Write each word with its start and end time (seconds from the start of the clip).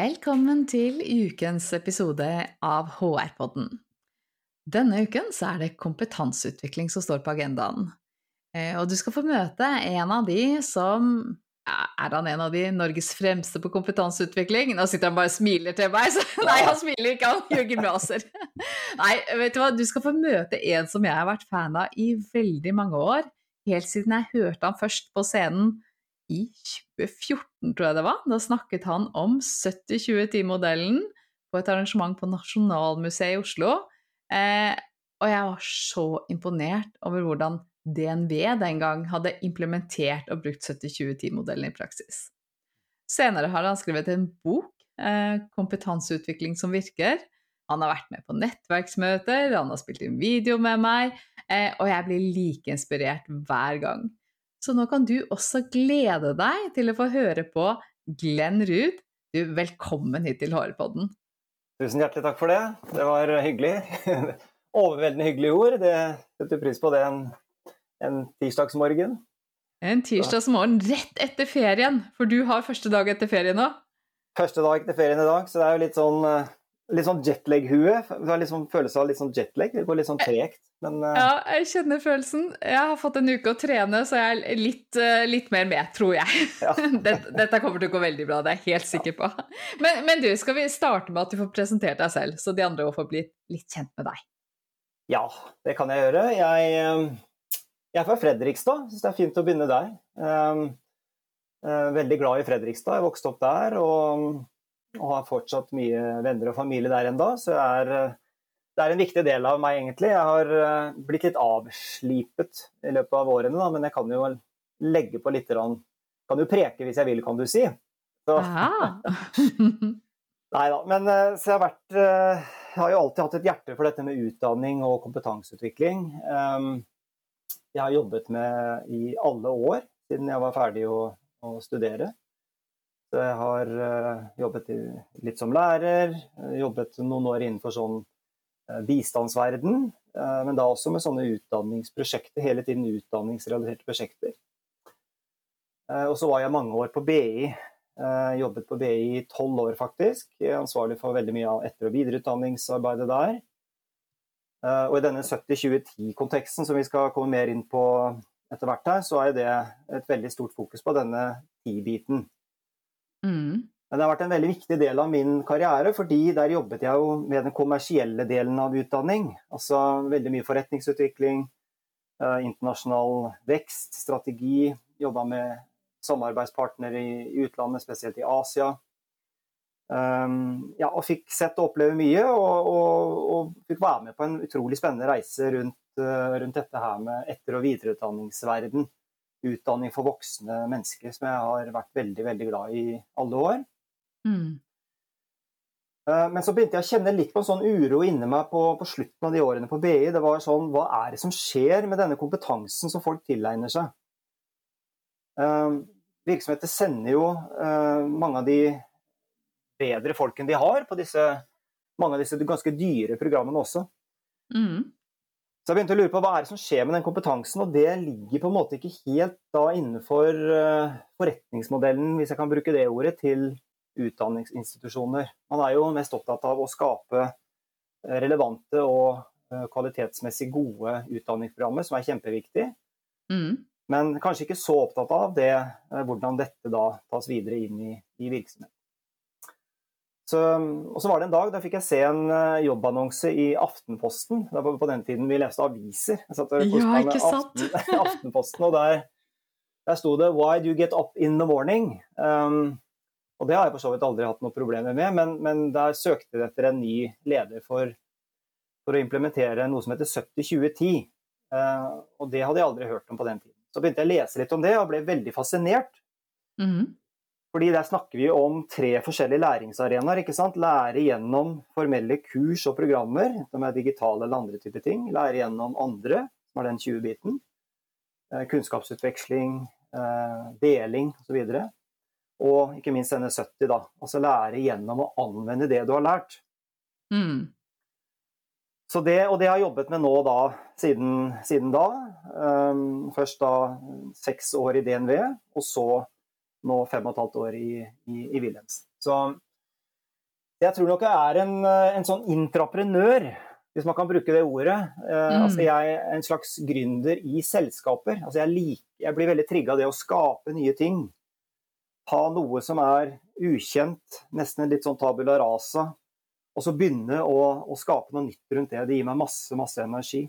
Velkommen 0.00 0.62
til 0.70 1.00
ukens 1.02 1.66
episode 1.76 2.24
av 2.64 2.92
HR-podden. 3.00 3.66
Denne 4.70 5.00
uken 5.04 5.26
så 5.34 5.50
er 5.50 5.58
det 5.60 5.74
kompetanseutvikling 5.82 6.86
som 6.92 7.02
står 7.04 7.20
på 7.24 7.32
agendaen. 7.34 7.88
Eh, 8.56 8.78
og 8.80 8.86
du 8.88 8.94
skal 8.96 9.12
få 9.12 9.24
møte 9.26 9.66
en 9.66 10.14
av 10.14 10.28
de 10.28 10.62
som 10.64 11.10
Er 11.68 12.14
han 12.14 12.30
en 12.30 12.44
av 12.46 12.54
de 12.54 12.62
Norges 12.72 13.10
fremste 13.18 13.60
på 13.60 13.72
kompetanseutvikling? 13.74 14.72
Nå 14.78 14.86
sitter 14.88 15.10
han 15.10 15.18
bare 15.18 15.28
og 15.28 15.34
smiler 15.34 15.76
til 15.76 15.92
meg, 15.92 16.08
så 16.14 16.24
nei, 16.48 16.56
han 16.70 16.78
smiler 16.80 17.10
ikke, 17.12 17.34
han 17.34 17.58
gjør 17.58 17.68
gymnaser. 17.74 18.24
Nei, 19.02 19.12
vet 19.42 19.58
du 19.58 19.60
hva, 19.60 19.68
du 19.74 19.84
skal 19.90 20.06
få 20.06 20.14
møte 20.16 20.62
en 20.70 20.88
som 20.88 21.04
jeg 21.04 21.18
har 21.18 21.28
vært 21.28 21.44
fan 21.50 21.76
av 21.76 21.92
i 22.00 22.14
veldig 22.32 22.76
mange 22.78 23.04
år. 23.18 23.28
Helt 23.68 23.90
siden 23.90 24.16
jeg 24.16 24.32
hørte 24.38 24.70
han 24.70 24.80
først 24.80 25.12
på 25.12 25.26
scenen 25.26 25.76
i 26.30 26.44
2014, 26.98 27.74
tror 27.74 27.88
jeg 27.88 27.98
det 27.98 28.06
var. 28.06 28.20
Da 28.30 28.38
snakket 28.42 28.86
han 28.88 29.08
om 29.18 29.38
70-20-10-modellen 29.44 31.02
på 31.50 31.60
et 31.60 31.70
arrangement 31.72 32.16
på 32.18 32.28
Nasjonalmuseet 32.30 33.34
i 33.34 33.40
Oslo. 33.40 33.74
Eh, 34.32 34.76
og 35.20 35.28
jeg 35.28 35.48
var 35.50 35.64
så 35.66 36.06
imponert 36.32 36.92
over 37.04 37.26
hvordan 37.26 37.58
DNV 37.84 38.60
den 38.60 38.80
gang 38.80 39.06
hadde 39.10 39.34
implementert 39.46 40.28
og 40.32 40.44
brukt 40.44 40.64
70-20-10-modellen 40.64 41.70
i 41.70 41.74
praksis. 41.74 42.28
Senere 43.10 43.50
har 43.50 43.66
han 43.66 43.78
skrevet 43.78 44.08
en 44.12 44.28
bok, 44.44 44.70
eh, 45.00 45.40
'Kompetanseutvikling 45.56 46.56
som 46.56 46.72
virker'. 46.72 47.18
Han 47.70 47.82
har 47.82 47.94
vært 47.94 48.10
med 48.10 48.24
på 48.26 48.34
nettverksmøter, 48.34 49.56
han 49.56 49.68
har 49.70 49.78
spilt 49.78 50.02
inn 50.02 50.18
video 50.18 50.58
med 50.58 50.80
meg, 50.80 51.12
eh, 51.48 51.74
og 51.78 51.86
jeg 51.86 52.04
blir 52.04 52.34
like 52.34 52.66
inspirert 52.66 53.26
hver 53.28 53.80
gang. 53.80 54.10
Så 54.60 54.74
nå 54.76 54.84
kan 54.90 55.06
du 55.08 55.22
også 55.32 55.62
glede 55.72 56.34
deg 56.36 56.66
til 56.76 56.92
å 56.92 56.96
få 56.98 57.06
høre 57.14 57.46
på 57.48 57.70
Glenn 58.20 58.60
Ruud. 58.68 58.98
Du, 59.32 59.40
velkommen 59.56 60.26
hit 60.28 60.42
til 60.42 60.52
Hårpodden. 60.52 61.08
Tusen 61.80 62.02
hjertelig 62.02 62.26
takk 62.26 62.36
for 62.36 62.52
det. 62.52 62.60
Det 62.92 63.06
var 63.08 63.32
hyggelig. 63.40 63.72
Overveldende 64.82 65.30
hyggelige 65.30 65.56
ord. 65.56 65.78
Det 65.80 65.94
setter 66.36 66.60
pris 66.60 66.80
på 66.82 66.92
det 66.92 67.00
en, 67.06 67.22
en 68.04 68.20
tirsdagsmorgen. 68.42 69.16
En 69.80 70.04
tirsdagsmorgen 70.04 70.76
rett 70.90 71.22
etter 71.24 71.48
ferien, 71.48 72.02
for 72.18 72.28
du 72.28 72.42
har 72.50 72.66
første 72.66 72.92
dag 72.92 73.08
etter 73.08 73.30
ferie 73.30 73.56
nå? 73.56 73.70
Første 74.36 74.60
dag 74.60 74.84
etter 74.84 74.98
ferien 74.98 75.22
i 75.22 75.28
dag, 75.30 75.48
så 75.48 75.62
det 75.62 75.68
er 75.70 75.72
jo 75.72 75.82
litt 75.86 75.96
sånn, 75.96 76.26
litt 76.94 77.06
sånn 77.06 77.22
jetlag-hue. 77.26 77.94
Liksom 78.40 78.66
følelse 78.72 79.00
av 79.00 79.08
litt 79.08 79.18
sånn 79.18 79.32
jetlag. 79.36 79.72
Det 79.74 79.84
går 79.88 80.00
litt 80.00 80.08
sånn 80.08 80.20
tregt. 80.20 80.60
Men, 80.84 80.98
ja, 81.04 81.42
jeg 81.58 81.68
kjenner 81.74 82.00
følelsen. 82.00 82.46
Jeg 82.64 82.80
har 82.90 82.98
fått 83.00 83.18
en 83.20 83.28
uke 83.28 83.52
å 83.52 83.58
trene, 83.58 84.00
så 84.08 84.16
jeg 84.16 84.40
er 84.40 84.60
litt, 84.60 84.98
litt 85.28 85.50
mer 85.52 85.68
med, 85.68 85.90
tror 85.96 86.14
jeg. 86.16 86.46
Ja. 86.64 86.74
dette, 87.06 87.34
dette, 87.36 87.60
kommer 87.62 87.82
til 87.82 87.90
å 87.90 87.94
gå 87.94 88.02
veldig 88.02 88.26
bra, 88.28 88.40
det 88.44 88.54
er 88.54 88.60
jeg 88.60 88.78
helt 88.78 88.88
sikker 88.88 89.16
på. 89.18 89.30
Men, 89.84 90.04
men, 90.08 90.24
du, 90.24 90.30
skal 90.40 90.56
vi 90.56 90.66
starte 90.72 91.12
med 91.12 91.26
at 91.26 91.34
du 91.34 91.40
får 91.42 91.50
presentert 91.56 92.00
deg 92.00 92.14
selv, 92.14 92.40
så 92.40 92.54
de 92.56 92.64
andre 92.64 92.88
får 92.96 93.10
bli 93.12 93.24
litt 93.52 93.66
kjent 93.68 93.92
med 94.00 94.08
deg? 94.08 94.22
Ja, 95.10 95.24
det 95.66 95.74
kan 95.78 95.90
jeg 95.90 96.04
gjøre. 96.04 96.24
Jeg, 96.38 97.10
jeg 97.90 98.00
er 98.00 98.06
fra 98.06 98.20
Fredrikstad, 98.22 98.86
syns 98.88 99.02
det 99.02 99.10
er 99.10 99.18
fint 99.18 99.40
å 99.40 99.44
begynne 99.44 99.68
der. 99.68 99.90
Veldig 102.00 102.18
glad 102.22 102.40
i 102.40 102.46
Fredrikstad, 102.46 102.96
jeg 102.96 103.04
vokste 103.04 103.32
opp 103.32 103.40
der 103.42 103.76
og, 103.82 104.40
og 104.98 105.12
har 105.12 105.28
fortsatt 105.28 105.70
mye 105.76 106.00
venner 106.24 106.50
og 106.50 106.56
familie 106.56 106.90
der 106.90 107.10
ennå, 107.12 107.28
så 107.38 107.52
er 107.60 107.90
det 107.90 108.84
er 108.84 108.90
en 108.94 109.02
viktig 109.02 109.22
del 109.26 109.46
av 109.46 109.58
meg, 109.60 109.80
egentlig. 109.80 110.08
Jeg 110.08 110.24
har 110.24 110.46
blitt 111.04 111.24
litt 111.26 111.36
avslipet 111.36 112.62
i 112.86 112.92
løpet 112.94 113.16
av 113.18 113.28
årene, 113.28 113.58
da, 113.58 113.66
men 113.74 113.84
jeg 113.84 113.92
kan 113.92 114.14
jo 114.14 114.22
legge 114.80 115.18
på 115.20 115.32
litt 115.34 115.50
Kan 115.50 116.40
jo 116.40 116.46
preke 116.48 116.86
hvis 116.86 116.96
jeg 116.96 117.08
vil, 117.10 117.20
kan 117.24 117.36
du 117.36 117.44
si. 117.50 117.66
Nei 120.54 120.66
da. 120.72 120.78
Men 120.86 121.10
så 121.38 121.50
jeg 121.50 121.56
har 121.56 121.64
vært 121.64 121.96
Jeg 121.96 122.78
har 122.78 122.92
jo 122.94 123.00
alltid 123.00 123.24
hatt 123.24 123.38
et 123.40 123.48
hjerte 123.50 123.76
for 123.76 123.88
dette 123.88 124.06
med 124.06 124.20
utdanning 124.22 124.84
og 124.86 125.02
kompetanseutvikling. 125.04 125.98
Jeg 127.74 127.82
har 127.82 127.94
jobbet 127.94 128.30
med 128.34 128.88
i 128.90 129.14
alle 129.22 129.50
år 129.50 129.84
siden 130.10 130.30
jeg 130.30 130.42
var 130.42 130.56
ferdig 130.56 130.86
å, 130.90 131.00
å 131.46 131.52
studere. 131.62 132.10
Jeg 133.10 133.34
har 133.40 133.70
jobbet 134.38 134.68
litt 135.26 135.40
som 135.40 135.50
lærer, 135.54 136.14
jobbet 136.54 137.00
noen 137.02 137.26
år 137.32 137.42
innenfor 137.42 137.74
sånn 137.74 137.96
bistandsverden, 138.86 139.88
men 140.46 140.58
da 140.58 140.68
også 140.70 140.92
med 140.94 141.02
sånne 141.02 141.24
utdanningsprosjekter, 141.32 142.38
hele 142.44 142.62
tiden 142.66 142.86
utdanningsrelaterte 142.86 143.82
prosjekter. 143.88 144.36
Og 145.90 146.14
så 146.18 146.30
var 146.30 146.44
jeg 146.44 146.54
mange 146.54 146.78
år 146.78 146.94
på 146.94 147.02
BI, 147.02 147.50
jobbet 148.38 148.70
på 148.70 148.78
BI 148.78 148.94
i 149.18 149.26
tolv 149.26 149.58
år 149.66 149.74
faktisk, 149.78 150.30
ansvarlig 150.54 151.00
for 151.02 151.18
veldig 151.18 151.34
mye 151.34 151.50
av 151.50 151.66
etter- 151.66 151.90
og 151.90 151.96
videreutdanningsarbeidet 151.98 153.10
der. 153.10 153.38
Og 154.86 154.98
i 155.00 155.02
denne 155.02 155.26
70-2010-konteksten 155.26 156.68
som 156.68 156.78
vi 156.78 156.86
skal 156.86 157.10
komme 157.10 157.34
mer 157.34 157.50
inn 157.50 157.66
på 157.66 157.82
etter 158.54 158.70
hvert 158.70 158.86
her, 158.86 159.02
så 159.02 159.18
er 159.24 159.34
det 159.34 159.50
et 159.98 160.06
veldig 160.10 160.30
stort 160.30 160.54
fokus 160.54 160.86
på 160.86 160.94
denne 160.94 161.40
ti-biten. 161.66 162.28
Mm. 163.26 163.68
Men 163.90 163.98
det 163.98 164.04
har 164.04 164.12
vært 164.12 164.20
en 164.22 164.32
veldig 164.32 164.48
viktig 164.52 164.76
del 164.78 165.00
av 165.02 165.08
min 165.10 165.40
karriere, 165.46 165.90
fordi 165.96 166.30
der 166.36 166.52
jobbet 166.54 166.84
jeg 166.86 167.00
jo 167.02 167.16
med 167.24 167.48
den 167.48 167.54
kommersielle 167.54 168.26
delen 168.28 168.58
av 168.62 168.76
utdanning. 168.78 169.32
Altså 169.50 169.80
veldig 170.12 170.30
mye 170.36 170.46
forretningsutvikling, 170.46 171.40
internasjonal 172.20 173.32
vekst, 173.50 173.98
strategi. 173.98 174.70
Jobba 175.02 175.24
med 175.26 175.58
samarbeidspartnere 176.06 177.02
i 177.02 177.42
utlandet, 177.42 177.82
spesielt 177.82 178.18
i 178.22 178.26
Asia. 178.26 178.76
ja, 179.90 180.86
og 180.86 181.02
fikk 181.02 181.24
sett 181.34 181.58
og 181.58 181.72
oppleve 181.72 181.96
mye, 181.98 182.22
og, 182.30 182.68
og, 182.70 183.16
og, 183.34 183.48
fikk 183.66 183.80
være 183.82 184.04
med 184.04 184.14
på 184.14 184.22
en 184.28 184.36
utrolig 184.46 184.78
spennende 184.78 185.08
reise 185.10 185.50
rundt, 185.50 185.98
rundt 185.98 186.60
dette 186.60 186.84
her 186.84 187.02
med 187.02 187.32
etter- 187.34 187.58
og 187.58 187.64
videreutdanningsverden. 187.66 188.86
Utdanning 189.46 189.92
for 189.94 190.04
voksne 190.04 190.64
mennesker, 190.68 191.12
som 191.16 191.28
jeg 191.28 191.44
har 191.44 191.70
vært 191.72 191.94
veldig, 191.96 192.24
veldig 192.26 192.48
glad 192.50 192.74
i 192.76 192.82
alle 193.22 193.44
år. 193.50 193.62
Mm. 194.28 194.50
Men 196.10 196.42
så 196.42 196.52
begynte 196.56 196.76
jeg 196.76 196.84
å 196.84 196.88
kjenne 196.88 197.12
litt 197.14 197.30
på 197.32 197.42
en 197.42 197.46
sånn 197.46 197.62
uro 197.62 198.00
inni 198.02 198.26
meg 198.28 198.48
på, 198.50 198.60
på, 198.80 198.86
slutten 198.88 199.28
av 199.28 199.34
de 199.34 199.42
årene 199.44 199.68
på 199.70 199.78
BI. 199.80 200.10
Det 200.10 200.22
var 200.24 200.42
sånn 200.42 200.70
Hva 200.72 200.86
er 200.96 201.14
det 201.14 201.20
som 201.22 201.32
skjer 201.34 201.86
med 201.86 202.00
denne 202.00 202.18
kompetansen 202.18 202.92
som 202.92 203.04
folk 203.04 203.22
tilegner 203.28 203.70
seg? 203.70 203.92
Uh, 205.40 205.80
virksomheter 206.28 206.68
sender 206.68 207.14
jo 207.14 207.24
uh, 207.32 208.02
mange 208.10 208.42
av 208.42 208.48
de 208.48 208.58
bedre 209.80 210.16
folkene 210.16 210.50
de 210.50 210.58
har, 210.58 210.84
på 210.88 210.98
disse, 210.98 211.22
mange 212.00 212.16
av 212.16 212.24
disse 212.24 212.38
ganske 212.40 212.72
dyre 212.76 213.16
programmene 213.20 213.62
også. 213.62 213.84
Mm. 214.56 214.90
Så 215.70 215.76
jeg 215.76 215.84
begynte 215.84 215.94
å 215.94 215.98
lure 216.00 216.10
på 216.10 216.18
hva 216.18 216.30
er 216.34 216.42
det 216.42 216.50
som 216.50 216.58
skjer 216.58 216.80
med 216.82 216.96
den 216.96 217.04
kompetansen, 217.06 217.60
og 217.62 217.70
det 217.70 217.92
ligger 218.00 218.40
på 218.42 218.48
en 218.48 218.54
måte 218.56 218.74
ikke 218.74 218.88
helt 219.04 219.36
da 219.54 219.60
innenfor 219.78 220.38
uh, 220.50 220.96
forretningsmodellen, 221.14 222.16
hvis 222.18 222.32
jeg 222.32 222.38
kan 222.40 222.50
bruke 222.50 222.74
det 222.74 222.88
ordet, 222.90 223.12
til 223.20 223.44
utdanningsinstitusjoner. 224.02 225.30
Man 225.54 225.62
er 225.62 225.76
jo 225.76 225.84
mest 225.94 226.16
opptatt 226.18 226.48
av 226.50 226.58
å 226.58 226.66
skape 226.66 227.28
relevante 228.02 228.82
og 228.82 229.22
kvalitetsmessig 229.70 230.50
gode 230.50 231.04
utdanningsprogrammer, 231.06 231.86
som 231.86 232.00
er 232.00 232.08
kjempeviktig. 232.08 232.66
Mm. 233.30 233.62
Men 233.94 234.12
kanskje 234.26 234.48
ikke 234.48 234.58
så 234.58 234.74
opptatt 234.88 235.14
av 235.14 235.38
det, 235.38 235.52
hvordan 235.86 236.42
dette 236.42 236.74
da 236.74 236.88
tas 237.14 237.30
videre 237.30 237.62
inn 237.62 237.78
i, 237.92 237.94
i 238.18 238.34
virksomheten. 238.34 238.74
Så, 240.30 240.38
og 240.38 241.00
så 241.02 241.10
var 241.10 241.18
det 241.18 241.26
en 241.26 241.32
dag 241.32 241.48
da 241.50 241.58
fikk 241.62 241.72
jeg 241.78 241.86
se 241.86 241.96
en 242.06 242.28
jobbannonse 242.62 243.32
i 243.34 243.48
Aftenposten. 243.58 244.44
Det 244.50 244.62
var 244.62 244.76
på 244.78 244.88
den 244.90 245.00
tiden 245.06 245.30
vi 245.30 245.40
leste 245.40 245.64
aviser. 245.64 246.20
Jeg 246.28 246.38
satt 246.38 246.52
og 246.54 246.62
ja, 246.62 247.00
ikke 247.00 247.22
sant? 247.22 247.64
Aften, 247.66 247.96
Aftenposten, 248.04 248.66
og 248.68 248.76
der, 248.76 249.02
der 249.90 249.98
sto 249.98 250.12
det 250.20 250.30
'Why 250.36 250.60
do 250.62 250.70
you 250.70 250.76
get 250.78 250.94
up 250.94 251.16
in 251.18 251.40
the 251.40 251.48
morning?' 251.50 251.96
Um, 252.14 252.78
og 253.40 253.48
det 253.48 253.56
har 253.56 253.66
jeg 253.66 253.74
for 253.74 253.82
så 253.82 253.90
vidt 253.94 254.04
aldri 254.04 254.28
hatt 254.28 254.42
noe 254.44 254.52
problemer 254.52 254.92
med, 254.92 255.14
men, 255.16 255.32
men 255.40 255.62
der 255.72 255.96
søkte 255.96 256.36
de 256.36 256.44
etter 256.44 256.68
en 256.68 256.80
ny 256.82 257.08
leder 257.24 257.64
for, 257.64 257.88
for, 258.84 258.96
å 258.96 259.00
implementere 259.00 259.64
noe 259.72 259.80
som 259.80 259.94
heter 259.94 260.10
70-20-10. 260.10 261.06
Og 262.20 262.28
det 262.30 262.44
hadde 262.44 262.60
jeg 262.60 262.68
aldri 262.68 262.90
hørt 262.90 263.08
om 263.08 263.16
på 263.16 263.26
den 263.26 263.40
tiden. 263.40 263.56
Så 263.72 263.80
begynte 263.80 264.04
jeg 264.04 264.10
å 264.10 264.12
lese 264.12 264.42
litt 264.42 264.52
om 264.52 264.64
det 264.64 264.74
og 264.76 264.90
ble 264.90 265.00
veldig 265.08 265.32
fascinert. 265.32 266.02
Mhm. 266.60 266.90
Fordi 267.50 267.70
der 267.74 267.82
snakker 267.82 268.18
vi 268.18 268.28
om 268.30 268.62
tre 268.70 268.92
forskjellige 269.02 269.42
læringsarenaer. 269.42 270.22
ikke 270.22 270.34
sant? 270.34 270.56
Lære 270.56 271.02
gjennom 271.02 271.56
formelle 271.74 272.20
kurs 272.22 272.66
og 272.70 272.76
programmer, 272.78 273.44
som 273.50 273.64
er 273.66 273.74
digitale 273.74 274.24
eller 274.24 274.38
andre 274.38 274.60
typer 274.62 274.84
ting. 274.84 275.08
Lære 275.10 275.42
gjennom 275.42 275.74
andre, 275.82 276.28
som 276.52 276.62
er 276.62 276.70
den 276.70 276.78
20-biten. 276.78 277.40
Eh, 278.34 278.46
kunnskapsutveksling, 278.46 279.66
eh, 279.98 280.44
deling 280.62 281.10
osv. 281.18 281.40
Og, 281.42 281.72
og 282.46 282.76
ikke 282.78 282.94
minst 282.94 283.16
denne 283.16 283.32
70, 283.34 283.66
da. 283.66 283.80
Altså 284.00 284.22
lære 284.22 284.62
gjennom 284.62 285.02
å 285.02 285.10
anvende 285.18 285.66
det 285.70 285.82
du 285.88 285.96
har 285.96 286.06
lært. 286.06 286.38
Mm. 287.10 287.50
Så 288.90 289.02
det, 289.06 289.20
og 289.26 289.38
det 289.38 289.46
har 289.46 289.58
jeg 289.58 289.66
jobbet 289.68 289.90
med 289.90 290.02
nå 290.02 290.14
da, 290.26 290.38
siden, 290.78 291.10
siden 291.46 291.74
da. 291.74 291.84
Um, 292.30 293.10
først 293.14 293.42
da 293.42 293.52
seks 294.18 294.54
år 294.58 294.80
i 294.80 294.82
DNV, 294.86 295.12
og 295.54 295.62
så 295.66 295.86
nå 296.66 296.80
fem 296.90 297.06
og 297.06 297.14
et 297.14 297.20
halvt 297.22 297.38
år 297.40 297.56
i, 297.58 297.68
i, 297.84 298.24
i 298.28 298.40
Wilhelmsen. 298.42 298.86
Så 299.00 299.16
jeg 300.60 300.76
tror 300.76 300.90
nok 300.90 301.04
jeg 301.06 301.30
er 301.30 301.40
en, 301.44 301.54
en 301.64 302.04
sånn 302.04 302.26
intraprenør, 302.34 303.30
hvis 303.72 303.86
man 303.86 303.96
kan 303.96 304.08
bruke 304.10 304.34
det 304.34 304.42
ordet. 304.44 304.76
Uh, 305.06 305.30
Mm. 305.30 305.44
Altså 305.46 305.62
jeg 305.64 305.94
er 305.94 306.16
en 306.16 306.26
slags 306.26 306.58
gründer 306.66 307.20
i 307.22 307.40
selskaper. 307.46 308.18
Altså 308.26 308.42
jeg, 308.42 308.52
lik, 308.52 308.84
jeg 309.00 309.16
blir 309.16 309.30
veldig 309.30 309.46
trigga 309.48 309.72
av 309.72 309.80
det 309.80 309.88
å 309.88 309.94
skape 309.94 310.52
nye 310.56 310.74
ting. 310.76 311.04
Ha 312.10 312.22
noe 312.34 312.60
som 312.66 312.80
er 312.82 313.14
ukjent, 313.40 314.20
nesten 314.36 314.68
litt 314.68 314.84
sånn 314.84 314.98
tabula 315.00 315.38
rasa, 315.40 315.86
og 316.56 316.64
så 316.64 316.74
begynne 316.76 317.20
å, 317.22 317.36
å 317.70 317.76
skape 317.78 318.12
noe 318.12 318.26
nytt 318.26 318.56
rundt 318.56 318.74
det. 318.74 318.82
Det 318.88 318.98
gir 318.98 319.06
meg 319.06 319.20
masse, 319.20 319.54
masse 319.56 319.80
energi. 319.84 320.24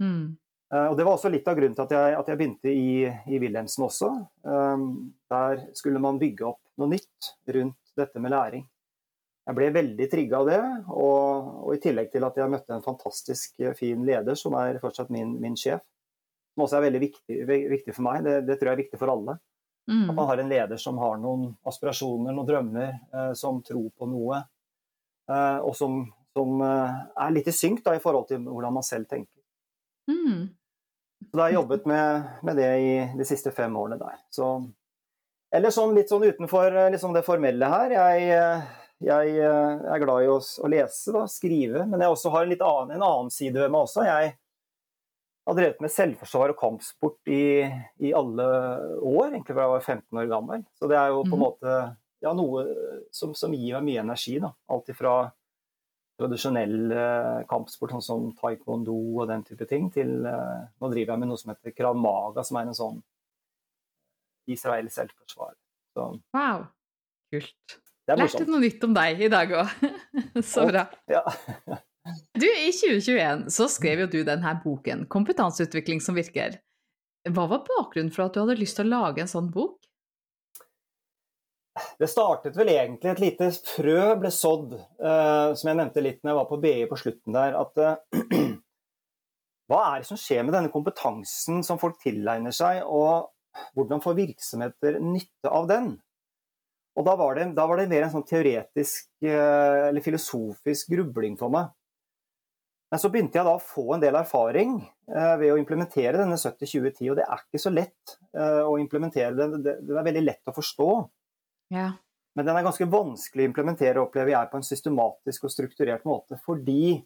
Mm. 0.00 0.38
Eh, 0.72 0.86
Og 0.90 0.96
Det 0.98 1.04
var 1.06 1.14
også 1.16 1.30
litt 1.32 1.46
av 1.48 1.56
grunnen 1.56 1.74
til 1.76 1.84
at 1.86 1.92
jeg, 1.96 2.16
at 2.18 2.28
jeg 2.28 2.38
begynte 2.40 2.72
i, 2.72 3.04
i 3.08 3.38
Wilhelmsen 3.40 3.84
også. 3.86 4.10
Um, 4.44 5.14
der 5.30 5.62
skulle 5.74 6.00
man 6.02 6.18
bygge 6.20 6.44
opp 6.50 6.60
noe 6.78 6.90
nytt 6.92 7.32
rundt 7.54 7.94
dette 7.96 8.20
med 8.20 8.30
læring. 8.34 8.66
Jeg 9.48 9.56
ble 9.56 9.70
veldig 9.72 10.06
trigga 10.12 10.38
av 10.42 10.46
det, 10.50 10.60
og, 10.92 11.46
og 11.64 11.70
i 11.72 11.80
tillegg 11.80 12.10
til 12.12 12.24
at 12.26 12.36
jeg 12.36 12.50
møtte 12.52 12.74
en 12.76 12.84
fantastisk 12.84 13.60
eh, 13.64 13.72
fin 13.78 14.02
leder, 14.04 14.36
som 14.36 14.52
er 14.60 14.76
fortsatt 14.82 15.08
min, 15.14 15.38
min 15.40 15.56
sjef, 15.56 15.80
som 16.52 16.66
også 16.66 16.76
er 16.76 16.84
veldig 16.90 17.00
viktig, 17.00 17.38
viktig 17.48 17.94
for 17.96 18.04
meg. 18.10 18.24
Det, 18.26 18.34
det 18.44 18.58
tror 18.60 18.68
jeg 18.72 18.76
er 18.76 18.82
viktig 18.84 19.00
for 19.00 19.14
alle. 19.14 19.38
At 19.38 19.44
Mm. 19.88 20.10
man 20.12 20.26
har 20.28 20.36
en 20.42 20.50
leder 20.52 20.76
som 20.76 20.98
har 21.00 21.14
noen 21.16 21.54
aspirasjoner, 21.64 22.34
noen 22.36 22.44
drømmer, 22.44 22.90
eh, 23.08 23.30
som 23.32 23.62
tror 23.64 23.86
på 23.96 24.04
noe, 24.10 24.42
eh, 25.32 25.58
og 25.64 25.72
som, 25.78 26.02
som 26.36 26.60
eh, 26.60 26.98
er 27.24 27.32
litt 27.32 27.48
i 27.48 27.54
synk 27.56 27.80
da, 27.86 27.94
i 27.96 28.02
forhold 28.04 28.26
til 28.28 28.42
hvordan 28.44 28.74
man 28.76 28.84
selv 28.84 29.08
tenker. 29.08 29.40
Mm. 30.12 30.50
Så 31.18 31.36
da 31.36 31.42
har 31.44 31.50
jeg 31.52 31.58
jobbet 31.58 31.86
med, 31.90 32.28
med 32.46 32.56
det 32.56 32.68
i 32.80 32.90
de 33.18 33.24
siste 33.26 33.50
fem 33.52 33.74
årene 33.76 33.98
der. 34.00 34.16
Så, 34.32 34.48
eller 35.54 35.72
sånn 35.74 35.94
litt 35.96 36.08
sånn 36.12 36.24
utenfor 36.24 36.76
liksom 36.94 37.12
det 37.16 37.24
formelle 37.26 37.68
her. 37.68 37.94
Jeg, 37.96 38.28
eh, 38.36 38.66
jeg 39.04 39.34
eh, 39.42 39.86
er 39.92 40.02
glad 40.04 40.24
i 40.24 40.30
å, 40.32 40.38
å 40.38 40.70
lese, 40.72 41.12
og 41.14 41.28
skrive, 41.32 41.84
men 41.90 42.00
jeg 42.00 42.14
også 42.14 42.32
har 42.34 42.46
en 42.46 42.52
litt 42.54 42.64
annen, 42.64 42.96
en 42.96 43.06
annen 43.06 43.32
side 43.34 43.58
ved 43.60 43.70
meg 43.74 43.86
også. 43.88 44.06
Jeg 44.08 44.34
har 45.48 45.56
drevet 45.56 45.80
med 45.80 45.92
selvforsvar 45.92 46.52
og 46.52 46.58
kampsport 46.60 47.30
i, 47.32 47.42
i 48.04 48.10
alle 48.16 48.48
år, 49.00 49.30
egentlig 49.32 49.54
fra 49.56 49.64
jeg 49.64 49.74
var 49.74 49.86
15 49.86 50.20
år 50.22 50.28
gammel. 50.32 50.64
Så 50.76 50.90
det 50.90 50.98
er 51.00 51.12
jo 51.14 51.22
på 51.24 51.32
en 51.34 51.38
Mhm. 51.38 51.44
måte 51.46 51.76
ja, 52.20 52.32
noe 52.34 52.64
som, 53.14 53.30
som 53.38 53.52
gir 53.54 53.78
meg 53.78 53.86
mye 53.86 54.02
energi. 54.02 54.34
Alt 54.42 54.88
ifra 54.92 55.12
tradisjonell 56.18 56.94
kampsport, 57.50 57.94
sånn 57.94 58.04
som 58.04 58.24
taekwondo 58.38 58.96
og 59.20 59.28
den 59.30 59.44
type 59.46 59.68
ting, 59.70 59.88
til 59.94 60.26
eh, 60.26 60.66
Nå 60.80 60.90
driver 60.92 61.14
jeg 61.14 61.22
med 61.22 61.30
noe 61.30 61.40
som 61.40 61.52
heter 61.54 61.74
krav 61.76 61.98
maga, 61.98 62.44
som 62.46 62.58
er 62.58 62.70
en 62.70 62.78
sånn 62.78 62.98
israelsk 64.48 64.96
selvforsvar. 64.96 65.54
Så 65.94 66.08
Wow. 66.34 66.66
Kult. 67.32 67.78
Lærte 68.08 68.46
noe 68.48 68.62
nytt 68.62 68.84
om 68.86 68.94
deg 68.96 69.20
i 69.26 69.28
dag 69.32 69.50
òg. 69.52 69.72
Så 70.52 70.64
bra. 70.70 70.86
Ja. 71.12 71.22
Du, 72.32 72.46
I 72.46 72.70
2021 72.72 73.50
så 73.52 73.66
skrev 73.68 74.06
jo 74.06 74.08
du 74.08 74.22
denne 74.24 74.54
boken, 74.62 75.04
'Kompetanseutvikling 75.12 76.00
som 76.00 76.16
virker'. 76.16 76.56
Hva 77.28 77.44
var 77.50 77.66
bakgrunnen 77.66 78.12
for 78.14 78.24
at 78.24 78.32
du 78.32 78.40
hadde 78.40 78.56
lyst 78.56 78.78
til 78.78 78.88
å 78.88 78.94
lage 78.94 79.20
en 79.20 79.28
sånn 79.28 79.50
bok? 79.52 79.87
Det 82.00 82.08
startet 82.10 82.56
vel 82.58 82.72
egentlig 82.72 83.12
et 83.12 83.22
lite 83.22 83.50
frø 83.66 84.14
ble 84.20 84.30
sådd, 84.34 84.74
eh, 84.78 85.54
som 85.58 85.70
jeg 85.70 85.78
nevnte 85.78 86.04
litt 86.04 86.20
når 86.22 86.32
jeg 86.32 86.38
var 86.40 86.48
på 86.50 86.60
BI 86.62 86.74
på 86.90 86.98
slutten 87.00 87.36
der, 87.36 87.56
at 87.58 87.82
eh, 87.84 88.50
hva 89.68 89.80
er 89.90 90.02
det 90.02 90.08
som 90.10 90.20
skjer 90.20 90.44
med 90.46 90.56
denne 90.56 90.72
kompetansen 90.72 91.64
som 91.66 91.80
folk 91.80 91.98
tilegner 92.02 92.54
seg, 92.56 92.82
og 92.84 93.32
hvordan 93.76 94.02
får 94.04 94.18
virksomheter 94.18 95.00
nytte 95.02 95.50
av 95.50 95.66
den? 95.70 95.96
Og 96.98 97.06
da 97.06 97.14
var 97.18 97.36
det, 97.38 97.50
da 97.54 97.66
var 97.70 97.78
det 97.78 97.90
mer 97.90 98.06
en 98.06 98.14
sånn 98.16 98.26
teoretisk 98.26 99.10
eh, 99.22 99.88
eller 99.88 100.02
filosofisk 100.02 100.90
grubling 100.90 101.36
for 101.38 101.52
meg. 101.54 101.70
Men 102.88 103.00
så 103.02 103.10
begynte 103.12 103.36
jeg 103.36 103.44
da 103.44 103.54
å 103.58 103.62
få 103.62 103.84
en 103.94 104.02
del 104.02 104.16
erfaring 104.16 104.78
eh, 104.80 105.34
ved 105.40 105.52
å 105.52 105.58
implementere 105.60 106.16
denne 106.16 106.38
70-20-10, 106.40 107.10
og 107.12 107.18
det 107.20 107.26
er 107.26 107.42
ikke 107.44 107.60
så 107.60 107.72
lett 107.74 108.16
eh, 108.32 108.62
å 108.64 108.78
implementere 108.80 109.34
den. 109.36 109.58
Det, 109.64 109.76
det 109.84 109.94
er 109.94 110.06
veldig 110.08 110.24
lett 110.24 110.50
å 110.50 110.56
forstå. 110.56 110.88
Ja. 111.74 111.92
Men 112.38 112.46
den 112.46 112.56
er 112.56 112.66
ganske 112.66 112.86
vanskelig 112.86 113.44
å 113.44 113.50
implementere, 113.50 114.02
opplever 114.02 114.30
jeg, 114.30 114.50
på 114.50 114.60
en 114.60 114.66
systematisk 114.66 115.48
og 115.48 115.52
strukturert 115.52 116.04
måte. 116.06 116.38
Fordi 116.44 116.98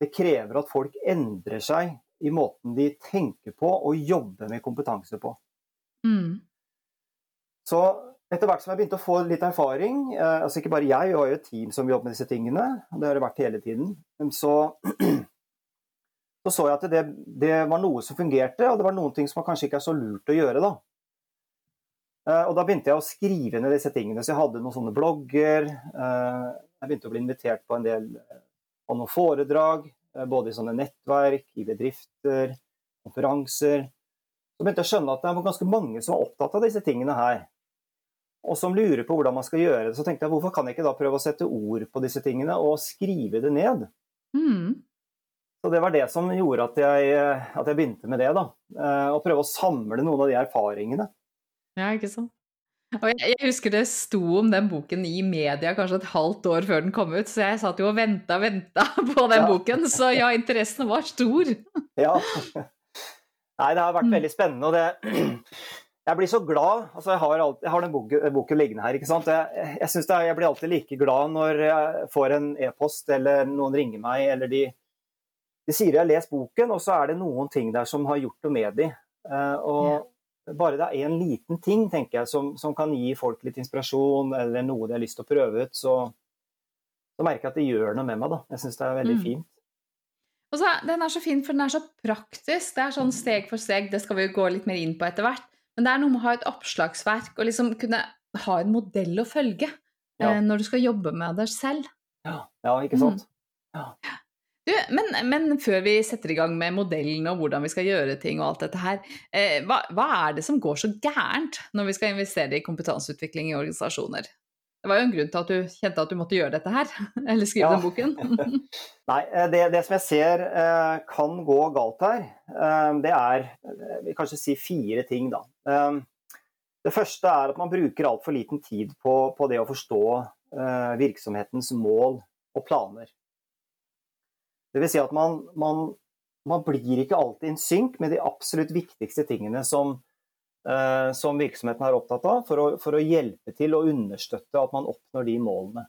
det 0.00 0.08
krever 0.14 0.62
at 0.62 0.70
folk 0.70 0.96
endrer 1.06 1.60
seg 1.62 1.92
i 2.22 2.30
måten 2.32 2.76
de 2.78 2.88
tenker 3.02 3.54
på 3.58 3.68
og 3.68 3.98
jobber 3.98 4.48
med 4.50 4.62
kompetanse 4.64 5.18
på. 5.22 5.34
Mm. 6.06 6.40
Så 7.68 7.82
etter 8.32 8.48
hvert 8.48 8.62
som 8.64 8.72
jeg 8.72 8.80
begynte 8.80 8.96
å 8.96 9.02
få 9.02 9.18
litt 9.28 9.42
erfaring, 9.44 10.14
eh, 10.16 10.44
altså 10.46 10.62
ikke 10.62 10.72
bare 10.72 10.88
jeg, 10.88 11.10
vi 11.10 11.18
har 11.18 11.28
jo 11.28 11.36
et 11.36 11.44
team 11.50 11.74
som 11.74 11.90
jobber 11.90 12.08
med 12.08 12.16
disse 12.16 12.28
tingene, 12.30 12.64
det 12.96 13.08
har 13.10 13.18
det 13.18 13.24
vært 13.26 13.42
hele 13.44 13.60
tiden, 13.62 13.92
så, 14.32 14.54
så 16.46 16.54
så 16.54 16.68
jeg 16.70 16.78
at 16.78 16.86
det, 16.90 17.02
det 17.44 17.58
var 17.70 17.82
noe 17.82 18.00
som 18.06 18.16
fungerte, 18.18 18.70
og 18.70 18.80
det 18.80 18.86
var 18.88 18.96
noen 18.96 19.12
ting 19.18 19.28
som 19.30 19.44
kanskje 19.44 19.68
ikke 19.68 19.82
er 19.82 19.84
så 19.84 19.94
lurt 19.96 20.32
å 20.32 20.38
gjøre, 20.38 20.64
da. 20.64 20.72
Eh, 22.28 22.44
Og 22.48 22.54
da 22.54 22.64
begynte 22.64 22.92
jeg 22.92 22.98
å 23.00 23.04
skrive 23.04 23.60
ned 23.60 23.72
disse 23.74 23.90
tingene. 23.94 24.22
Så 24.22 24.32
jeg 24.32 24.40
hadde 24.40 24.60
noen 24.62 24.74
sånne 24.74 24.94
blogger. 24.94 25.66
eh, 25.70 26.52
Jeg 26.82 26.88
begynte 26.88 27.08
å 27.08 27.12
bli 27.14 27.20
invitert 27.22 27.62
på 27.66 27.76
en 27.76 27.84
del 27.86 28.08
eh, 28.16 28.40
på 28.88 28.96
noen 28.98 29.08
foredrag, 29.10 29.86
både 30.28 30.50
i 30.50 30.52
sånne 30.52 30.74
nettverk, 30.76 31.46
i 31.56 31.64
bedrifter, 31.64 32.56
konferanser. 33.06 33.86
Så 34.58 34.64
begynte 34.66 34.82
jeg 34.82 34.88
å 34.88 34.90
skjønne 34.90 35.14
at 35.14 35.22
det 35.22 35.30
var 35.38 35.46
ganske 35.46 35.64
mange 35.70 36.02
som 36.02 36.12
var 36.16 36.26
opptatt 36.26 36.56
av 36.58 36.62
disse 36.66 36.82
tingene 36.84 37.14
her. 37.16 37.38
Og 38.44 38.58
som 38.58 38.74
lurer 38.74 39.04
på 39.06 39.14
hvordan 39.16 39.34
man 39.38 39.46
skal 39.46 39.62
gjøre 39.62 39.86
det. 39.88 39.96
Så 39.96 40.04
tenkte 40.04 40.26
jeg 40.26 40.32
hvorfor 40.34 40.52
kan 40.52 40.66
jeg 40.66 40.74
ikke 40.76 40.84
da 40.84 40.92
prøve 40.98 41.16
å 41.16 41.22
sette 41.22 41.46
ord 41.46 41.86
på 41.88 42.02
disse 42.04 42.20
tingene 42.20 42.58
og 42.58 42.76
skrive 42.82 43.40
det 43.40 43.52
ned? 43.54 43.86
Mm. 44.36 44.82
Så 45.62 45.70
det 45.72 45.80
var 45.80 45.94
det 45.94 46.04
som 46.10 46.28
gjorde 46.34 46.64
at 46.66 46.76
jeg, 46.82 47.16
at 47.54 47.66
jeg 47.70 47.78
begynte 47.78 48.10
med 48.10 48.18
det. 48.18 48.32
da. 48.34 48.48
Å 49.14 49.22
prøve 49.24 49.44
å 49.44 49.48
samle 49.48 50.02
noen 50.02 50.26
av 50.26 50.28
de 50.28 50.36
erfaringene. 50.42 51.06
Ja, 51.78 51.90
ikke 51.96 52.08
sant? 52.12 52.30
Og 53.00 53.06
jeg, 53.08 53.32
jeg 53.32 53.46
husker 53.48 53.72
det 53.72 53.86
sto 53.88 54.18
om 54.42 54.50
den 54.52 54.66
boken 54.68 55.04
i 55.08 55.22
media 55.24 55.70
kanskje 55.72 55.96
et 56.02 56.10
halvt 56.12 56.44
år 56.50 56.66
før 56.68 56.82
den 56.84 56.92
kom 56.92 57.14
ut, 57.16 57.30
så 57.30 57.40
jeg 57.46 57.60
satt 57.62 57.78
jo 57.80 57.86
og 57.88 57.96
venta 57.96 58.36
og 58.36 58.42
venta 58.44 58.84
på 59.14 59.24
den 59.32 59.38
Ja. 59.40 59.46
boken, 59.48 59.86
så 59.88 60.10
ja, 60.12 60.28
interessen 60.36 60.88
var 60.90 61.06
stor. 61.08 61.54
Ja. 62.02 62.18
Nei, 63.60 63.70
det 63.76 63.82
har 63.84 63.92
vært 63.96 64.08
Mm. 64.10 64.14
veldig 64.18 64.30
spennende. 64.32 64.66
og 64.68 64.72
det 64.76 64.84
Jeg 66.08 66.16
blir 66.18 66.26
så 66.26 66.40
glad. 66.44 66.88
altså 66.98 67.12
Jeg 67.12 67.20
har, 67.22 67.38
alltid, 67.38 67.62
jeg 67.62 67.70
har 67.70 67.80
den 67.84 67.92
boken, 67.92 68.32
boken 68.34 68.58
liggende 68.58 68.82
her. 68.82 68.94
ikke 68.98 69.06
sant? 69.06 69.26
Jeg, 69.30 69.76
jeg, 69.80 69.88
det 70.08 70.16
jeg 70.26 70.36
blir 70.36 70.46
alltid 70.48 70.68
like 70.72 70.96
glad 70.98 71.30
når 71.30 71.60
jeg 71.62 72.08
får 72.12 72.34
en 72.36 72.48
e-post 72.58 73.08
eller 73.14 73.44
noen 73.46 73.76
ringer 73.78 74.00
meg, 74.02 74.24
eller 74.34 74.50
de, 74.50 74.64
de 75.68 75.72
sier 75.76 75.92
jeg 75.94 76.00
har 76.02 76.08
lest 76.10 76.30
boken, 76.32 76.72
og 76.74 76.80
så 76.82 76.96
er 76.96 77.12
det 77.12 77.18
noen 77.20 77.48
ting 77.54 77.70
der 77.72 77.86
som 77.86 78.04
har 78.10 78.18
gjort 78.18 78.36
noe 78.42 78.52
med 78.56 78.74
de. 78.80 78.88
Eh, 79.30 79.54
og 79.62 80.08
bare 80.58 80.76
det 80.80 80.88
er 80.90 81.06
en 81.06 81.18
liten 81.20 81.60
ting 81.62 81.84
tenker 81.90 82.18
jeg, 82.20 82.28
som, 82.28 82.56
som 82.58 82.74
kan 82.74 82.90
gi 82.94 83.14
folk 83.14 83.42
litt 83.46 83.56
inspirasjon, 83.62 84.32
eller 84.34 84.62
noe 84.66 84.88
de 84.88 84.96
har 84.96 85.00
lyst 85.02 85.16
til 85.20 85.24
å 85.24 85.28
prøve 85.28 85.66
ut, 85.68 85.74
så, 85.76 85.94
så 87.16 87.22
merker 87.26 87.46
jeg 87.48 87.52
at 87.52 87.58
det 87.60 87.66
gjør 87.68 87.94
noe 87.94 88.04
med 88.08 88.18
meg. 88.18 88.30
da. 88.30 88.40
Jeg 88.50 88.58
syns 88.64 88.76
det 88.80 88.86
er 88.88 88.98
veldig 89.04 89.16
Mm. 89.18 89.22
fint. 89.22 89.46
Og 90.52 90.58
så, 90.60 90.68
Den 90.84 91.00
er 91.02 91.08
så 91.08 91.20
fin, 91.24 91.42
for 91.44 91.52
den 91.54 91.62
er 91.64 91.68
så 91.72 91.80
praktisk. 92.04 92.74
Det 92.74 92.82
er 92.84 92.90
sånn 92.92 93.12
steg 93.12 93.46
for 93.48 93.56
steg, 93.56 93.90
det 93.90 94.02
skal 94.02 94.16
vi 94.18 94.26
jo 94.26 94.34
gå 94.34 94.50
litt 94.52 94.66
mer 94.66 94.76
inn 94.76 94.98
på 94.98 95.06
etter 95.08 95.24
hvert. 95.24 95.46
Men 95.76 95.84
det 95.86 95.92
er 95.94 95.98
noe 96.02 96.10
med 96.12 96.20
å 96.20 96.24
ha 96.26 96.32
et 96.36 96.44
oppslagsverk 96.50 97.38
og 97.38 97.46
liksom 97.48 97.70
kunne 97.80 98.02
ha 98.44 98.58
en 98.60 98.72
modell 98.72 99.16
å 99.22 99.24
følge 99.24 99.70
Ja. 100.20 100.32
eh, 100.34 100.40
når 100.44 100.58
du 100.58 100.64
skal 100.64 100.80
jobbe 100.80 101.12
med 101.16 101.36
deg 101.36 101.48
selv. 101.48 101.86
Ja, 102.26 102.48
ja 102.64 102.74
ikke 102.84 102.98
sant? 102.98 103.24
Du, 104.62 104.72
men, 104.94 105.08
men 105.26 105.56
før 105.58 105.80
vi 105.82 105.96
setter 106.06 106.30
i 106.30 106.36
gang 106.38 106.52
med 106.58 106.76
modellen 106.76 107.26
og 107.32 107.40
hvordan 107.40 107.64
vi 107.64 107.70
skal 107.72 107.88
gjøre 107.88 108.14
ting 108.22 108.38
og 108.38 108.52
alt 108.52 108.60
dette 108.68 108.78
her, 108.78 109.00
eh, 109.34 109.56
hva, 109.66 109.80
hva 109.90 110.04
er 110.28 110.36
det 110.36 110.44
som 110.46 110.60
går 110.62 110.78
så 110.78 110.92
gærent 111.02 111.58
når 111.74 111.88
vi 111.88 111.94
skal 111.96 112.14
investere 112.14 112.60
i 112.60 112.62
kompetanseutvikling 112.62 113.50
i 113.50 113.56
organisasjoner? 113.58 114.28
Det 114.82 114.90
var 114.90 114.98
jo 114.98 115.06
en 115.06 115.12
grunn 115.14 115.28
til 115.30 115.38
at 115.40 115.50
du 115.50 115.74
kjente 115.80 116.02
at 116.02 116.10
du 116.10 116.18
måtte 116.18 116.34
gjøre 116.38 116.54
dette 116.54 116.70
her, 116.74 116.92
eller 117.30 117.46
skrive 117.50 117.68
Ja. 117.68 117.74
den 117.74 117.82
boken. 117.82 118.14
Nei, 119.10 119.20
eh, 119.30 119.48
det, 119.50 119.64
det 119.74 119.82
som 119.86 119.96
jeg 119.98 120.04
ser 120.06 120.44
eh, 120.46 120.94
kan 121.10 121.42
gå 121.46 121.58
galt 121.74 122.02
her, 122.06 122.22
eh, 122.54 122.90
det 123.02 123.12
er 123.18 123.44
vi 123.66 123.90
jeg 123.92 124.04
vil 124.08 124.16
kanskje 124.18 124.38
si 124.40 124.56
fire 124.58 125.04
ting, 125.10 125.30
da. 125.34 125.42
Eh, 125.70 126.00
det 126.82 126.94
første 126.94 127.30
er 127.30 127.50
at 127.52 127.58
man 127.58 127.70
bruker 127.70 128.08
altfor 128.08 128.34
liten 128.34 128.62
tid 128.62 128.94
på, 129.02 129.16
på 129.38 129.50
det 129.50 129.58
å 129.62 129.66
forstå 129.68 130.02
eh, 130.18 130.94
virksomhetens 131.02 131.70
mål 131.78 132.18
og 132.58 132.66
planer. 132.66 133.10
Det 134.72 134.80
vil 134.80 134.90
si 134.90 135.00
at 135.02 135.12
man, 135.14 135.42
man, 135.58 135.90
man 136.48 136.64
blir 136.66 137.04
ikke 137.04 137.18
alltid 137.18 137.52
in 137.52 137.60
synk 137.60 137.98
med 138.02 138.14
de 138.14 138.20
absolutt 138.22 138.72
viktigste 138.74 139.26
tingene 139.28 139.64
som, 139.68 139.98
eh, 140.68 141.10
som 141.16 141.40
virksomheten 141.40 141.86
er 141.86 141.96
opptatt 141.98 142.24
av, 142.28 142.44
for 142.48 142.62
å, 142.62 142.68
for 142.82 142.96
å 142.96 143.02
hjelpe 143.02 143.54
til 143.56 143.76
og 143.78 143.90
understøtte 143.92 144.62
at 144.62 144.72
man 144.74 144.88
oppnår 144.90 145.28
de 145.28 145.36
målene. 145.42 145.86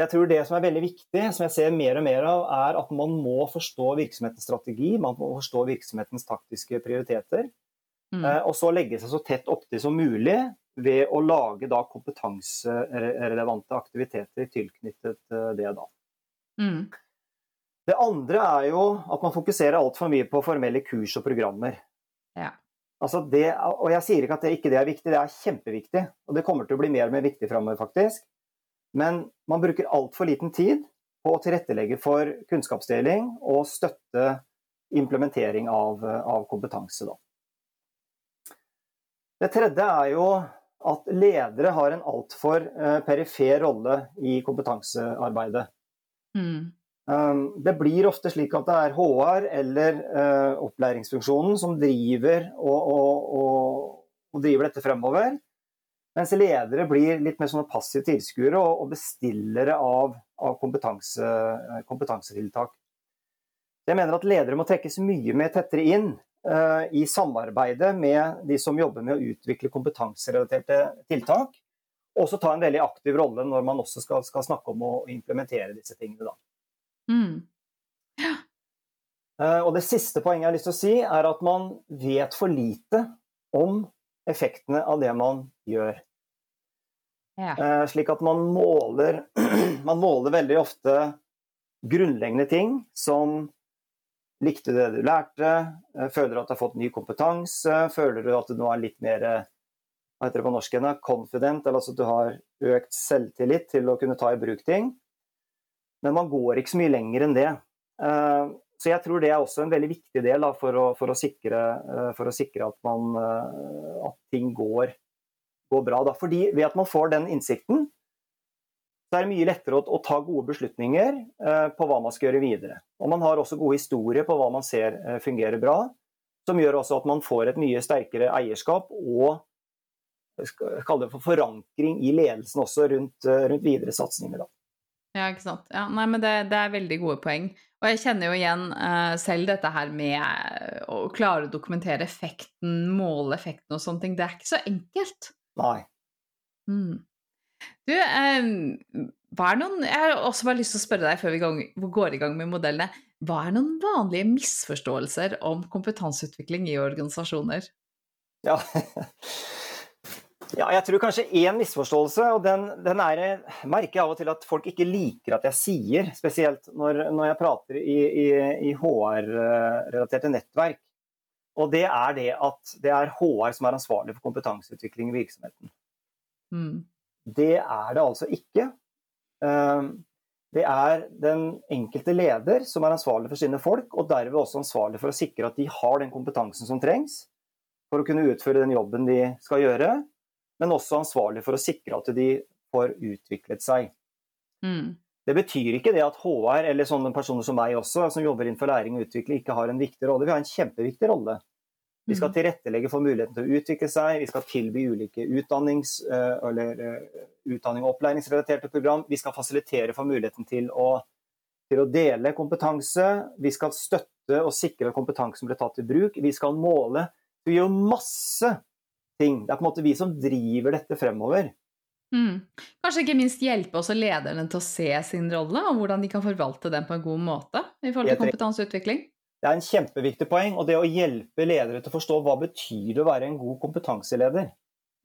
Jeg 0.00 0.08
tror 0.08 0.26
Det 0.26 0.40
som 0.48 0.56
er 0.56 0.64
veldig 0.64 0.82
viktig, 0.86 1.24
som 1.36 1.44
jeg 1.44 1.52
ser 1.52 1.74
mer 1.76 1.98
og 2.00 2.06
mer 2.06 2.24
av, 2.24 2.46
er 2.56 2.78
at 2.80 2.92
man 2.96 3.12
må 3.20 3.44
forstå 3.52 3.90
virksomhetens 3.98 4.46
strategi, 4.48 4.94
man 4.96 5.18
må 5.18 5.34
forstå 5.36 5.66
virksomhetens 5.68 6.24
taktiske 6.28 6.80
prioriteter. 6.84 7.50
Mm. 8.12 8.24
Eh, 8.24 8.40
Og 8.48 8.56
så 8.56 8.72
legge 8.72 9.00
seg 9.00 9.12
så 9.12 9.20
tett 9.24 9.48
opptil 9.52 9.80
som 9.80 9.96
mulig 9.96 10.38
ved 10.80 11.12
å 11.12 11.20
lage 11.20 11.68
da 11.68 11.82
kompetanserelevante 11.84 13.76
aktiviteter 13.76 14.48
tilknyttet 14.52 15.20
eh, 15.32 15.50
det. 15.60 15.74
da. 15.76 15.86
Mm. 16.60 16.88
Det 17.92 17.98
andre 18.00 18.40
er 18.40 18.66
jo 18.70 18.82
at 19.12 19.24
man 19.24 19.34
fokuserer 19.34 19.76
altfor 19.76 20.08
mye 20.08 20.24
på 20.30 20.40
formelle 20.44 20.80
kurs 20.86 21.12
og 21.20 21.26
programmer. 21.26 21.74
Ja. 22.38 22.54
Altså 23.02 23.20
det, 23.28 23.50
og 23.52 23.90
jeg 23.92 24.04
sier 24.06 24.24
ikke 24.24 24.38
at 24.38 24.46
det 24.46 24.52
ikke 24.56 24.70
det 24.72 24.78
er 24.80 24.88
viktig, 24.88 25.10
det 25.12 25.18
er 25.18 25.34
kjempeviktig. 25.34 26.02
Og 26.30 26.38
det 26.38 26.44
kommer 26.46 26.64
til 26.64 26.78
å 26.78 26.80
bli 26.80 26.88
mer 26.94 27.10
og 27.10 27.16
mer 27.16 27.26
viktig 27.26 27.50
framover, 27.50 27.76
faktisk. 27.76 28.24
Men 28.96 29.26
man 29.50 29.60
bruker 29.60 29.90
altfor 29.92 30.30
liten 30.30 30.54
tid 30.56 30.86
på 31.22 31.34
å 31.36 31.40
tilrettelegge 31.42 31.98
for 32.00 32.32
kunnskapsdeling 32.48 33.28
og 33.42 33.66
støtte 33.68 34.26
implementering 34.96 35.68
av, 35.68 36.00
av 36.04 36.48
kompetanse. 36.48 37.10
Da. 37.10 38.56
Det 39.42 39.52
tredje 39.52 39.86
er 40.00 40.12
jo 40.14 40.26
at 40.92 41.10
ledere 41.12 41.76
har 41.76 41.94
en 41.94 42.04
altfor 42.08 42.64
eh, 42.64 43.00
perifer 43.04 43.60
rolle 43.66 43.98
i 44.22 44.40
kompetansearbeidet. 44.46 45.66
Mm. 46.38 46.70
Um, 47.10 47.62
Det 47.64 47.72
blir 47.78 48.06
ofte 48.06 48.30
slik 48.30 48.52
at 48.54 48.68
det 48.68 48.74
er 48.78 48.92
HR 48.94 49.46
eller 49.50 49.96
eh, 50.06 50.60
opplæringsfunksjonen 50.62 51.56
som 51.58 51.74
driver, 51.80 52.52
og, 52.58 52.92
og, 52.92 53.32
og, 53.38 54.42
driver 54.42 54.68
dette 54.68 54.84
fremover. 54.84 55.34
Mens 56.14 56.34
ledere 56.36 56.86
blir 56.86 57.22
litt 57.24 57.40
mer 57.40 57.48
sånne 57.50 57.66
passive 57.72 58.04
tilskuere 58.06 58.60
og, 58.60 58.84
bestillere 58.92 59.78
av, 59.80 60.14
av 60.44 60.58
kompetanse, 60.60 61.26
eh, 61.26 61.82
kompetansetiltak. 61.88 62.76
Jeg 63.88 63.98
mener 63.98 64.14
at 64.14 64.28
ledere 64.28 64.58
må 64.58 64.66
trekkes 64.68 65.00
mye 65.02 65.34
mer 65.34 65.50
tettere 65.50 65.82
inn 65.82 66.12
uh, 66.46 66.84
i 66.94 67.02
samarbeidet 67.10 67.88
med 67.98 68.44
de 68.46 68.54
som 68.62 68.78
jobber 68.78 69.02
med 69.02 69.16
å 69.16 69.32
utvikle 69.32 69.72
kompetanserelaterte 69.74 70.78
tiltak. 71.10 71.56
Og 72.14 72.28
også 72.28 72.38
ta 72.38 72.52
en 72.54 72.62
veldig 72.62 72.78
aktiv 72.84 73.18
rolle 73.18 73.42
når 73.48 73.66
man 73.66 73.82
også 73.82 74.04
skal, 74.04 74.22
skal 74.22 74.46
snakke 74.46 74.70
om 74.70 74.84
å 74.86 74.92
implementere 75.10 75.72
disse 75.74 75.96
tingene. 75.98 76.30
Da. 76.30 76.36
Mm. 77.10 77.42
Ja. 78.22 78.36
Og 79.64 79.72
det 79.74 79.82
siste 79.82 80.20
poenget 80.22 80.44
jeg 80.44 80.48
har 80.50 80.54
lyst 80.54 80.66
til 80.68 80.74
å 80.74 80.78
si, 80.78 80.92
er 81.02 81.26
at 81.26 81.40
man 81.42 81.64
vet 81.88 82.36
for 82.36 82.52
lite 82.52 83.00
om 83.56 83.80
effektene 84.28 84.84
av 84.86 85.00
det 85.02 85.10
man 85.18 85.46
gjør. 85.66 85.96
Ja. 87.40 87.56
Eh, 87.56 87.86
Slik 87.86 88.10
at 88.12 88.20
man 88.20 88.44
måler, 88.52 89.24
man 89.88 89.98
måler 89.98 90.34
veldig 90.34 90.58
ofte 90.60 90.96
grunnleggende 91.82 92.46
ting 92.46 92.84
som 92.94 93.50
Likte 94.42 94.72
du 94.74 94.78
det 94.80 94.88
du 94.96 95.04
lærte? 95.06 95.50
Eh, 95.94 96.08
Føler 96.10 96.34
du 96.34 96.40
at 96.40 96.48
du 96.50 96.54
har 96.56 96.58
fått 96.58 96.78
ny 96.78 96.88
kompetanse? 96.90 97.76
Føler 97.94 98.24
du 98.26 98.32
at 98.34 98.48
du 98.50 98.56
nå 98.58 98.72
er 98.72 98.80
litt 98.82 98.96
mer 99.04 99.26
eh, 99.26 99.44
hva 100.18 100.28
heter 100.28 100.42
det 100.42 100.46
på 100.46 100.54
norsk 100.54 100.74
igjen, 100.74 100.88
confident, 101.02 101.66
eller 101.66 101.78
altså 101.78 101.94
at 101.94 101.98
du 101.98 102.02
har 102.06 102.32
økt 102.76 102.94
selvtillit 102.94 103.68
til 103.70 103.88
å 103.90 103.96
kunne 103.98 104.14
ta 104.18 104.32
i 104.34 104.38
bruk 104.38 104.64
ting? 104.66 104.92
Men 106.02 106.16
man 106.18 106.30
går 106.30 106.60
ikke 106.60 106.74
så 106.74 106.80
mye 106.80 106.92
lenger 106.92 107.26
enn 107.26 107.38
det. 107.38 107.48
Eh, 108.02 108.52
Så 108.82 108.90
jeg 108.90 109.02
tror 109.04 109.22
det 109.22 109.28
er 109.30 109.38
også 109.38 109.62
en 109.62 109.70
veldig 109.70 109.88
viktig 109.92 110.22
del 110.24 110.44
for, 110.58 110.74
å, 110.74 110.84
for, 110.98 111.12
å 111.12 111.14
sikre, 111.14 111.58
eh, 111.86 112.08
for 112.18 112.26
å 112.26 112.34
sikre 112.34 112.66
at, 112.66 112.74
man, 112.82 113.12
eh, 113.14 113.98
at 114.08 114.16
ting 114.34 114.48
går, 114.58 114.90
går 115.70 115.84
bra. 115.86 116.00
Fordi 116.18 116.48
ved 116.50 116.66
at 116.66 116.74
man 116.74 116.88
får 116.90 117.12
den 117.12 117.28
innsikten, 117.30 117.84
så 119.06 119.20
er 119.20 119.22
det 119.22 119.30
mye 119.30 119.46
lettere 119.46 119.78
å, 119.78 120.00
ta 120.02 120.18
gode 120.24 120.48
beslutninger 120.48 121.18
på 121.76 121.86
hva 121.86 121.98
man 122.00 122.14
skal 122.16 122.30
gjøre 122.30 122.40
videre. 122.40 122.78
Og 122.96 123.10
man 123.12 123.20
har 123.20 123.36
også 123.36 123.58
gode 123.60 123.76
historier 123.76 124.24
på 124.24 124.38
hva 124.40 124.46
man 124.50 124.64
ser 124.64 124.96
fungerer 125.20 125.60
bra, 125.60 125.74
som 126.48 126.56
gjør 126.56 126.78
også 126.78 126.96
at 126.96 127.08
man 127.10 127.20
får 127.20 127.50
et 127.52 127.60
mye 127.60 127.82
sterkere 127.84 128.30
eierskap 128.32 128.88
og 128.88 129.44
jeg 130.40 130.48
skal 130.48 130.80
kalle 130.88 131.04
det 131.04 131.12
for 131.12 131.26
forankring 131.28 132.00
i 132.00 132.14
ledelsen 132.16 132.64
også 132.64 132.88
rundt, 132.88 133.28
rundt 133.52 133.68
videre 133.68 133.92
satsinger. 133.92 134.46
Ja, 135.12 135.28
ikke 135.28 135.44
sant. 135.44 135.68
Ja, 135.72 135.86
nei, 135.92 136.06
men 136.08 136.22
det, 136.22 136.32
det 136.48 136.56
er 136.58 136.72
veldig 136.72 136.98
gode 137.02 137.18
poeng. 137.24 137.50
Og 137.82 137.88
jeg 137.90 138.00
kjenner 138.04 138.30
jo 138.30 138.36
igjen 138.38 138.68
uh, 138.72 139.14
selv 139.20 139.50
dette 139.50 139.70
her 139.74 139.90
med 139.92 140.14
eh, 140.16 140.82
å 140.86 141.08
klare 141.12 141.48
å 141.48 141.52
dokumentere 141.52 142.06
effekten, 142.06 142.86
måle 142.94 143.34
effekten 143.36 143.76
og 143.76 143.82
sånne 143.82 144.04
ting. 144.04 144.14
Det 144.16 144.24
er 144.24 144.36
ikke 144.36 144.52
så 144.52 144.60
enkelt. 144.70 145.32
Nei. 145.60 145.78
Mm. 146.70 146.92
Du, 147.90 147.94
uh, 147.98 149.08
hva 149.36 149.48
er 149.50 149.58
noen 149.58 149.82
Jeg 149.84 149.98
har 149.98 150.14
også 150.28 150.46
bare 150.46 150.60
lyst 150.60 150.76
til 150.76 150.80
å 150.80 150.84
spørre 150.84 151.08
deg 151.08 151.20
før 151.20 151.34
vi 151.34 151.40
gang, 151.42 151.58
går 151.98 152.16
i 152.16 152.22
gang 152.22 152.38
med 152.38 152.52
modellene. 152.52 152.88
Hva 153.22 153.44
er 153.46 153.56
noen 153.56 153.76
vanlige 153.82 154.30
misforståelser 154.30 155.40
om 155.46 155.66
kompetanseutvikling 155.70 156.70
i 156.70 156.78
organisasjoner? 156.82 157.68
Ja. 158.46 158.56
ja, 160.58 160.68
jeg 160.76 160.84
tror 160.86 161.02
kanskje 161.02 161.24
én 161.42 161.56
misforståelse, 161.58 162.26
og 162.36 162.42
den, 162.44 162.66
den 162.84 163.02
er, 163.04 163.22
merker 163.68 163.98
jeg 163.98 164.04
av 164.04 164.12
og 164.14 164.20
til 164.20 164.30
at 164.32 164.46
folk 164.48 164.68
ikke 164.70 164.86
liker 164.88 165.36
at 165.36 165.48
jeg 165.48 165.58
sier, 165.58 166.12
spesielt 166.16 166.70
når, 166.76 167.04
når 167.14 167.30
jeg 167.30 167.38
prater 167.40 167.80
i, 167.80 167.98
i, 168.24 168.26
i 168.68 168.74
HR-relaterte 168.78 170.32
nettverk. 170.32 170.80
Og 171.60 171.72
det 171.72 171.84
er 171.84 172.14
det 172.16 172.30
at 172.32 172.76
det 172.84 172.92
er 172.92 173.12
HR 173.18 173.52
som 173.56 173.68
er 173.68 173.76
ansvarlig 173.76 174.14
for 174.16 174.28
kompetanseutvikling 174.30 175.10
i 175.12 175.18
virksomheten. 175.18 175.72
Mm. 176.52 176.78
Det 177.28 177.54
er 177.60 177.92
det 177.92 178.02
altså 178.02 178.28
ikke. 178.32 178.70
Um, 179.44 179.92
Det 180.52 180.64
er 180.68 181.06
den 181.08 181.62
enkelte 181.72 182.12
leder 182.12 182.64
som 182.68 182.84
er 182.84 182.92
ansvarlig 182.92 183.30
for 183.32 183.40
sine 183.40 183.56
folk, 183.62 183.94
og 183.96 184.08
derved 184.10 184.36
også 184.36 184.60
ansvarlig 184.60 184.98
for 185.00 185.08
å 185.08 185.16
sikre 185.16 185.48
at 185.48 185.56
de 185.56 185.64
har 185.64 186.02
den 186.02 186.10
kompetansen 186.12 186.68
som 186.68 186.80
trengs 186.80 187.22
for 187.88 188.02
å 188.02 188.04
kunne 188.04 188.26
utføre 188.28 188.60
den 188.60 188.74
jobben 188.74 189.08
de 189.08 189.20
skal 189.40 189.62
gjøre, 189.64 189.94
men 190.62 190.74
også 190.74 191.00
ansvarlig 191.02 191.42
for 191.42 191.58
å 191.58 191.60
sikre 191.60 191.98
at 191.98 192.10
de 192.14 192.28
får 192.70 192.94
utviklet 193.02 193.64
seg. 193.64 193.90
Mm. 194.62 194.94
Det 195.26 195.34
betyr 195.34 195.76
ikke 195.78 195.92
det 195.94 196.02
at 196.02 196.18
HR 196.22 196.68
eller 196.70 196.86
sånne 196.86 197.10
personer 197.14 197.46
som 197.46 197.58
meg 197.58 197.74
også, 197.78 198.08
som 198.14 198.22
jobber 198.24 198.46
innenfor 198.46 198.70
læring 198.70 198.96
og 198.98 199.08
utvikling, 199.08 199.42
ikke 199.42 199.56
har 199.58 199.70
en 199.70 199.82
viktig 199.82 200.06
rolle. 200.06 200.26
Vi 200.26 200.34
har 200.34 200.42
en 200.42 200.48
kjempeviktig 200.48 201.10
rolle. 201.10 201.36
Vi 202.10 202.16
skal 202.18 202.32
tilrettelegge 202.34 202.90
for 202.90 203.02
muligheten 203.04 203.36
til 203.36 203.46
å 203.46 203.58
utvikle 203.60 203.88
seg, 203.90 204.16
vi 204.24 204.26
skal 204.26 204.42
tilby 204.46 204.88
ulike 204.90 205.22
utdannings- 205.22 206.00
eh, 206.10 206.48
eller 206.48 206.80
eh, 206.82 207.26
utdanning- 207.54 207.84
og 207.86 207.94
opplæringsrelaterte 207.94 208.70
program. 208.72 209.04
Vi 209.08 209.18
skal 209.20 209.34
fasilitere 209.36 209.94
for 209.94 210.04
muligheten 210.04 210.46
til 210.48 210.70
å, 210.70 210.96
til 211.70 211.84
å 211.84 211.86
dele 211.86 212.34
kompetanse. 212.34 213.06
Vi 213.38 213.54
skal 213.54 213.70
støtte 213.70 214.42
og 214.42 214.50
sikre 214.54 214.90
at 214.90 214.98
kompetansen 214.98 215.46
blir 215.46 215.60
tatt 215.60 215.78
i 215.78 215.86
bruk. 215.86 216.18
Vi 216.18 216.34
skal 216.34 216.58
måle. 216.58 217.06
Vi 217.46 217.54
gjør 217.60 217.70
masse 217.70 218.50
ting. 219.22 219.42
Det 219.46 219.54
er 219.54 219.60
på 219.60 219.64
en 219.64 219.70
måte 219.70 219.84
vi 219.86 219.94
som 219.98 220.12
driver 220.20 220.76
dette 220.76 220.98
fremover. 220.98 221.52
Mm. 222.12 222.42
Kanskje 222.84 223.06
ikke 223.06 223.16
minst 223.16 223.40
hjelpe 223.42 223.80
også 223.80 223.96
lederne 223.96 224.44
til 224.52 224.60
å 224.60 224.64
se 224.64 224.90
sin 225.08 225.30
rolle, 225.32 225.62
og 225.70 225.78
hvordan 225.80 226.02
de 226.04 226.10
kan 226.12 226.24
forvalte 226.24 226.70
den 226.72 226.84
på 226.88 226.98
en 226.98 227.04
god 227.06 227.24
måte 227.24 227.64
i 227.80 227.92
forhold 227.92 228.12
til 228.12 228.20
kompetanseutvikling. 228.20 229.06
Det 229.42 229.48
er 229.48 229.58
en 229.58 229.64
kjempeviktig 229.64 230.28
poeng, 230.30 230.58
og 230.60 230.68
det 230.68 230.76
å 230.78 230.86
hjelpe 230.86 231.46
ledere 231.48 231.80
til 231.80 231.90
å 231.90 231.96
forstå 231.96 232.18
hva 232.22 232.36
betyr 232.44 232.92
det 232.92 233.02
å 233.02 233.08
være 233.08 233.26
en 233.26 233.38
god 233.40 233.56
kompetanseleder. 233.64 234.52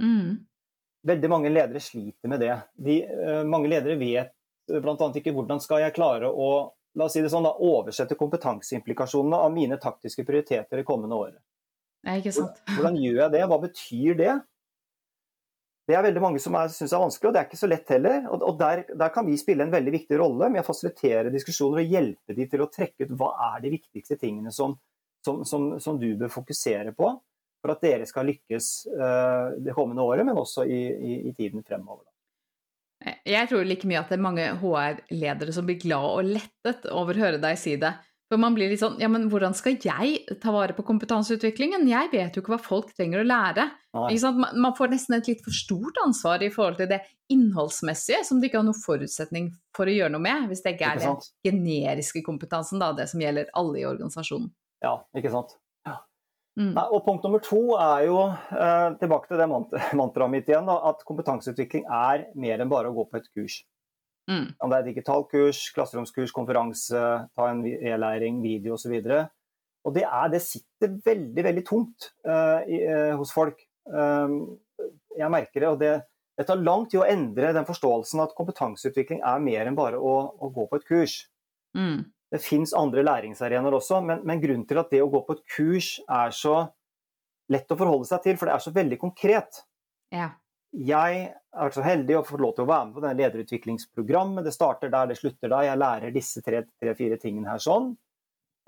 Mm. 0.04 0.36
Veldig 1.08 1.32
mange 1.32 1.50
ledere 1.54 1.82
sliter 1.82 2.30
med 2.30 2.44
det. 2.44 2.54
De, 2.76 3.00
uh, 3.08 3.44
mange 3.50 3.72
ledere 3.72 3.98
vet 3.98 4.34
bl.a. 4.68 5.10
ikke 5.16 5.34
hvordan 5.34 5.62
skal 5.64 5.86
jeg 5.86 5.96
klare 5.96 6.30
å 6.30 6.50
la 6.98 7.06
oss 7.06 7.16
si 7.16 7.22
det 7.22 7.32
sånn, 7.32 7.46
da, 7.46 7.54
oversette 7.64 8.18
kompetanseimplikasjonene 8.20 9.40
av 9.46 9.52
mine 9.54 9.78
taktiske 9.82 10.26
prioriteter 10.26 10.82
det 10.82 10.86
kommende 10.88 11.18
året. 11.18 11.42
Ikke 12.08 12.34
sant. 12.36 12.62
Hvordan 12.72 13.00
gjør 13.02 13.20
jeg 13.26 13.34
det? 13.34 13.44
Hva 13.52 13.60
betyr 13.64 14.20
det? 14.20 14.36
Det 15.88 15.96
er 15.96 16.04
veldig 16.04 16.22
mange 16.24 16.40
som 16.44 16.56
syns 16.72 16.92
er 16.92 17.00
vanskelig, 17.00 17.30
og 17.30 17.36
det 17.36 17.40
er 17.40 17.48
ikke 17.48 17.60
så 17.62 17.70
lett 17.72 17.92
heller. 17.94 18.26
Og, 18.28 18.42
og 18.50 18.58
der, 18.60 18.84
der, 18.92 19.12
kan 19.16 19.28
vi 19.28 19.38
spille 19.40 19.64
en 19.64 19.72
veldig 19.72 19.94
viktig 19.94 20.20
rolle 20.20 20.50
med 20.52 20.60
å 20.62 20.68
fasilitere 20.68 21.32
diskusjoner 21.32 21.84
og 21.84 21.96
hjelpe 21.96 22.36
de 22.36 22.48
til 22.52 22.64
å 22.64 22.70
trekke 22.72 23.08
ut 23.08 23.16
hva 23.20 23.32
er 23.54 23.64
de 23.64 23.72
viktigste 23.78 24.20
tingene 24.20 24.52
som, 24.52 24.76
som, 25.24 25.46
som, 25.48 25.70
som 25.84 26.00
du 26.02 26.10
bør 26.20 26.34
fokusere 26.34 26.92
på 26.98 27.14
for 27.64 27.74
at 27.74 27.82
dere 27.82 28.06
skal 28.06 28.28
lykkes 28.30 28.68
uh, 28.94 29.56
det 29.64 29.74
kommende 29.76 30.04
året, 30.06 30.28
men 30.28 30.38
også 30.38 30.68
i, 30.68 30.82
i, 30.92 31.16
i 31.32 31.34
tiden 31.36 31.64
fremover. 31.66 32.06
Jeg 33.28 33.48
tror 33.50 33.66
like 33.68 33.88
mye 33.88 34.02
at 34.02 34.12
det 34.12 34.18
er 34.18 34.26
mange 34.26 34.46
HR-ledere 34.60 35.54
som 35.54 35.66
blir 35.68 35.80
glad 35.82 36.06
og 36.10 36.30
lettet 36.36 36.88
over 36.92 37.16
å 37.16 37.26
høre 37.28 37.42
deg 37.42 37.60
si 37.62 37.76
det. 37.80 37.94
For 38.28 38.40
man 38.42 38.58
blir 38.58 38.68
litt 38.72 38.82
sånn 38.82 38.98
Ja, 39.00 39.08
men 39.12 39.30
hvordan 39.32 39.54
skal 39.56 39.78
jeg 39.80 40.38
ta 40.44 40.52
vare 40.52 40.76
på 40.76 40.84
kompetanseutviklingen? 40.88 41.86
Jeg 41.88 42.10
vet 42.12 42.36
jo 42.36 42.44
ikke 42.44 42.58
hva 42.58 42.62
folk 42.64 42.90
trenger 42.98 43.24
å 43.24 43.28
lære. 43.28 43.70
Man 43.96 44.76
får 44.78 44.92
nesten 44.92 45.16
et 45.18 45.30
litt 45.32 45.46
for 45.46 45.56
stort 45.56 46.02
ansvar 46.04 46.44
i 46.44 46.52
forhold 46.54 46.82
til 46.82 46.90
det 46.92 47.00
innholdsmessige, 47.32 48.24
som 48.28 48.42
det 48.42 48.50
ikke 48.50 48.60
har 48.60 48.68
noen 48.68 48.82
forutsetning 48.82 49.54
for 49.76 49.88
å 49.88 49.96
gjøre 49.96 50.14
noe 50.16 50.24
med, 50.24 50.50
hvis 50.52 50.64
det 50.66 50.76
ikke 50.76 50.92
er 50.92 51.02
den 51.04 51.24
generiske 51.48 52.24
kompetansen, 52.26 52.84
da, 52.84 52.94
det 52.96 53.08
som 53.12 53.24
gjelder 53.24 53.50
alle 53.58 53.82
i 53.82 53.88
organisasjonen. 53.88 54.52
Ja, 54.84 55.00
ikke 55.18 55.32
sant. 55.34 55.58
Mm. 56.58 56.72
Nei, 56.74 56.84
og 56.90 57.04
punkt 57.06 57.26
nummer 57.26 57.42
to 57.46 57.60
er 57.78 58.08
jo, 58.08 58.22
eh, 58.34 58.88
tilbake 58.98 59.30
til 59.30 59.38
det 59.38 59.46
mant 59.52 59.74
mantraet 60.00 60.34
mitt 60.34 60.48
igjen, 60.50 60.66
da, 60.66 60.80
at 60.90 61.04
kompetanseutvikling 61.06 61.86
er 61.86 62.24
mer 62.34 62.64
enn 62.64 62.72
bare 62.72 62.90
å 62.90 62.96
gå 62.98 63.06
på 63.12 63.20
et 63.20 63.28
kurs. 63.30 63.60
Mm. 64.28 64.52
Om 64.60 64.72
det 64.72 64.78
er 64.78 64.88
digital 64.90 65.24
kurs, 65.32 65.62
klasseromskurs, 65.76 66.34
konferanse, 66.36 67.04
ta 67.32 67.50
en 67.52 67.64
e-læring, 67.66 68.42
video 68.44 68.76
osv. 68.76 68.98
Og 69.88 69.96
det, 69.96 70.04
er, 70.04 70.28
det 70.34 70.44
sitter 70.44 70.98
veldig, 71.06 71.44
veldig 71.46 71.64
tungt 71.68 72.10
uh, 72.28 72.60
i, 72.68 72.82
uh, 72.84 73.16
hos 73.20 73.32
folk. 73.36 73.62
Um, 73.88 74.58
jeg 75.16 75.32
merker 75.32 75.64
det, 75.64 75.70
og 75.70 75.80
det, 75.80 75.94
det, 76.38 76.46
tar 76.50 76.60
lang 76.60 76.84
tid 76.92 77.02
å 77.02 77.08
endre 77.08 77.54
den 77.56 77.68
forståelsen 77.68 78.22
at 78.26 78.36
kompetanseutvikling 78.38 79.24
er 79.26 79.44
mer 79.44 79.70
enn 79.70 79.80
bare 79.80 80.00
å, 80.00 80.18
å 80.36 80.52
gå 80.54 80.68
på 80.68 80.82
et 80.82 80.88
kurs. 80.90 81.16
Mm. 81.78 82.04
Det 82.34 82.44
fins 82.44 82.74
andre 82.76 83.06
læringsarenaer 83.08 83.78
også, 83.78 84.02
men, 84.04 84.26
men, 84.28 84.42
grunnen 84.44 84.68
til 84.68 84.82
at 84.82 84.92
det 84.92 85.00
å 85.04 85.12
gå 85.12 85.24
på 85.24 85.38
et 85.38 85.46
kurs 85.56 85.94
er 86.04 86.36
så 86.36 86.58
lett 87.54 87.72
å 87.72 87.80
forholde 87.80 88.10
seg 88.10 88.26
til, 88.26 88.36
for 88.36 88.50
det 88.50 88.58
er 88.58 88.66
så 88.66 88.76
veldig 88.76 89.00
konkret. 89.00 89.62
Ja. 90.12 90.34
Jeg 90.78 91.22
har 91.58 91.68
vært 91.68 91.78
så 91.78 91.86
heldig 91.86 92.20
å 92.20 92.26
få 92.28 92.40
lov 92.42 92.54
til 92.58 92.66
å 92.66 92.70
være 92.70 92.88
med 92.88 92.96
på 92.98 93.04
denne 93.04 93.20
lederutviklingsprogrammet. 93.22 94.46
Det 94.46 94.54
starter 94.54 94.92
der, 94.94 95.10
det 95.10 95.18
slutter 95.20 95.50
der. 95.50 95.66
Jeg 95.70 95.82
lærer 95.82 96.14
disse 96.14 96.44
tre-fire 96.46 96.96
tre, 96.96 97.20
tingene 97.22 97.50
her 97.50 97.64
sånn. 97.64 97.92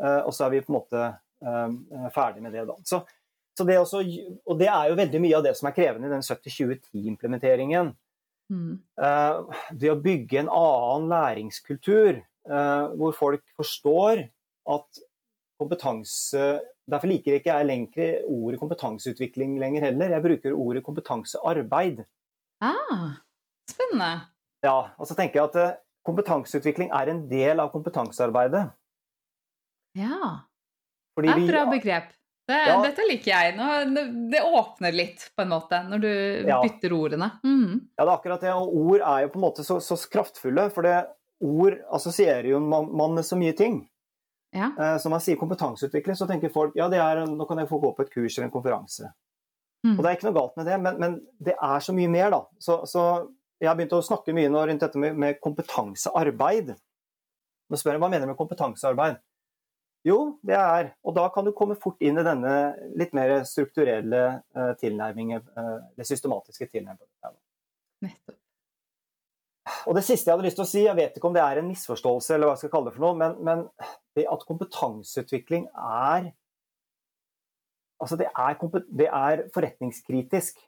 Uh, 0.02 0.22
og 0.24 0.34
så 0.34 0.48
er 0.48 0.54
vi 0.56 0.62
på 0.64 0.72
en 0.72 0.78
måte 0.80 1.06
uh, 1.46 2.10
ferdig 2.16 2.42
med 2.46 2.56
det, 2.56 2.64
da. 2.70 2.78
Så, 2.88 3.02
så 3.58 3.66
det 3.68 3.78
også, 3.82 4.02
og 4.48 4.62
det 4.62 4.70
er 4.72 4.90
jo 4.90 5.00
veldig 5.02 5.22
mye 5.22 5.38
av 5.38 5.46
det 5.46 5.54
som 5.60 5.70
er 5.70 5.76
krevende 5.76 6.10
i 6.10 6.14
den 6.14 6.26
70-20-10-implementeringen. 6.26 7.92
Mm. 8.50 8.74
Uh, 8.98 9.62
det 9.78 9.92
å 9.94 10.00
bygge 10.02 10.42
en 10.42 10.54
annen 10.56 11.12
læringskultur 11.12 12.24
Eh, 12.50 12.86
hvor 12.98 13.14
folk 13.14 13.44
forstår 13.60 14.24
at 14.74 15.02
kompetanse 15.60 16.60
Derfor 16.90 17.12
liker 17.12 17.36
ikke 17.38 17.54
jeg 17.54 17.68
lenger 17.70 18.24
ordet 18.34 18.58
kompetanseutvikling 18.58 19.60
lenger 19.62 19.84
heller. 19.86 20.16
Jeg 20.16 20.24
bruker 20.24 20.56
ordet 20.58 20.82
kompetansearbeid. 20.82 22.00
Ah, 22.66 23.20
spennende. 23.70 24.08
Ja, 24.66 24.90
og 24.98 25.06
så 25.06 25.14
tenker 25.14 25.38
jeg 25.38 25.52
at 25.52 25.58
eh, 25.62 25.76
kompetanseutvikling 26.08 26.90
er 26.96 27.12
en 27.12 27.28
del 27.30 27.62
av 27.62 27.70
kompetansearbeidet. 27.76 28.64
Ja. 30.00 30.32
Fordi 31.14 31.30
det 31.30 31.36
er 31.36 31.44
et 31.44 31.52
bra 31.52 31.62
begrep. 31.70 32.10
Det, 32.50 32.58
ja. 32.66 32.80
Dette 32.82 33.06
liker 33.06 33.30
jeg. 33.30 33.54
Nå, 33.60 34.06
det 34.32 34.42
åpner 34.42 34.96
litt, 34.96 35.28
på 35.38 35.46
en 35.46 35.52
måte, 35.52 35.84
når 35.86 36.02
du 36.02 36.12
ja. 36.50 36.58
bytter 36.64 36.96
ordene. 36.98 37.30
Mm. 37.46 37.76
Ja, 37.94 38.02
det 38.02 38.08
er 38.08 38.16
akkurat 38.16 38.46
det. 38.46 38.56
Og 38.58 38.74
ord 38.74 39.04
er 39.04 39.28
jo 39.28 39.32
på 39.36 39.38
en 39.38 39.46
måte 39.46 39.66
så, 39.68 39.78
så 39.86 40.00
kraftfulle. 40.10 40.66
For 40.74 40.88
det, 40.88 40.96
ord 41.46 41.78
assosierer 41.94 42.50
jo 42.50 42.62
man, 42.64 42.90
med 43.14 43.28
så 43.28 43.38
mye 43.38 43.54
ting. 43.58 43.84
Ja. 44.56 44.72
Eh, 44.80 44.98
så 44.98 45.10
man 45.10 45.22
sier 45.22 45.38
kompetanseutvikling, 45.38 46.18
så 46.18 46.28
tenker 46.30 46.54
folk 46.54 46.78
ja, 46.78 46.90
det 46.90 47.02
er, 47.04 47.24
nå 47.30 47.46
kan 47.50 47.62
jeg 47.62 47.70
få 47.70 47.80
gå 47.82 47.92
på 47.96 48.06
et 48.06 48.14
kurs 48.14 48.38
eller 48.38 48.50
en 48.50 48.54
konferanse. 48.54 49.12
Mm. 49.86 49.96
Og 49.96 50.04
Det 50.04 50.10
er 50.10 50.18
ikke 50.18 50.28
noe 50.28 50.40
galt 50.40 50.58
med 50.60 50.68
det, 50.68 50.78
men, 50.84 51.00
men 51.00 51.18
det 51.40 51.56
er 51.56 51.84
så 51.84 51.96
mye 51.96 52.12
mer. 52.12 52.34
da. 52.34 52.42
Så, 52.60 52.82
så 52.90 53.04
Jeg 53.60 53.68
har 53.68 53.76
begynt 53.76 53.96
å 53.98 54.04
snakke 54.04 54.36
mye 54.36 54.52
nå 54.52 54.62
rundt 54.68 54.84
dette 54.86 55.00
med, 55.00 55.18
med 55.20 55.40
kompetansearbeid. 55.44 56.74
Nå 57.70 57.80
spør 57.80 57.98
jeg 57.98 58.04
hva 58.04 58.10
mener 58.12 58.26
du 58.26 58.32
med 58.32 58.40
kompetansearbeid? 58.40 59.20
Jo, 60.08 60.40
det 60.48 60.56
er 60.56 60.94
Og 61.04 61.12
da 61.18 61.26
kan 61.34 61.44
du 61.44 61.52
komme 61.52 61.76
fort 61.76 62.00
inn 62.00 62.18
i 62.18 62.24
denne 62.24 62.54
litt 62.96 63.12
mer 63.14 63.42
strukturelle 63.44 64.22
uh, 64.56 64.72
tilnærmingen, 64.80 65.44
uh, 65.60 65.76
det 66.00 66.08
systematiske 66.08 66.70
tilnærmingen. 66.72 67.36
Nettopp. 68.08 68.39
Og 69.88 69.96
det 69.96 70.04
siste 70.08 70.30
jeg 70.30 70.36
hadde 70.36 70.48
lyst 70.48 70.60
til 70.60 70.66
å 70.66 70.70
si, 70.70 70.84
jeg 70.86 70.98
vet 70.98 71.16
ikke 71.16 71.30
om 71.30 71.36
det 71.36 71.44
er 71.44 71.62
en 71.62 71.70
misforståelse, 71.70 72.36
eller 72.36 72.50
hva 72.50 72.56
jeg 72.56 72.64
skal 72.66 72.74
kalle 72.74 72.90
det 72.90 72.98
for 72.98 73.06
noe, 73.06 73.18
men, 73.20 73.38
men 73.46 73.66
det 74.18 74.28
at 74.32 74.46
kompetanseutvikling 74.50 75.70
er 75.76 76.34
Altså, 78.00 78.16
det 78.16 78.30
er, 78.32 78.54
det 78.96 79.10
er, 79.12 79.42
forretningskritisk. 79.52 80.62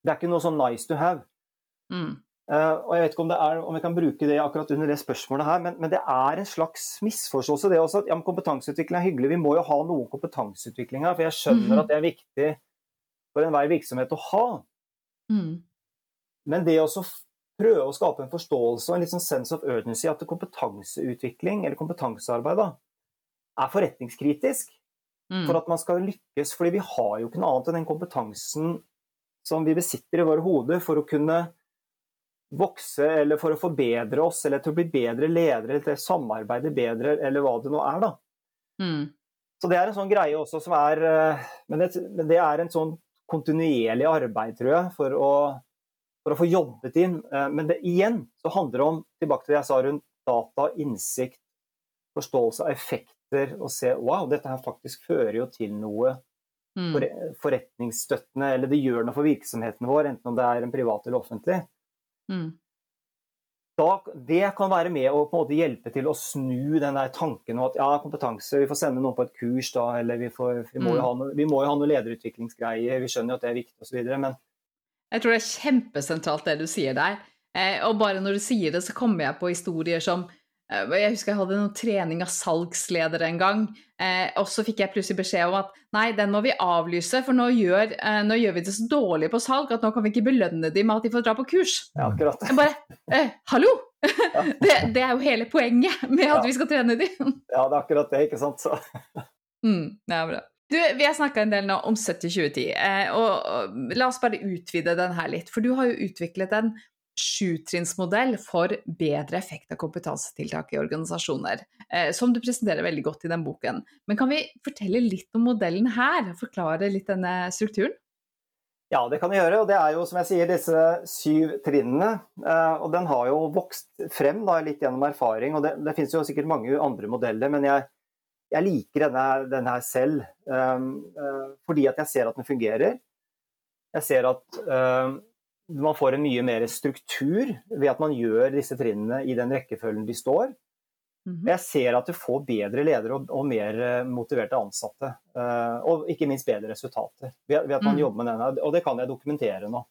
Det 0.00 0.08
er 0.08 0.16
ikke 0.16 0.30
noe 0.30 0.40
sånn 0.40 0.56
nice 0.56 0.88
to 0.88 0.96
have. 0.96 1.20
Mm. 1.92 2.14
Uh, 2.48 2.80
og 2.80 2.94
jeg 2.96 3.02
vet 3.02 3.12
ikke 3.12 3.24
om, 3.26 3.32
er, 3.34 3.58
om, 3.60 3.76
jeg 3.76 3.84
kan 3.84 3.96
bruke 3.98 4.28
det 4.30 4.38
akkurat 4.40 4.70
under 4.72 4.88
det 4.88 4.96
spørsmålet 4.96 5.44
her, 5.44 5.58
men, 5.66 5.74
men 5.76 5.92
det 5.92 6.00
er 6.00 6.40
en 6.40 6.48
slags 6.48 6.86
misforståelse, 7.04 7.68
det 7.68 7.80
også. 7.82 8.00
At 8.00 8.08
ja, 8.08 8.16
kompetanseutvikling 8.24 8.96
er 8.96 9.04
hyggelig, 9.04 9.34
vi 9.34 9.40
må 9.42 9.52
jo 9.58 9.66
ha 9.68 9.78
noe 9.84 10.08
kompetanseutvikling 10.08 11.04
her. 11.04 11.12
For 11.18 11.26
jeg 11.26 11.36
skjønner 11.42 11.74
mm. 11.74 11.82
at 11.82 11.90
det 11.90 11.98
er 11.98 12.06
viktig 12.06 12.48
for 13.36 13.44
enhver 13.44 13.68
virksomhet 13.74 14.16
å 14.16 14.20
ha. 14.30 14.46
Mm. 15.28 15.52
Men 16.48 16.64
det 16.64 16.78
å 16.80 16.88
prøve 17.58 17.86
å 17.86 17.94
skape 17.94 18.24
en 18.24 18.32
forståelse 18.32 18.90
og 18.90 18.96
en 18.96 19.02
litt 19.02 19.12
sånn 19.12 19.24
sense 19.24 19.54
of 19.54 19.64
urgency 19.66 20.08
at 20.10 20.22
kompetanseutvikling 20.30 21.64
eller 21.64 21.78
kompetansearbeid 21.78 22.60
da, 22.60 22.68
er 23.58 23.72
forretningskritisk 23.72 24.70
mm. 25.32 25.44
for 25.48 25.58
at 25.58 25.70
man 25.70 25.80
skal 25.82 26.04
lykkes. 26.04 26.54
fordi 26.54 26.76
vi 26.78 26.84
har 26.94 27.14
jo 27.20 27.30
ikke 27.30 27.42
noe 27.42 27.56
annet 27.56 27.70
enn 27.70 27.80
den 27.80 27.88
kompetansen 27.88 28.76
som 29.48 29.64
vi 29.66 29.74
besitter 29.74 30.22
i 30.22 30.28
våre 30.28 30.44
hoder 30.44 30.82
for 30.84 31.00
å 31.00 31.06
kunne 31.08 31.40
vokse 32.58 33.04
eller 33.22 33.40
for 33.40 33.52
å 33.52 33.60
forbedre 33.60 34.22
oss 34.24 34.44
eller 34.48 34.62
til 34.64 34.72
å 34.72 34.78
bli 34.78 34.86
bedre 34.88 35.28
ledere 35.28 35.74
eller 35.74 35.84
til 35.84 35.98
å 35.98 36.00
samarbeide 36.00 36.72
bedre 36.72 37.18
eller 37.18 37.44
hva 37.44 37.58
det 37.64 37.72
nå 37.72 37.82
er. 37.84 38.00
da. 38.06 38.12
Mm. 38.80 39.04
Så 39.58 39.68
det 39.68 39.78
er 39.80 39.90
en 39.90 39.96
sånn 39.96 40.10
greie 40.10 40.38
også 40.38 40.60
som 40.62 40.74
er 40.78 41.02
eh, 41.02 41.46
Men 41.66 41.82
det, 41.82 41.90
men 42.14 42.28
det 42.30 42.38
er 42.38 42.62
en 42.62 42.70
sånn 42.72 42.94
kontinuerlig 43.28 44.06
arbeid, 44.08 44.54
tror 44.56 44.70
jeg, 44.72 44.92
for 44.96 45.12
å 45.12 45.32
for 46.28 46.36
å 46.36 46.40
få 46.42 46.48
jobbet 46.48 46.96
inn. 47.00 47.18
Eh, 47.32 47.48
men 47.48 47.70
det, 47.70 47.80
igjen 47.88 48.22
så 48.42 48.52
handler 48.52 48.78
det 48.78 48.86
om 48.86 49.02
tilbake 49.22 49.46
til 49.46 49.54
det 49.54 49.60
jeg 49.62 49.70
sa 49.70 49.80
rundt 49.84 50.04
data, 50.28 50.68
innsikt, 50.76 51.40
forståelse 52.18 52.66
av 52.66 52.72
effekter, 52.74 53.56
og 53.56 53.72
se 53.72 53.94
wow, 53.96 54.28
dette 54.28 54.50
her 54.50 54.60
faktisk 54.64 55.06
fører 55.08 55.40
jo 55.40 55.48
til 55.52 55.72
noe 55.76 56.18
mm. 56.76 56.94
forretningsstøttende, 57.40 58.54
eller 58.54 58.70
det 58.70 58.80
gjør 58.82 59.06
noe 59.06 59.16
for 59.16 59.28
virksomheten 59.28 59.88
vår, 59.88 60.12
enten 60.12 60.32
om 60.32 60.36
det 60.36 60.46
er 60.46 60.64
en 60.66 60.72
privat 60.74 61.06
eller 61.06 61.20
offentlig. 61.20 61.62
Mm. 62.32 62.50
Da, 63.78 63.92
det 64.26 64.42
kan 64.58 64.72
være 64.72 64.90
med 64.90 65.06
å 65.14 65.22
på 65.30 65.36
en 65.36 65.44
måte 65.44 65.54
hjelpe 65.54 65.92
til 65.94 66.08
å 66.10 66.16
snu 66.18 66.80
den 66.82 66.96
der 66.98 67.12
tanken 67.14 67.60
om 67.60 67.68
at 67.68 67.76
ja, 67.78 67.86
kompetanse, 68.02 68.58
vi 68.58 68.66
får 68.66 68.80
sende 68.80 69.04
noen 69.04 69.14
på 69.14 69.28
et 69.28 69.36
kurs 69.38 69.70
da, 69.76 69.86
eller 70.00 70.18
vi, 70.18 70.32
får, 70.34 70.64
vi, 70.72 70.82
må, 70.82 70.96
jo 70.96 70.98
mm. 70.98 71.04
ha 71.04 71.12
noe, 71.20 71.36
vi 71.38 71.46
må 71.46 71.62
jo 71.62 71.70
ha 71.70 71.78
noe 71.78 71.90
lederutviklingsgreier, 71.92 72.98
vi 72.98 73.10
skjønner 73.12 73.36
jo 73.36 73.38
at 73.38 73.46
det 73.46 73.52
er 73.52 73.60
viktig 73.60 73.86
osv. 73.86 74.00
Men 74.18 74.34
jeg 75.12 75.22
tror 75.22 75.34
det 75.34 75.40
er 75.40 75.48
kjempesentralt 75.48 76.48
det 76.48 76.58
du 76.60 76.66
sier 76.70 76.96
der. 76.96 77.18
Eh, 77.56 77.80
og 77.86 77.96
bare 78.00 78.20
når 78.22 78.36
du 78.36 78.42
sier 78.42 78.74
det, 78.74 78.82
så 78.84 78.94
kommer 78.96 79.24
jeg 79.24 79.38
på 79.40 79.50
historier 79.50 80.02
som 80.04 80.26
eh, 80.28 80.84
Jeg 81.00 81.14
husker 81.14 81.32
jeg 81.32 81.38
hadde 81.38 81.56
noen 81.56 81.74
trening 81.76 82.20
av 82.22 82.30
salgsledere 82.32 83.30
en 83.30 83.40
gang, 83.40 83.62
eh, 84.02 84.28
og 84.38 84.50
så 84.52 84.64
fikk 84.66 84.82
jeg 84.84 84.92
plutselig 84.92 85.22
beskjed 85.22 85.48
om 85.48 85.56
at 85.62 85.72
nei, 85.96 86.10
den 86.16 86.34
må 86.34 86.42
vi 86.44 86.52
avlyse, 86.52 87.22
for 87.24 87.36
nå 87.36 87.48
gjør, 87.56 87.96
eh, 87.96 88.20
nå 88.28 88.36
gjør 88.36 88.58
vi 88.58 88.64
det 88.66 88.76
så 88.76 88.88
dårlig 88.90 89.32
på 89.32 89.40
salg 89.42 89.72
at 89.74 89.86
nå 89.86 89.92
kan 89.94 90.04
vi 90.04 90.12
ikke 90.12 90.26
belønne 90.28 90.72
dem 90.74 90.90
med 90.90 91.00
at 91.00 91.08
de 91.08 91.14
får 91.16 91.24
dra 91.24 91.34
på 91.38 91.48
kurs. 91.56 91.78
Ja, 91.96 92.10
akkurat. 92.10 92.44
Jeg 92.44 92.58
bare 92.60 92.76
eh, 93.16 93.32
Hallo! 93.54 93.72
Ja. 94.04 94.44
det, 94.62 94.76
det, 94.94 95.00
er 95.02 95.16
jo 95.16 95.24
hele 95.24 95.48
poenget 95.50 96.04
med 96.06 96.28
at 96.28 96.36
ja. 96.36 96.44
vi 96.44 96.54
skal 96.54 96.68
trene 96.70 96.94
dem. 97.00 97.32
ja, 97.48 97.64
det 97.64 97.72
er 97.72 97.80
akkurat 97.80 98.12
det, 98.12 98.28
ikke 98.28 98.38
sant. 98.44 98.60
Så. 98.62 98.76
mm, 99.66 99.84
det 100.04 100.20
er 100.20 100.30
bra. 100.34 100.44
Du, 100.68 100.76
Vi 100.76 101.04
har 101.04 101.14
snakka 101.16 101.42
en 101.42 101.52
del 101.52 101.66
nå 101.68 101.78
om 101.88 101.96
70-2010, 101.96 102.64
eh, 102.76 103.10
og, 103.16 103.30
og 103.48 103.96
la 103.96 104.10
oss 104.10 104.20
bare 104.20 104.40
utvide 104.44 104.96
den 104.98 105.14
her 105.16 105.30
litt. 105.32 105.48
For 105.52 105.64
du 105.64 105.72
har 105.78 105.88
jo 105.88 106.08
utviklet 106.08 106.52
en 106.52 106.74
sjutrinnsmodell 107.18 108.36
for 108.38 108.74
bedre 109.00 109.40
effekt 109.40 109.72
av 109.72 109.80
kompetansetiltak 109.80 110.74
i 110.74 110.80
organisasjoner, 110.80 111.64
eh, 111.92 112.10
som 112.12 112.34
du 112.34 112.40
presenterer 112.44 112.84
veldig 112.86 113.06
godt 113.06 113.24
i 113.24 113.32
den 113.32 113.46
boken. 113.46 113.80
Men 114.06 114.20
kan 114.20 114.30
vi 114.30 114.44
fortelle 114.64 115.02
litt 115.02 115.32
om 115.34 115.48
modellen 115.48 115.88
her? 115.96 116.34
Forklare 116.38 116.92
litt 116.92 117.08
denne 117.10 117.48
strukturen? 117.54 117.96
Ja, 118.88 119.02
det 119.08 119.18
kan 119.20 119.28
vi 119.28 119.36
gjøre. 119.36 119.60
og 119.60 119.68
Det 119.68 119.76
er 119.76 119.96
jo 119.96 120.04
som 120.08 120.16
jeg 120.22 120.28
sier, 120.30 120.48
disse 120.48 120.84
syv 121.10 121.58
trinnene. 121.64 122.14
Eh, 122.40 122.74
og 122.80 122.92
Den 122.92 123.08
har 123.08 123.26
jo 123.28 123.42
vokst 123.52 123.90
frem 124.14 124.44
da, 124.48 124.60
litt 124.64 124.84
gjennom 124.84 125.04
erfaring. 125.08 125.56
og 125.56 125.64
Det, 125.64 125.74
det 125.84 125.96
finnes 125.96 126.14
jo 126.14 126.24
sikkert 126.24 126.48
mange 126.48 126.76
andre 126.80 127.10
modeller, 127.10 127.52
men 127.52 127.66
jeg, 127.68 127.84
jeg 128.48 128.64
liker 128.64 129.06
denne, 129.06 129.24
denne 129.52 129.74
her 129.76 129.84
selv 129.84 130.22
um, 130.48 130.92
uh, 131.16 131.48
fordi 131.68 131.88
at 131.90 131.98
jeg 132.02 132.10
ser 132.12 132.30
at 132.30 132.38
den 132.38 132.46
fungerer. 132.48 132.96
Jeg 133.96 134.06
ser 134.06 134.28
at 134.28 134.60
uh, 134.64 135.18
man 135.68 135.98
får 135.98 136.16
en 136.16 136.24
mye 136.24 136.44
mer 136.46 136.64
struktur 136.70 137.50
ved 137.68 137.90
at 137.90 138.00
man 138.00 138.14
gjør 138.16 138.56
disse 138.56 138.78
trinnene 138.78 139.20
i 139.28 139.36
den 139.36 139.52
rekkefølgen 139.52 140.06
de 140.08 140.16
står. 140.16 140.54
Mm 141.28 141.34
-hmm. 141.34 141.48
Jeg 141.50 141.60
ser 141.60 141.96
at 141.96 142.06
du 142.06 142.12
får 142.12 142.40
bedre 142.40 142.84
ledere 142.84 143.14
og, 143.28 143.46
mer 143.46 144.00
uh, 144.00 144.06
motiverte 144.08 144.56
ansatte. 144.56 145.12
Uh, 145.36 145.78
og 145.84 146.08
ikke 146.08 146.26
minst 146.26 146.46
bedre 146.46 146.70
resultater 146.70 147.32
ved, 147.46 147.72
at 147.72 147.82
man 147.82 147.94
mm. 147.94 148.00
jobber 148.00 148.24
med 148.24 148.32
denne. 148.32 148.62
Og 148.62 148.72
det 148.72 148.84
kan 148.84 148.98
jeg 148.98 149.08
dokumentere 149.08 149.68
nå. 149.68 149.84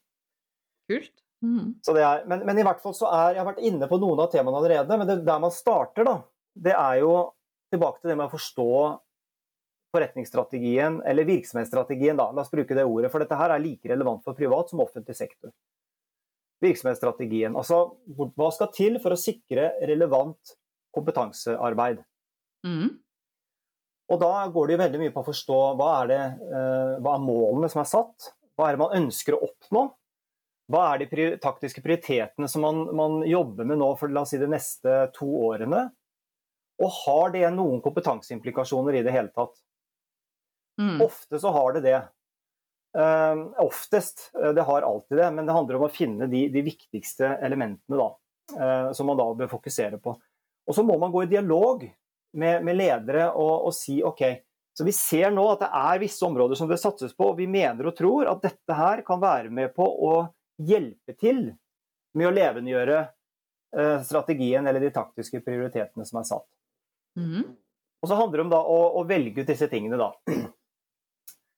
Kult. 0.89 1.13
Mm. 1.41 1.75
Er, 1.87 2.25
men, 2.25 2.45
men, 2.45 2.57
i 2.57 2.63
hvert 2.63 2.81
fall 2.81 2.95
så 2.97 3.05
er 3.05 3.35
Jeg 3.35 3.43
har 3.43 3.51
vært 3.51 3.61
inne 3.61 3.87
på 3.87 3.99
noen 4.01 4.19
av 4.19 4.31
temaene 4.31 4.57
allerede, 4.57 4.97
men 4.97 5.07
det, 5.07 5.25
der 5.25 5.39
man 5.39 5.51
starter, 5.51 6.03
da, 6.03 6.21
det 6.55 6.73
er 6.73 6.95
jo 7.03 7.11
tilbake 7.73 8.01
til 8.01 8.11
det 8.11 8.17
med 8.17 8.27
å 8.27 8.33
forstå 8.33 8.71
forretningsstrategien, 9.95 10.99
eller 11.07 11.27
virksomhetsstrategien, 11.27 12.17
da. 12.19 12.29
La 12.35 12.43
oss 12.43 12.51
bruke 12.51 12.75
det 12.75 12.85
ordet. 12.85 13.11
For 13.13 13.23
dette 13.23 13.39
her 13.39 13.53
er 13.53 13.63
like 13.63 13.89
relevant 13.89 14.23
for 14.25 14.37
privat 14.37 14.69
som 14.71 14.83
offentlig 14.83 15.15
sektor. 15.17 15.53
Virksomhetsstrategien. 16.63 17.55
Altså 17.57 17.83
hva 18.17 18.49
skal 18.53 18.71
til 18.75 18.97
for 19.01 19.15
å 19.15 19.19
sikre 19.19 19.71
relevant 19.87 20.57
kompetansearbeid? 20.95 22.01
Mm. 22.65 22.97
Og 24.07 24.19
da 24.21 24.31
går 24.51 24.67
det 24.67 24.75
jo 24.75 24.81
veldig 24.83 24.99
mye 25.03 25.13
på 25.13 25.21
å 25.23 25.27
forstå 25.27 25.61
hva 25.79 25.91
er, 26.01 26.11
det, 26.11 26.23
uh, 26.47 26.97
hva 27.03 27.15
er 27.15 27.23
målene 27.23 27.69
som 27.71 27.83
er 27.83 27.89
satt? 27.89 28.31
Hva 28.57 28.67
er 28.67 28.75
det 28.75 28.81
man 28.81 28.95
ønsker 28.97 29.35
å 29.35 29.43
oppnå? 29.49 29.83
Hva 30.71 30.83
er 30.91 31.03
de 31.03 31.27
taktiske 31.39 31.83
prioritetene 31.83 32.49
som 32.51 32.63
man, 32.65 32.81
man, 32.95 33.21
jobber 33.27 33.67
med 33.67 33.79
nå 33.79 33.93
for 33.99 34.11
si, 34.27 34.39
de 34.39 34.49
neste 34.51 34.97
to 35.15 35.27
årene? 35.47 35.85
Og 36.83 36.93
har 37.05 37.33
det 37.33 37.47
noen 37.55 37.81
kompetanseimplikasjoner 37.81 38.99
i 38.99 39.03
det 39.05 39.13
hele 39.15 39.33
tatt? 39.33 39.55
Mm. 40.81 41.01
Ofte 41.01 41.39
så 41.41 41.51
har 41.55 41.73
det 41.73 41.81
det. 41.87 42.01
Uh, 42.97 43.49
oftest. 43.61 44.31
Eh, 44.43 44.53
det 44.53 44.61
har 44.61 44.81
alltid 44.81 45.17
det, 45.17 45.31
men 45.31 45.45
det 45.45 45.53
handler 45.53 45.77
om 45.77 45.85
å 45.85 45.93
finne 45.93 46.25
de, 46.31 46.47
de 46.49 46.63
viktigste 46.65 47.29
elementene 47.45 47.99
da, 47.99 48.07
uh, 48.57 48.89
som 48.95 49.09
man 49.09 49.19
da 49.19 49.27
bør 49.37 49.51
fokusere 49.51 49.99
på. 50.01 50.15
Og 50.67 50.75
så 50.75 50.85
må 50.85 50.97
man 50.97 51.11
gå 51.13 51.23
i 51.25 51.29
dialog 51.29 51.83
med, 52.37 52.63
med 52.65 52.77
ledere 52.77 53.29
og, 53.31 53.67
og, 53.67 53.75
si 53.75 53.99
OK, 54.05 54.23
så 54.77 54.85
vi 54.85 54.95
ser 54.95 55.29
nå 55.33 55.45
at 55.51 55.65
det 55.65 55.69
er 55.81 56.01
visse 56.01 56.25
områder 56.25 56.57
som 56.59 56.69
det 56.69 56.79
satses 56.81 57.13
på, 57.17 57.31
og 57.31 57.37
vi 57.39 57.47
mener 57.49 57.89
og 57.89 57.95
tror 57.97 58.29
at 58.31 58.43
dette 58.45 58.77
her 58.77 59.03
kan 59.05 59.21
være 59.21 59.53
med 59.53 59.73
på 59.77 59.85
å 59.85 60.15
hjelpe 60.57 61.13
til 61.17 61.51
med 62.17 62.29
å 62.29 62.33
levendegjøre 62.33 62.99
uh, 63.77 63.97
strategien 64.05 64.65
eller 64.65 64.81
de 64.81 64.93
taktiske 64.93 65.41
prioritetene 65.45 66.05
som 66.07 66.21
er 66.21 66.29
satt. 66.29 66.49
Mm. 67.17 67.43
Og 68.01 68.09
så 68.09 68.15
handler 68.15 68.37
det 68.37 68.45
om 68.45 68.53
da 68.53 68.61
å, 68.61 68.77
å 69.01 69.03
velge 69.09 69.41
ut 69.41 69.49
disse 69.49 69.67
tingene, 69.71 69.97
da. 69.99 70.11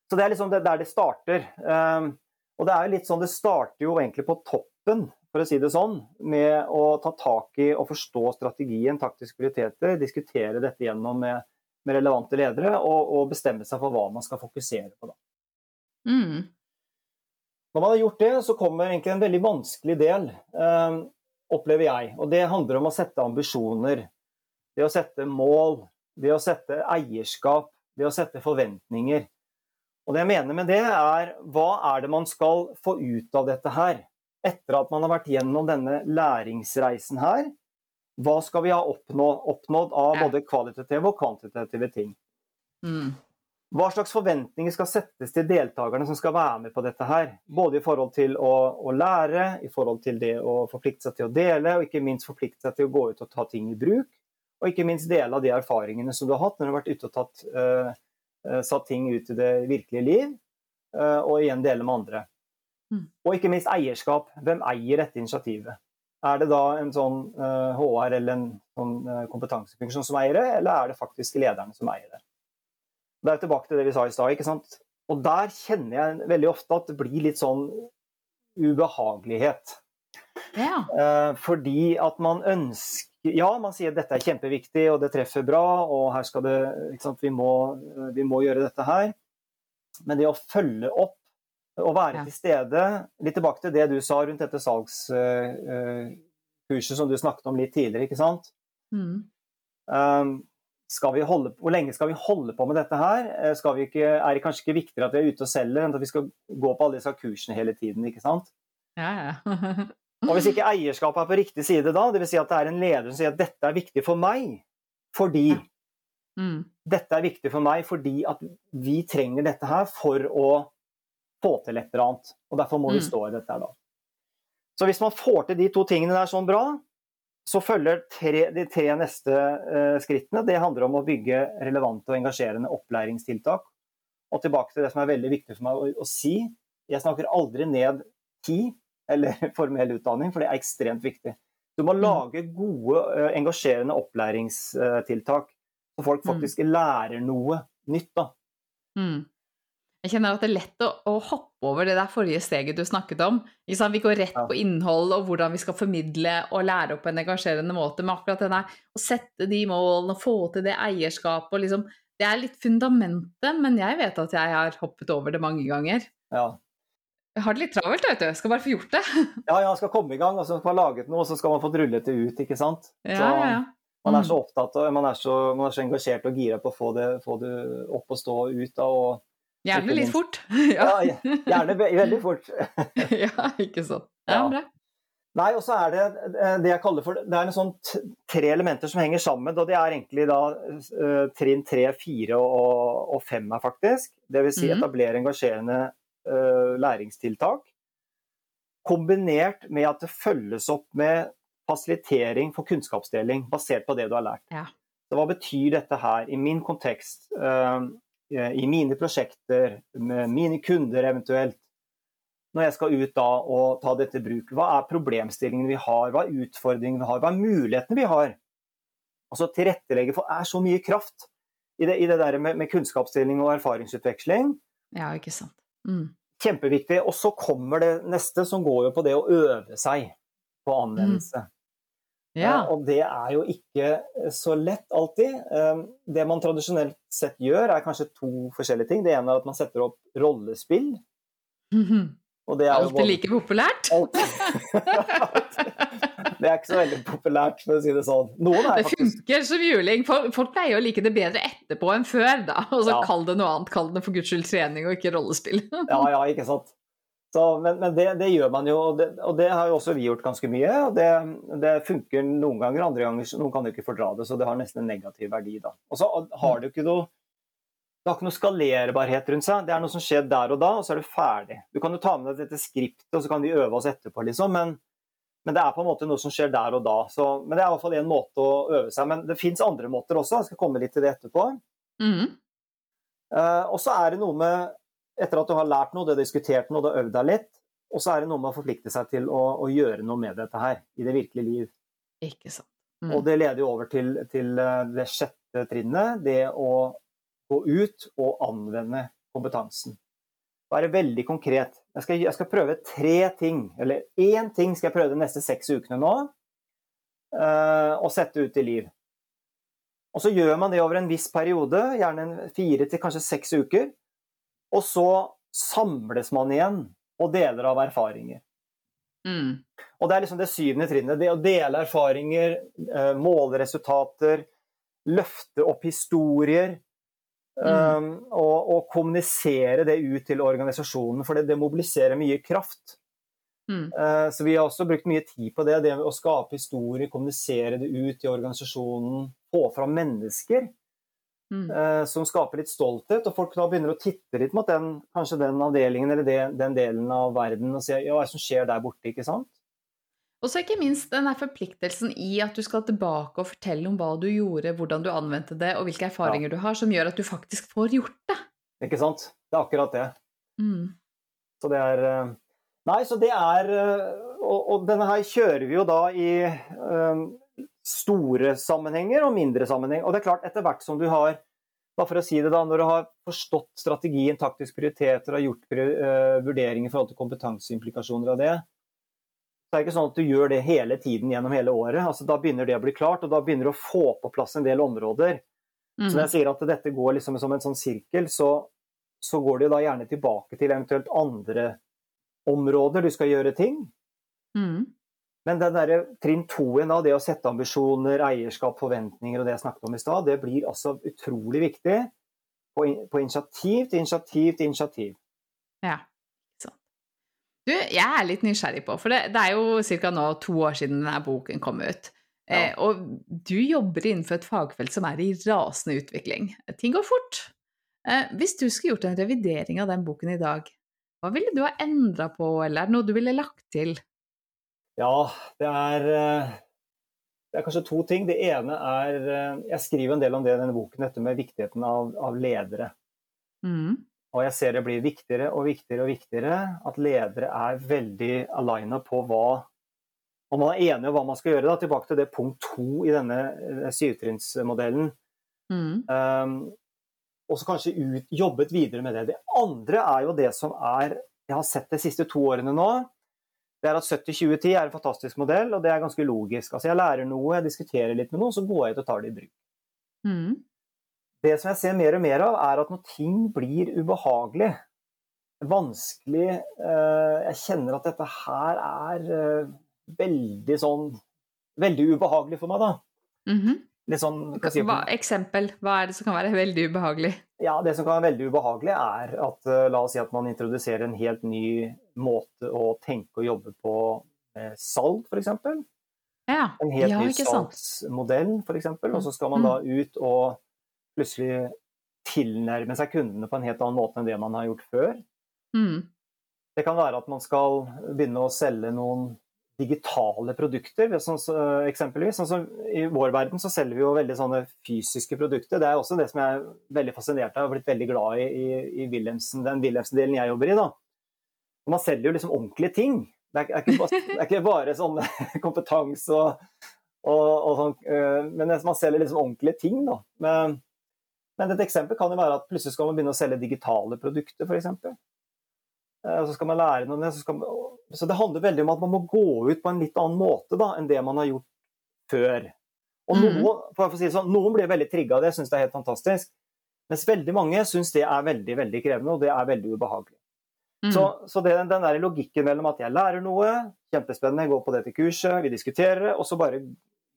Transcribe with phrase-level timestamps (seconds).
[0.10, 1.44] Så det er liksom det, der det starter.
[1.62, 2.14] Um,
[2.60, 5.60] og det er jo litt sånn, det starter jo egentlig på toppen, for å si
[5.62, 11.22] det sånn, med å ta tak i og forstå strategien, taktiske prioriteter, diskutere dette gjennom
[11.22, 11.46] med,
[11.86, 15.12] med relevante ledere og, og, bestemme seg for hva man skal fokusere på.
[15.12, 15.16] Da.
[16.10, 16.50] Mm.
[17.76, 21.04] Når man har gjort det, så kommer egentlig en veldig vanskelig del, um,
[21.54, 22.16] opplever jeg.
[22.18, 24.08] Og det handler om å sette ambisjoner.
[24.80, 25.82] Det å sette mål,
[26.16, 27.68] det å sette eierskap,
[28.00, 29.26] det å sette forventninger.
[30.08, 33.50] Og det jeg mener med det, er hva er det man skal få ut av
[33.52, 34.06] dette her?
[34.40, 37.50] Etter at man har vært gjennom denne læringsreisen her,
[38.24, 42.14] hva skal vi ha oppnådd, oppnådd av både kvalitative og kvantitative ting?
[42.88, 43.12] Mm.
[43.76, 47.36] Hva slags forventninger skal settes til deltakerne som skal være med på dette her?
[47.46, 51.28] Både i forhold til å, å, lære, i forhold til det å forplikte seg til
[51.28, 53.78] å dele, og ikke minst forplikte seg til å gå ut og ta ting i
[53.78, 54.10] bruk.
[54.60, 56.92] Og ikke minst dele av de erfaringene som du har hatt når du har vært
[56.92, 60.38] ute og tatt uh, satt ting ut i det virkelige liv,
[60.90, 62.24] Uh, og igjen dele med andre.
[62.90, 63.04] Mm.
[63.28, 64.32] Og ikke minst eierskap.
[64.42, 65.78] Hvem eier dette initiativet?
[66.26, 67.20] Er det da en sånn
[67.78, 68.96] HR eller en sånn
[69.32, 72.20] kompetansefunksjon som eier det, eller er det faktisk lederne som eier det?
[73.24, 74.34] Det er tilbake til det vi sa i stad.
[74.34, 74.80] ikke sant?
[75.14, 77.70] Og der kjenner jeg veldig ofte at det blir litt sånn
[78.60, 79.78] ubehagelighet.
[80.58, 80.82] Ja.
[81.40, 86.14] Fordi at man ønsker ja, man sier dette er kjempeviktig og det treffer bra, og
[86.16, 86.60] her skal det,
[87.20, 87.52] vi må,
[88.16, 89.12] vi, må, gjøre dette her.
[90.08, 91.18] Men det å følge opp
[91.80, 92.24] og være ja.
[92.28, 92.84] til stede
[93.24, 96.16] Litt tilbake til det du sa rundt dette salgskurset
[96.72, 98.52] uh, som du snakket om litt tidligere, ikke sant?
[98.96, 99.28] Mm.
[99.90, 100.34] Um,
[101.30, 103.30] holde, hvor lenge skal vi holde på med dette her?
[103.52, 106.02] Eh, ikke, er det kanskje ikke viktigere at vi er ute og selger, enn at
[106.02, 108.06] vi skal gå på alle disse kursene hele tiden?
[108.10, 108.50] ikke sant?
[108.98, 109.34] Ja, ja.
[110.28, 112.34] Og hvis ikke eierskapet er på riktig side da, dvs.
[112.34, 114.60] Si at det er en leder som sier at dette er viktig for meg
[115.16, 115.54] fordi
[116.38, 116.60] mm.
[116.90, 118.42] Dette er viktig for meg fordi at
[118.76, 120.50] vi trenger dette her for å
[121.44, 122.32] få til et eller annet.
[122.52, 123.08] Og derfor må vi mm.
[123.08, 123.72] stå i dette her da.
[124.80, 126.64] Så hvis man får til de to tingene der sånn bra,
[127.50, 130.44] så følger tre, de tre neste uh, skrittene.
[130.48, 133.66] Det handler om å bygge relevante og engasjerende opplæringstiltak.
[134.30, 136.36] Og tilbake til det som er veldig viktig for meg å, å si.
[136.90, 138.04] Jeg snakker aldri ned
[138.46, 138.76] tid
[139.10, 141.36] eller formell utdanning, for det er ekstremt viktig.
[141.78, 142.04] Du må mm.
[142.04, 145.52] lage gode, eh, engasjerende opplæringstiltak,
[145.96, 146.30] så folk mm.
[146.34, 147.62] faktisk lærer noe
[147.94, 148.12] nytt.
[148.18, 148.30] da.
[149.00, 149.20] Mm.
[150.00, 152.86] Jeg kjenner at det er lett å, å, hoppe over det der forrige steget du
[152.88, 153.42] snakket om.
[153.68, 157.20] Vi går rett på innhold og hvordan vi skal formidle og lære opp på en
[157.20, 158.06] engasjerende måte.
[158.06, 161.84] Men akkurat det der å sette de målene og få til det eierskapet liksom,
[162.20, 166.04] Det er litt fundamentet, men jeg vet at jeg har hoppet over det mange ganger.
[166.36, 166.48] Ja.
[167.38, 168.26] Jeg har det litt travelt, vet du.
[168.28, 169.02] Jeg skal bare få gjort det.
[169.50, 171.54] ja, ja, skal komme i gang, og så skal man laget noe, og så skal
[171.54, 172.92] man få rullet det ut, ikke sant.
[173.08, 173.62] Ja, ja, ja, ja.
[174.08, 174.44] Man er så mm.
[174.46, 177.08] opptatt og man er så, man er så engasjert og gira på å få det,
[177.26, 177.52] få det
[177.92, 178.96] opp og stå og ut av.
[178.96, 179.22] Og,
[179.68, 180.40] gjerne litt fort.
[180.78, 180.88] ja.
[181.04, 181.18] ja,
[181.52, 182.48] gjerne veldig fort.
[183.26, 184.08] ja, ikke sant.
[184.30, 184.64] Ja, bra.
[185.38, 186.06] Nei, og så er det
[186.42, 187.70] eh, det jeg kaller for Det er en sånn
[188.28, 189.54] tre elementer som henger sammen.
[189.54, 194.16] og Det er egentlig da uh, trinn tre, fire og, og fem her, faktisk.
[194.26, 194.80] Det vil si mm.
[194.80, 197.62] etablere engasjerende Eh, læringstiltak.
[198.88, 201.30] Kombinert med at det følges opp med
[201.70, 204.46] fasilitering for kunnskapsdeling basert på det du har lært.
[204.54, 204.66] Ja.
[205.10, 207.82] Så hva betyr dette her i min kontekst, eh,
[208.30, 211.58] i mine prosjekter, med mine kunder eventuelt?
[212.54, 216.14] Når jeg skal ut da og ta dette i bruk, hva er problemstillingene vi har,
[216.14, 218.32] hva er utfordringene vi har, hva er mulighetene vi har?
[219.30, 221.28] Altså tilrettelegge for er så mye kraft
[221.78, 224.56] i det, i det der med, med kunnskapsdeling og erfaringsutveksling.
[224.98, 225.54] Ja, ikke sant.
[225.88, 226.08] Mm.
[226.44, 227.00] Kjempeviktig.
[227.04, 230.12] Og så kommer det neste, som går jo på det å øve seg
[230.68, 231.46] på anvendelse.
[231.46, 231.56] Mm.
[232.38, 232.54] Ja.
[232.54, 233.88] Eh, og det er jo ikke
[234.36, 235.36] så lett alltid.
[235.36, 235.84] Eh,
[236.16, 239.04] det man tradisjonelt sett gjør, er kanskje to forskjellige ting.
[239.06, 240.94] Det ene er at man setter opp rollespill.
[241.74, 242.06] Mm -hmm.
[242.50, 243.06] Alltid både...
[243.06, 243.90] like populært?
[246.40, 248.32] det er ikke så veldig populært, for å si det sånn.
[248.40, 249.22] det faktisk...
[249.22, 250.06] funker som juling.
[250.08, 252.64] Folk pleier å like det bedre etterpå enn før, da.
[252.72, 253.00] Og så ja.
[253.04, 253.72] kall det noe annet.
[253.74, 255.62] Kall det for guds skyld trening og ikke rollespill.
[255.94, 256.72] ja, ja, ikke sant.
[257.34, 259.94] Så, men, men det, det, gjør man jo, og det, og det, har jo også
[259.94, 260.72] vi gjort ganske mye.
[260.88, 261.10] og det,
[261.62, 264.58] det, funker noen ganger, andre ganger noen kan jo ikke fordra det, så det har
[264.58, 265.60] nesten en negativ verdi.
[265.62, 265.76] da.
[265.92, 266.10] Og så
[266.42, 267.10] har jo ikke noe
[268.00, 269.66] det har ikke noe skalerbarhet rundt seg.
[269.68, 271.58] Det er noe som skjer der og da, og så er du ferdig.
[271.76, 274.24] Du kan jo ta med deg dette skriptet, og så kan vi øve oss etterpå,
[274.30, 274.56] liksom.
[274.56, 274.72] Men,
[275.46, 276.98] men, det er på en måte noe som skjer der og da.
[277.12, 279.08] Så, men det er i hvert fall én måte å øve seg.
[279.10, 281.46] Men det fins andre måter også, jeg skal komme litt til det etterpå.
[282.04, 282.36] Mm.
[283.30, 284.76] Uh, og så er det noe med
[285.20, 287.50] etter at du har lært noe, du har diskutert noe, du har øvd deg litt,
[287.90, 290.38] og så er det noe med å forplikte seg til å, å gjøre noe med
[290.40, 291.72] dette her i det virkelige liv.
[292.26, 292.70] Ikke sant.
[293.04, 293.14] Mm.
[293.16, 296.72] Og det leder jo over til, til, eh, det sjette trinnet, det å
[297.50, 299.96] gå ut og anvende kompetansen.
[300.70, 301.80] Være veldig konkret.
[301.98, 305.42] Jeg skal, jeg skal prøve tre ting, eller én ting skal jeg prøve de neste
[305.42, 306.14] seks ukene nå,
[307.34, 308.90] uh, og sette ut i liv.
[310.14, 313.90] Og så gjør man det over en viss periode, gjerne fire til kanskje seks uker.
[314.74, 315.10] Og så
[315.56, 316.80] samles man igjen
[317.20, 318.42] og deler av erfaringer.
[319.28, 319.60] Mm.
[320.00, 321.20] Og det er liksom det syvende trinnet.
[321.20, 322.56] Det å dele erfaringer,
[322.96, 324.46] eh, måle resultater,
[325.10, 326.80] løfte opp historier.
[327.60, 327.96] Mm.
[327.98, 332.96] Um, og, og, kommunisere det ut til organisasjonen, for det, det mobiliserer mye kraft.
[333.70, 333.92] Mm.
[333.94, 337.82] Uh, så vi har også brukt mye tid på det, det å skape historie, kommunisere
[337.82, 340.70] det ut i organisasjonen, få fram mennesker.
[341.50, 341.66] Mm.
[341.74, 345.40] uh, som skaper litt stolthet, og folk da begynner å titte litt mot den, kanskje
[345.42, 348.84] den avdelingen eller det, den delen av verden og se ja, hva som skjer der
[348.84, 349.50] borte, ikke sant?
[350.40, 354.14] Og så ikke minst den forpliktelsen i at du skal tilbake og fortelle om hva
[354.22, 356.54] du gjorde, hvordan du anvendte det, og hvilke erfaringer ja.
[356.56, 358.38] du har, som gjør at du faktisk får gjort det.
[358.88, 359.26] Ikke sant.
[359.50, 360.06] Det er akkurat det.
[360.62, 360.88] Mm.
[361.60, 362.32] Så det er eh,
[362.90, 364.08] Nei, så det er eh,
[364.40, 367.26] Og, og denne her kjører vi jo da i um,
[367.86, 370.06] store sammenhenger og mindre sammenheng.
[370.06, 371.36] Og det er klart, etter hvert som du har
[372.00, 375.76] bare for å si det da, Når du har forstått strategien, taktiske prioriteter og gjort
[375.76, 378.54] uh, vurderinger i forhold til kompetanseimplikasjoner av det,
[379.70, 382.02] så er det ikke sånn at du gjør det hele tiden gjennom hele året.
[382.02, 384.58] Altså, da begynner det å bli klart, og da begynner du å få på plass
[384.58, 385.44] en del områder.
[386.02, 386.08] Mm.
[386.08, 388.50] Så når jeg sier at dette går liksom som en sånn sirkel, så,
[389.22, 391.68] så går det da gjerne tilbake til eventuelt andre
[392.50, 393.84] områder du skal gjøre ting.
[394.58, 394.88] Mm.
[395.46, 399.64] Men den der, trinn to-en av det å sette ambisjoner, eierskap, forventninger og det jeg
[399.68, 402.00] snakket om i stad, det blir altså utrolig viktig
[402.76, 405.14] på, på, initiativ til initiativ til initiativ.
[405.86, 406.00] Ja.
[407.70, 410.12] Du, jeg er litt nysgjerrig på, for det, det er jo ca.
[410.16, 412.10] nå to år siden denne boken kom ut.
[412.50, 412.64] Ja.
[412.64, 416.50] Eh, og du jobber innenfor et fagfelt som er i rasende utvikling.
[416.82, 417.44] Ting går fort.
[418.10, 420.70] Eh, hvis du skulle gjort en revidering av den boken i dag,
[421.20, 423.98] hva ville du ha endra på, eller er det noe du ville lagt til?
[425.00, 425.30] Ja,
[425.60, 426.54] det er, eh,
[427.52, 428.28] det er, kanskje to ting.
[428.28, 431.40] Det ene er eh, Jeg skriver en del om det i denne boken, dette med
[431.40, 432.92] viktigheten av, av ledere.
[433.68, 434.00] Mm.
[434.36, 439.02] Og jeg ser det blir viktigere og viktigere og viktigere at ledere er veldig aligna
[439.06, 439.66] på hva
[440.50, 441.68] Om man er enig om hva man skal gjøre.
[441.68, 443.36] Da, tilbake til det punkt to i denne
[443.86, 445.12] eh, syvtrinnsmodellen.
[445.70, 446.10] Mm.
[446.10, 446.56] Um,
[447.46, 449.28] og så kanskje ut, jobbet videre med det.
[449.30, 452.90] Det andre er jo det som er Jeg har sett de siste to årene nå
[453.80, 456.74] det er at 70-20-10 er en fantastisk modell, og det er ganske logisk.
[456.74, 459.22] Altså Jeg lærer noe, jeg diskuterer litt med noen, så går jeg ut og tar
[459.24, 459.52] det i bruk.
[460.28, 460.58] Mm.
[461.44, 464.74] Det som jeg ser mer og mer av, er at når ting blir ubehagelig,
[465.60, 469.72] vanskelig eh, Jeg kjenner at dette her er eh,
[470.20, 471.10] veldig sånn
[471.80, 472.92] Veldig ubehagelig for meg, da.
[473.48, 473.76] Mm -hmm.
[474.10, 474.40] Litt sånn,
[474.74, 477.34] si, hva, eksempel, hva er det som kan være veldig ubehagelig?
[477.62, 480.48] Ja, Det som kan være veldig ubehagelig, er at uh, la oss si at man
[480.48, 483.96] introduserer en helt ny måte å tenke og jobbe på
[484.56, 485.52] med salg, f.eks.
[486.50, 486.72] Ja.
[486.82, 488.90] En helt ja, ny salgsmodell, f.eks.
[488.98, 490.00] Og så skal man da mm.
[490.00, 490.58] ut og
[491.18, 491.70] plutselig
[492.30, 495.14] tilnærme seg kundene på en helt annen måte enn det man har gjort før.
[495.78, 496.08] Mm.
[496.78, 499.32] Det kan være at man skal begynne å selge noen
[499.80, 501.14] digitale produkter.
[501.24, 501.40] Sånn,
[501.88, 502.40] eksempelvis.
[502.40, 505.80] Sånn, som I vår verden så selger vi jo veldig sånne fysiske produkter.
[505.80, 506.66] Det er også det som jeg er
[507.00, 510.72] veldig fascinert av og blitt veldig glad i i, i Wilhelmsen, den Wilhelmsen-delen jeg jobber
[510.72, 510.78] i.
[510.80, 510.90] da.
[511.90, 513.20] Man selger jo liksom ordentlige ting.
[513.50, 515.16] Det er, er, ikke, bare, det er ikke, bare, sånn
[515.66, 516.84] kompetanse og,
[517.26, 520.04] og, og sånn, øh, men man selger liksom ordentlige ting.
[520.06, 520.20] da.
[520.44, 520.78] Men,
[521.60, 524.64] men et eksempel kan jo være at plutselig skal man begynne å selge digitale produkter,
[524.64, 524.86] f.eks.
[525.12, 527.32] eh, så skal man lære noe.
[527.36, 527.66] Så, man,
[528.16, 530.80] så, det handler veldig om at man må gå ut på en litt annen måte
[530.80, 531.68] da, enn det man har gjort
[532.32, 532.70] før.
[533.30, 533.44] Og mm.
[533.60, 535.98] noen, for å si sånn, noen blir veldig trigga av det, syns det er helt
[535.98, 536.52] fantastisk.
[537.10, 540.38] Mens veldig mange syns det er veldig veldig krevende, og det er veldig ubehagelig.
[541.06, 541.12] Mm.
[541.16, 543.70] Så, så det, den der logikken mellom at jeg lærer noe,
[544.14, 546.82] kjempespennende, jeg går på dette kurset, vi diskuterer det, og så bare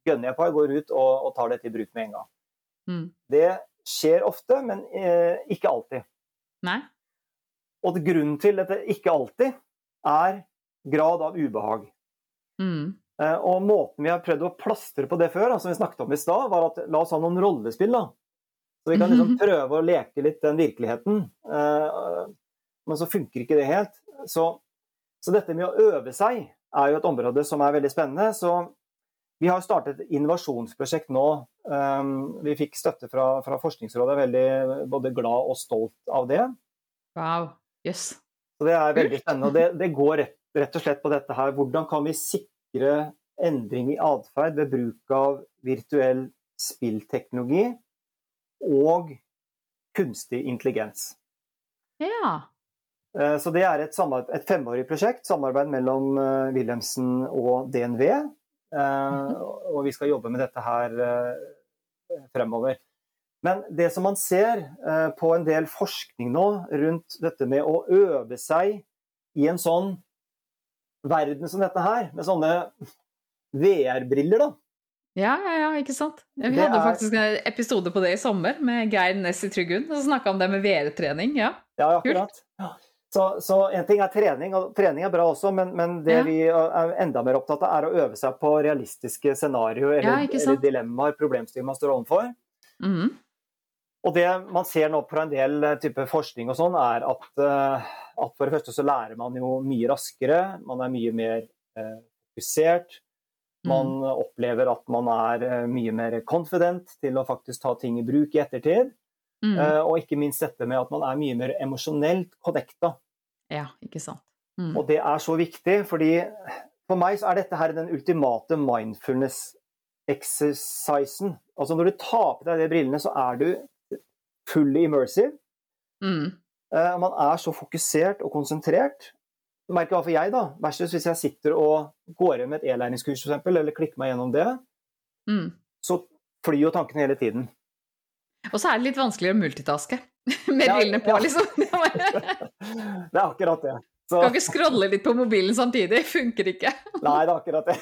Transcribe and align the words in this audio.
gønner 0.07 0.31
jeg 0.31 0.39
på, 0.39 0.47
jeg 0.47 0.57
går 0.57 0.73
ut 0.79 0.95
og, 0.95 1.11
og 1.27 1.35
tar 1.37 1.53
dette 1.53 1.69
i 1.69 1.75
bruk 1.75 1.91
med 1.91 2.07
en 2.07 2.17
gang. 2.17 2.31
Mm. 2.91 3.05
Det 3.31 3.51
skjer 3.89 4.25
ofte, 4.27 4.61
men 4.67 4.85
eh, 4.95 5.43
ikke 5.53 5.71
alltid. 5.71 6.07
Nei. 6.67 6.79
Og 7.83 7.99
grunnen 8.05 8.39
til 8.43 8.61
dette 8.61 8.79
ikke 8.95 9.11
alltid 9.11 9.57
er 10.07 10.43
grad 10.93 11.23
av 11.27 11.39
ubehag. 11.39 11.87
Mm. 12.63 12.93
Eh, 13.23 13.39
og 13.39 13.63
måten 13.67 14.07
vi 14.07 14.13
har 14.13 14.23
prøvd 14.25 14.47
å 14.47 14.55
plastre 14.59 15.09
på 15.11 15.19
det 15.21 15.33
før, 15.35 15.57
som 15.59 15.71
vi 15.71 15.79
snakket 15.79 16.05
om 16.05 16.15
i 16.15 16.21
stad, 16.21 16.49
var 16.53 16.71
at 16.71 16.83
la 16.87 17.03
oss 17.03 17.15
ha 17.15 17.21
noen 17.23 17.41
rollespill. 17.43 17.93
da. 17.93 18.07
Så 18.83 18.91
vi 18.91 18.99
kan 18.99 19.13
liksom 19.13 19.37
prøve 19.39 19.79
å 19.79 19.85
leke 19.85 20.25
litt 20.25 20.41
den 20.43 20.59
virkeligheten. 20.59 21.25
Eh, 21.47 22.23
men 22.87 22.99
så 22.99 23.07
funker 23.07 23.45
ikke 23.45 23.59
det 23.59 23.69
helt. 23.69 23.95
Så, 24.27 24.47
så 25.23 25.35
dette 25.35 25.55
med 25.55 25.69
å 25.69 25.91
øve 25.93 26.15
seg 26.17 26.49
er 26.51 26.91
jo 26.91 26.99
et 26.99 27.07
område 27.07 27.45
som 27.47 27.63
er 27.63 27.77
veldig 27.77 27.91
spennende. 27.93 28.33
Så 28.35 28.51
vi 29.43 29.51
har 29.51 29.63
startet 29.63 30.01
et 30.01 30.15
innovasjonsprosjekt 30.15 31.13
nå. 31.15 31.27
Um, 31.63 32.43
vi 32.43 32.57
fikk 32.59 32.75
støtte 32.75 33.07
fra, 33.11 33.37
fra 33.45 33.59
Forskningsrådet, 33.63 34.15
er 34.15 34.23
veldig 34.25 34.87
både 34.91 35.13
glad 35.15 35.51
og 35.53 35.59
stolt 35.59 36.11
av 36.11 36.27
det. 36.31 36.43
Wow, 37.19 37.53
yes. 37.87 38.13
Så 38.59 38.67
det 38.67 38.75
er 38.79 38.97
veldig 38.97 39.21
spennende. 39.23 39.51
og 39.51 39.57
Det, 39.57 39.67
det 39.79 39.91
går 39.95 40.17
rett, 40.23 40.37
rett, 40.59 40.79
og 40.79 40.85
slett 40.85 41.03
på 41.03 41.13
dette 41.13 41.37
her. 41.39 41.55
Hvordan 41.57 41.87
kan 41.91 42.07
vi 42.07 42.15
sikre 42.19 42.93
endring 43.43 43.93
i 43.95 43.99
atferd 44.03 44.59
ved 44.59 44.71
bruk 44.75 45.15
av 45.17 45.41
virtuell 45.67 46.29
spillteknologi 46.61 47.67
og 48.63 49.15
kunstig 49.97 50.45
intelligens? 50.49 51.13
Ja. 52.03 52.37
Eh, 53.19 53.39
så 53.43 53.53
det 53.55 53.65
er 53.69 53.85
et, 53.85 53.99
et 53.99 54.47
femårig 54.49 54.87
prosjekt, 54.89 55.27
samarbeid 55.29 55.71
mellom 55.73 56.17
eh, 56.19 56.53
Wilhelmsen 56.57 57.27
og 57.29 57.71
DNV. 57.75 58.07
Eh, 58.73 59.33
og 59.73 59.85
vi 59.87 59.93
skal 59.93 60.13
jobbe 60.13 60.33
med 60.33 60.41
dette 60.43 60.63
her 60.65 60.97
eh, 61.07 62.23
fremover. 62.33 62.81
Men 63.43 63.65
det 63.75 63.91
som 63.93 64.07
man 64.07 64.17
ser 64.19 64.65
eh, 64.65 65.09
på 65.19 65.33
en 65.35 65.45
del 65.47 65.67
forskning 65.71 66.31
nå 66.33 66.47
rundt 66.71 67.19
dette 67.23 67.49
med 67.51 67.67
å 67.67 67.83
øve 67.91 68.39
seg 68.41 68.81
i 69.35 69.49
en 69.51 69.61
sånn 69.61 69.97
verden 71.03 71.51
som 71.51 71.63
dette 71.63 71.83
her, 71.83 72.13
med 72.15 72.27
sånne 72.27 72.51
VR-briller, 73.59 74.45
da. 74.45 74.53
Ja, 75.19 75.33
ja, 75.45 75.57
ja, 75.61 75.73
ikke 75.77 75.93
sant. 75.93 76.23
Vi 76.39 76.49
hadde 76.49 76.79
er... 76.79 76.87
faktisk 76.87 77.17
en 77.19 77.35
episode 77.51 77.91
på 77.93 78.01
det 78.01 78.15
i 78.15 78.21
sommer 78.21 78.61
med 78.65 78.95
Geir 78.95 79.19
Ness 79.19 79.43
i 79.45 79.51
Trygghund. 79.53 79.91
Og 79.93 80.07
snakka 80.07 80.33
om 80.33 80.39
det 80.41 80.49
med 80.55 80.63
VR-trening. 80.65 81.35
Ja, 81.37 81.51
ja 81.81 81.91
akkurat. 81.99 82.33
Kult. 82.57 82.92
Så, 83.13 83.41
så, 83.45 83.57
en 83.77 83.85
ting 83.85 83.99
er 84.01 84.09
trening, 84.09 84.55
og 84.57 84.71
trening 84.77 85.05
er 85.05 85.11
bra 85.13 85.27
også, 85.29 85.51
men, 85.53 85.75
men 85.77 85.99
det 86.05 86.15
ja. 86.15 86.23
vi 86.25 86.39
er 86.49 86.95
enda 87.03 87.21
mer 87.27 87.37
opptatt 87.43 87.61
av, 87.61 87.75
er 87.77 87.85
å 87.85 88.07
øve 88.07 88.17
seg 88.17 88.39
på 88.41 88.53
realistiske 88.65 89.35
scenarioer 89.37 89.99
eller, 89.99 90.23
ja, 90.25 90.39
eller, 90.39 90.61
dilemmaer, 90.63 91.13
problemstillinger 91.19 91.69
man 91.69 91.77
står 91.77 91.93
overfor. 91.93 92.31
Mm. 92.81 93.11
Og 94.03 94.15
det 94.17 94.27
man 94.49 94.65
ser 94.67 94.89
nå 94.91 95.03
på 95.07 95.21
en 95.21 95.31
del 95.31 95.59
eh, 95.61 95.77
type 95.83 96.07
forskning 96.11 96.51
og 96.51 96.59
sånn, 96.59 96.79
er 96.79 97.05
at, 97.07 97.29
uh, 97.39 97.93
at, 98.17 98.33
for 98.33 98.49
det 98.49 98.57
første 98.57 98.75
så 98.75 98.87
lærer 98.87 99.19
man 99.21 99.37
jo 99.39 99.59
mye 99.67 99.93
raskere, 99.93 100.41
man 100.67 100.81
er 100.83 100.97
mye 100.97 101.13
mer 101.15 101.45
eh, 101.79 101.99
fokusert. 102.33 102.97
Man 103.69 103.93
mm. 104.01 104.09
opplever 104.25 104.73
at 104.73 104.83
man 104.91 105.13
er 105.13 105.47
uh, 105.47 105.69
mye 105.71 105.93
mer 105.95 106.17
confident 106.27 106.97
til 106.97 107.21
å 107.21 107.29
faktisk 107.29 107.63
ta 107.63 107.77
ting 107.79 108.01
i 108.01 108.07
bruk 108.09 108.35
i 108.35 108.43
ettertid. 108.43 108.97
Mm. 109.43 109.59
Uh, 109.59 109.83
og 109.83 109.99
ikke 109.99 110.17
minst 110.21 110.43
dette 110.45 110.67
med 110.71 110.79
at 110.79 110.91
man 110.95 111.03
er 111.07 111.17
mye 111.19 111.35
mer 111.39 111.51
emosjonelt 111.63 112.31
connecta. 112.45 112.89
Ja, 113.53 113.67
ikke 113.83 114.01
sant. 114.03 114.21
Mm. 114.61 114.77
Og 114.77 114.83
det 114.89 114.99
er 115.01 115.19
så 115.23 115.37
viktig, 115.39 115.87
fordi 115.89 116.13
for 116.91 116.97
meg 117.01 117.19
så 117.21 117.27
er 117.31 117.35
dette 117.41 117.59
her 117.59 117.71
den 117.75 117.93
ultimate 117.95 118.55
mindfulness-exercisen. 118.61 121.31
Altså 121.57 121.75
når 121.77 121.85
du 121.89 121.93
tar 122.01 122.31
på 122.39 122.45
deg 122.47 122.57
de 122.61 122.71
brillene, 122.71 122.99
så 123.03 123.11
er 123.17 123.33
du 123.41 123.49
fully 124.51 124.83
immersive. 124.87 125.33
Mm. 126.05 126.27
Uh, 126.73 126.97
man 127.01 127.13
er 127.31 127.37
så 127.41 127.51
fokusert 127.57 128.19
og 128.23 128.33
konsentrert. 128.35 129.01
Du 129.69 129.73
merker 129.77 129.97
hva 129.97 130.05
for 130.05 130.15
jeg, 130.15 130.33
da. 130.35 130.43
Versus 130.63 130.93
hvis 130.95 131.09
jeg 131.09 131.21
sitter 131.21 131.53
og 131.57 131.75
går 132.19 132.35
inn 132.43 132.51
med 132.53 132.59
et 132.61 132.69
e-læringskurs, 132.75 133.23
f.eks., 133.25 133.47
eller 133.47 133.77
klikker 133.77 133.99
meg 134.01 134.09
gjennom 134.13 134.31
det, 134.35 134.49
mm. 135.31 135.49
så 135.85 135.95
flyr 136.45 136.63
jo 136.67 136.75
tankene 136.75 137.03
hele 137.07 137.19
tiden. 137.21 137.43
Og 138.51 138.59
så 138.59 138.73
er 138.73 138.81
det 138.81 138.89
litt 138.89 138.99
vanskeligere 138.99 139.37
å 139.37 139.41
multitaske 139.43 139.99
med 140.57 140.67
ja, 140.67 140.77
brillene 140.77 141.01
på, 141.05 141.15
ja. 141.15 141.21
liksom. 141.23 141.47
det 143.13 143.21
er 143.21 143.25
akkurat 143.25 143.65
det. 143.69 143.79
Så... 144.11 144.19
Kan 144.19 144.35
ikke 144.35 144.45
scrolle 144.45 144.91
litt 144.93 145.05
på 145.05 145.15
mobilen 145.17 145.55
samtidig, 145.57 146.03
funker 146.17 146.53
ikke. 146.53 146.75
Nei, 146.99 147.23
det 147.23 147.31
er 147.31 147.37
akkurat 147.37 147.71
det. 147.71 147.79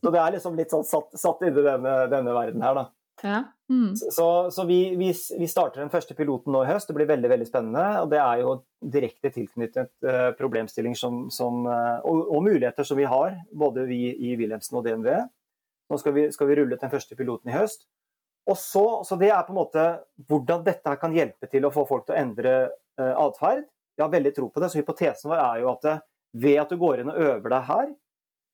så 0.00 0.10
det 0.10 0.24
er 0.24 0.34
liksom 0.38 0.58
litt 0.58 0.74
sånn 0.74 0.88
satt, 0.88 1.14
satt 1.20 1.46
inni 1.46 1.62
denne, 1.62 1.94
denne 2.10 2.34
verden 2.34 2.64
her, 2.64 2.80
da. 2.80 2.88
Ja. 3.22 3.42
Mm. 3.70 3.92
Så, 3.96 4.50
så 4.50 4.64
vi, 4.66 4.96
vi, 4.98 5.12
vi, 5.38 5.48
starter 5.48 5.80
den 5.80 5.92
første 5.92 6.16
piloten 6.18 6.52
nå 6.52 6.64
i 6.64 6.68
høst. 6.68 6.88
Det 6.90 6.96
blir 6.96 7.08
veldig 7.08 7.30
veldig 7.30 7.46
spennende. 7.46 7.84
og 8.02 8.10
Det 8.10 8.18
er 8.18 8.42
jo 8.42 8.56
direkte 8.94 9.30
tilknyttet 9.32 9.92
uh, 10.08 10.32
problemstillinger 10.38 10.98
som, 10.98 11.22
som, 11.30 11.62
uh, 11.68 12.00
og, 12.02 12.24
og, 12.26 12.42
muligheter 12.48 12.88
som 12.88 12.98
vi 12.98 13.06
har, 13.08 13.38
både 13.54 13.86
vi 13.88 14.00
i 14.10 14.34
Wilhelmsen 14.40 14.80
og 14.80 14.88
DNV. 14.88 15.12
Nå 15.92 16.00
skal 16.00 16.16
vi, 16.16 16.26
skal 16.34 16.50
vi 16.50 16.58
rulle 16.58 16.76
ut 16.76 16.82
den 16.82 16.92
første 16.92 17.18
piloten 17.18 17.52
i 17.52 17.56
høst. 17.56 17.86
Og 18.50 18.58
så, 18.58 18.84
så 19.06 19.16
Det 19.16 19.30
er 19.30 19.44
på 19.46 19.54
en 19.54 19.60
måte 19.60 19.84
hvordan 20.28 20.64
dette 20.66 20.96
kan 20.98 21.12
hjelpe 21.14 21.46
til 21.50 21.66
å 21.66 21.72
få 21.74 21.84
folk 21.86 22.08
til 22.08 22.16
å 22.16 22.22
endre 22.22 22.54
uh, 22.98 23.14
atferd. 23.26 23.66
Jeg 23.96 24.04
har 24.04 24.14
veldig 24.14 24.32
tro 24.34 24.48
på 24.50 24.62
det. 24.62 24.70
så 24.72 24.80
Hypotesen 24.80 25.30
vår 25.30 25.42
er 25.42 25.60
jo 25.62 25.70
at 25.74 25.86
det, 25.86 25.96
ved 26.42 26.58
at 26.62 26.72
du 26.72 26.80
går 26.80 27.02
inn 27.02 27.12
og 27.12 27.20
øver 27.22 27.54
deg 27.54 27.68
her, 27.68 27.92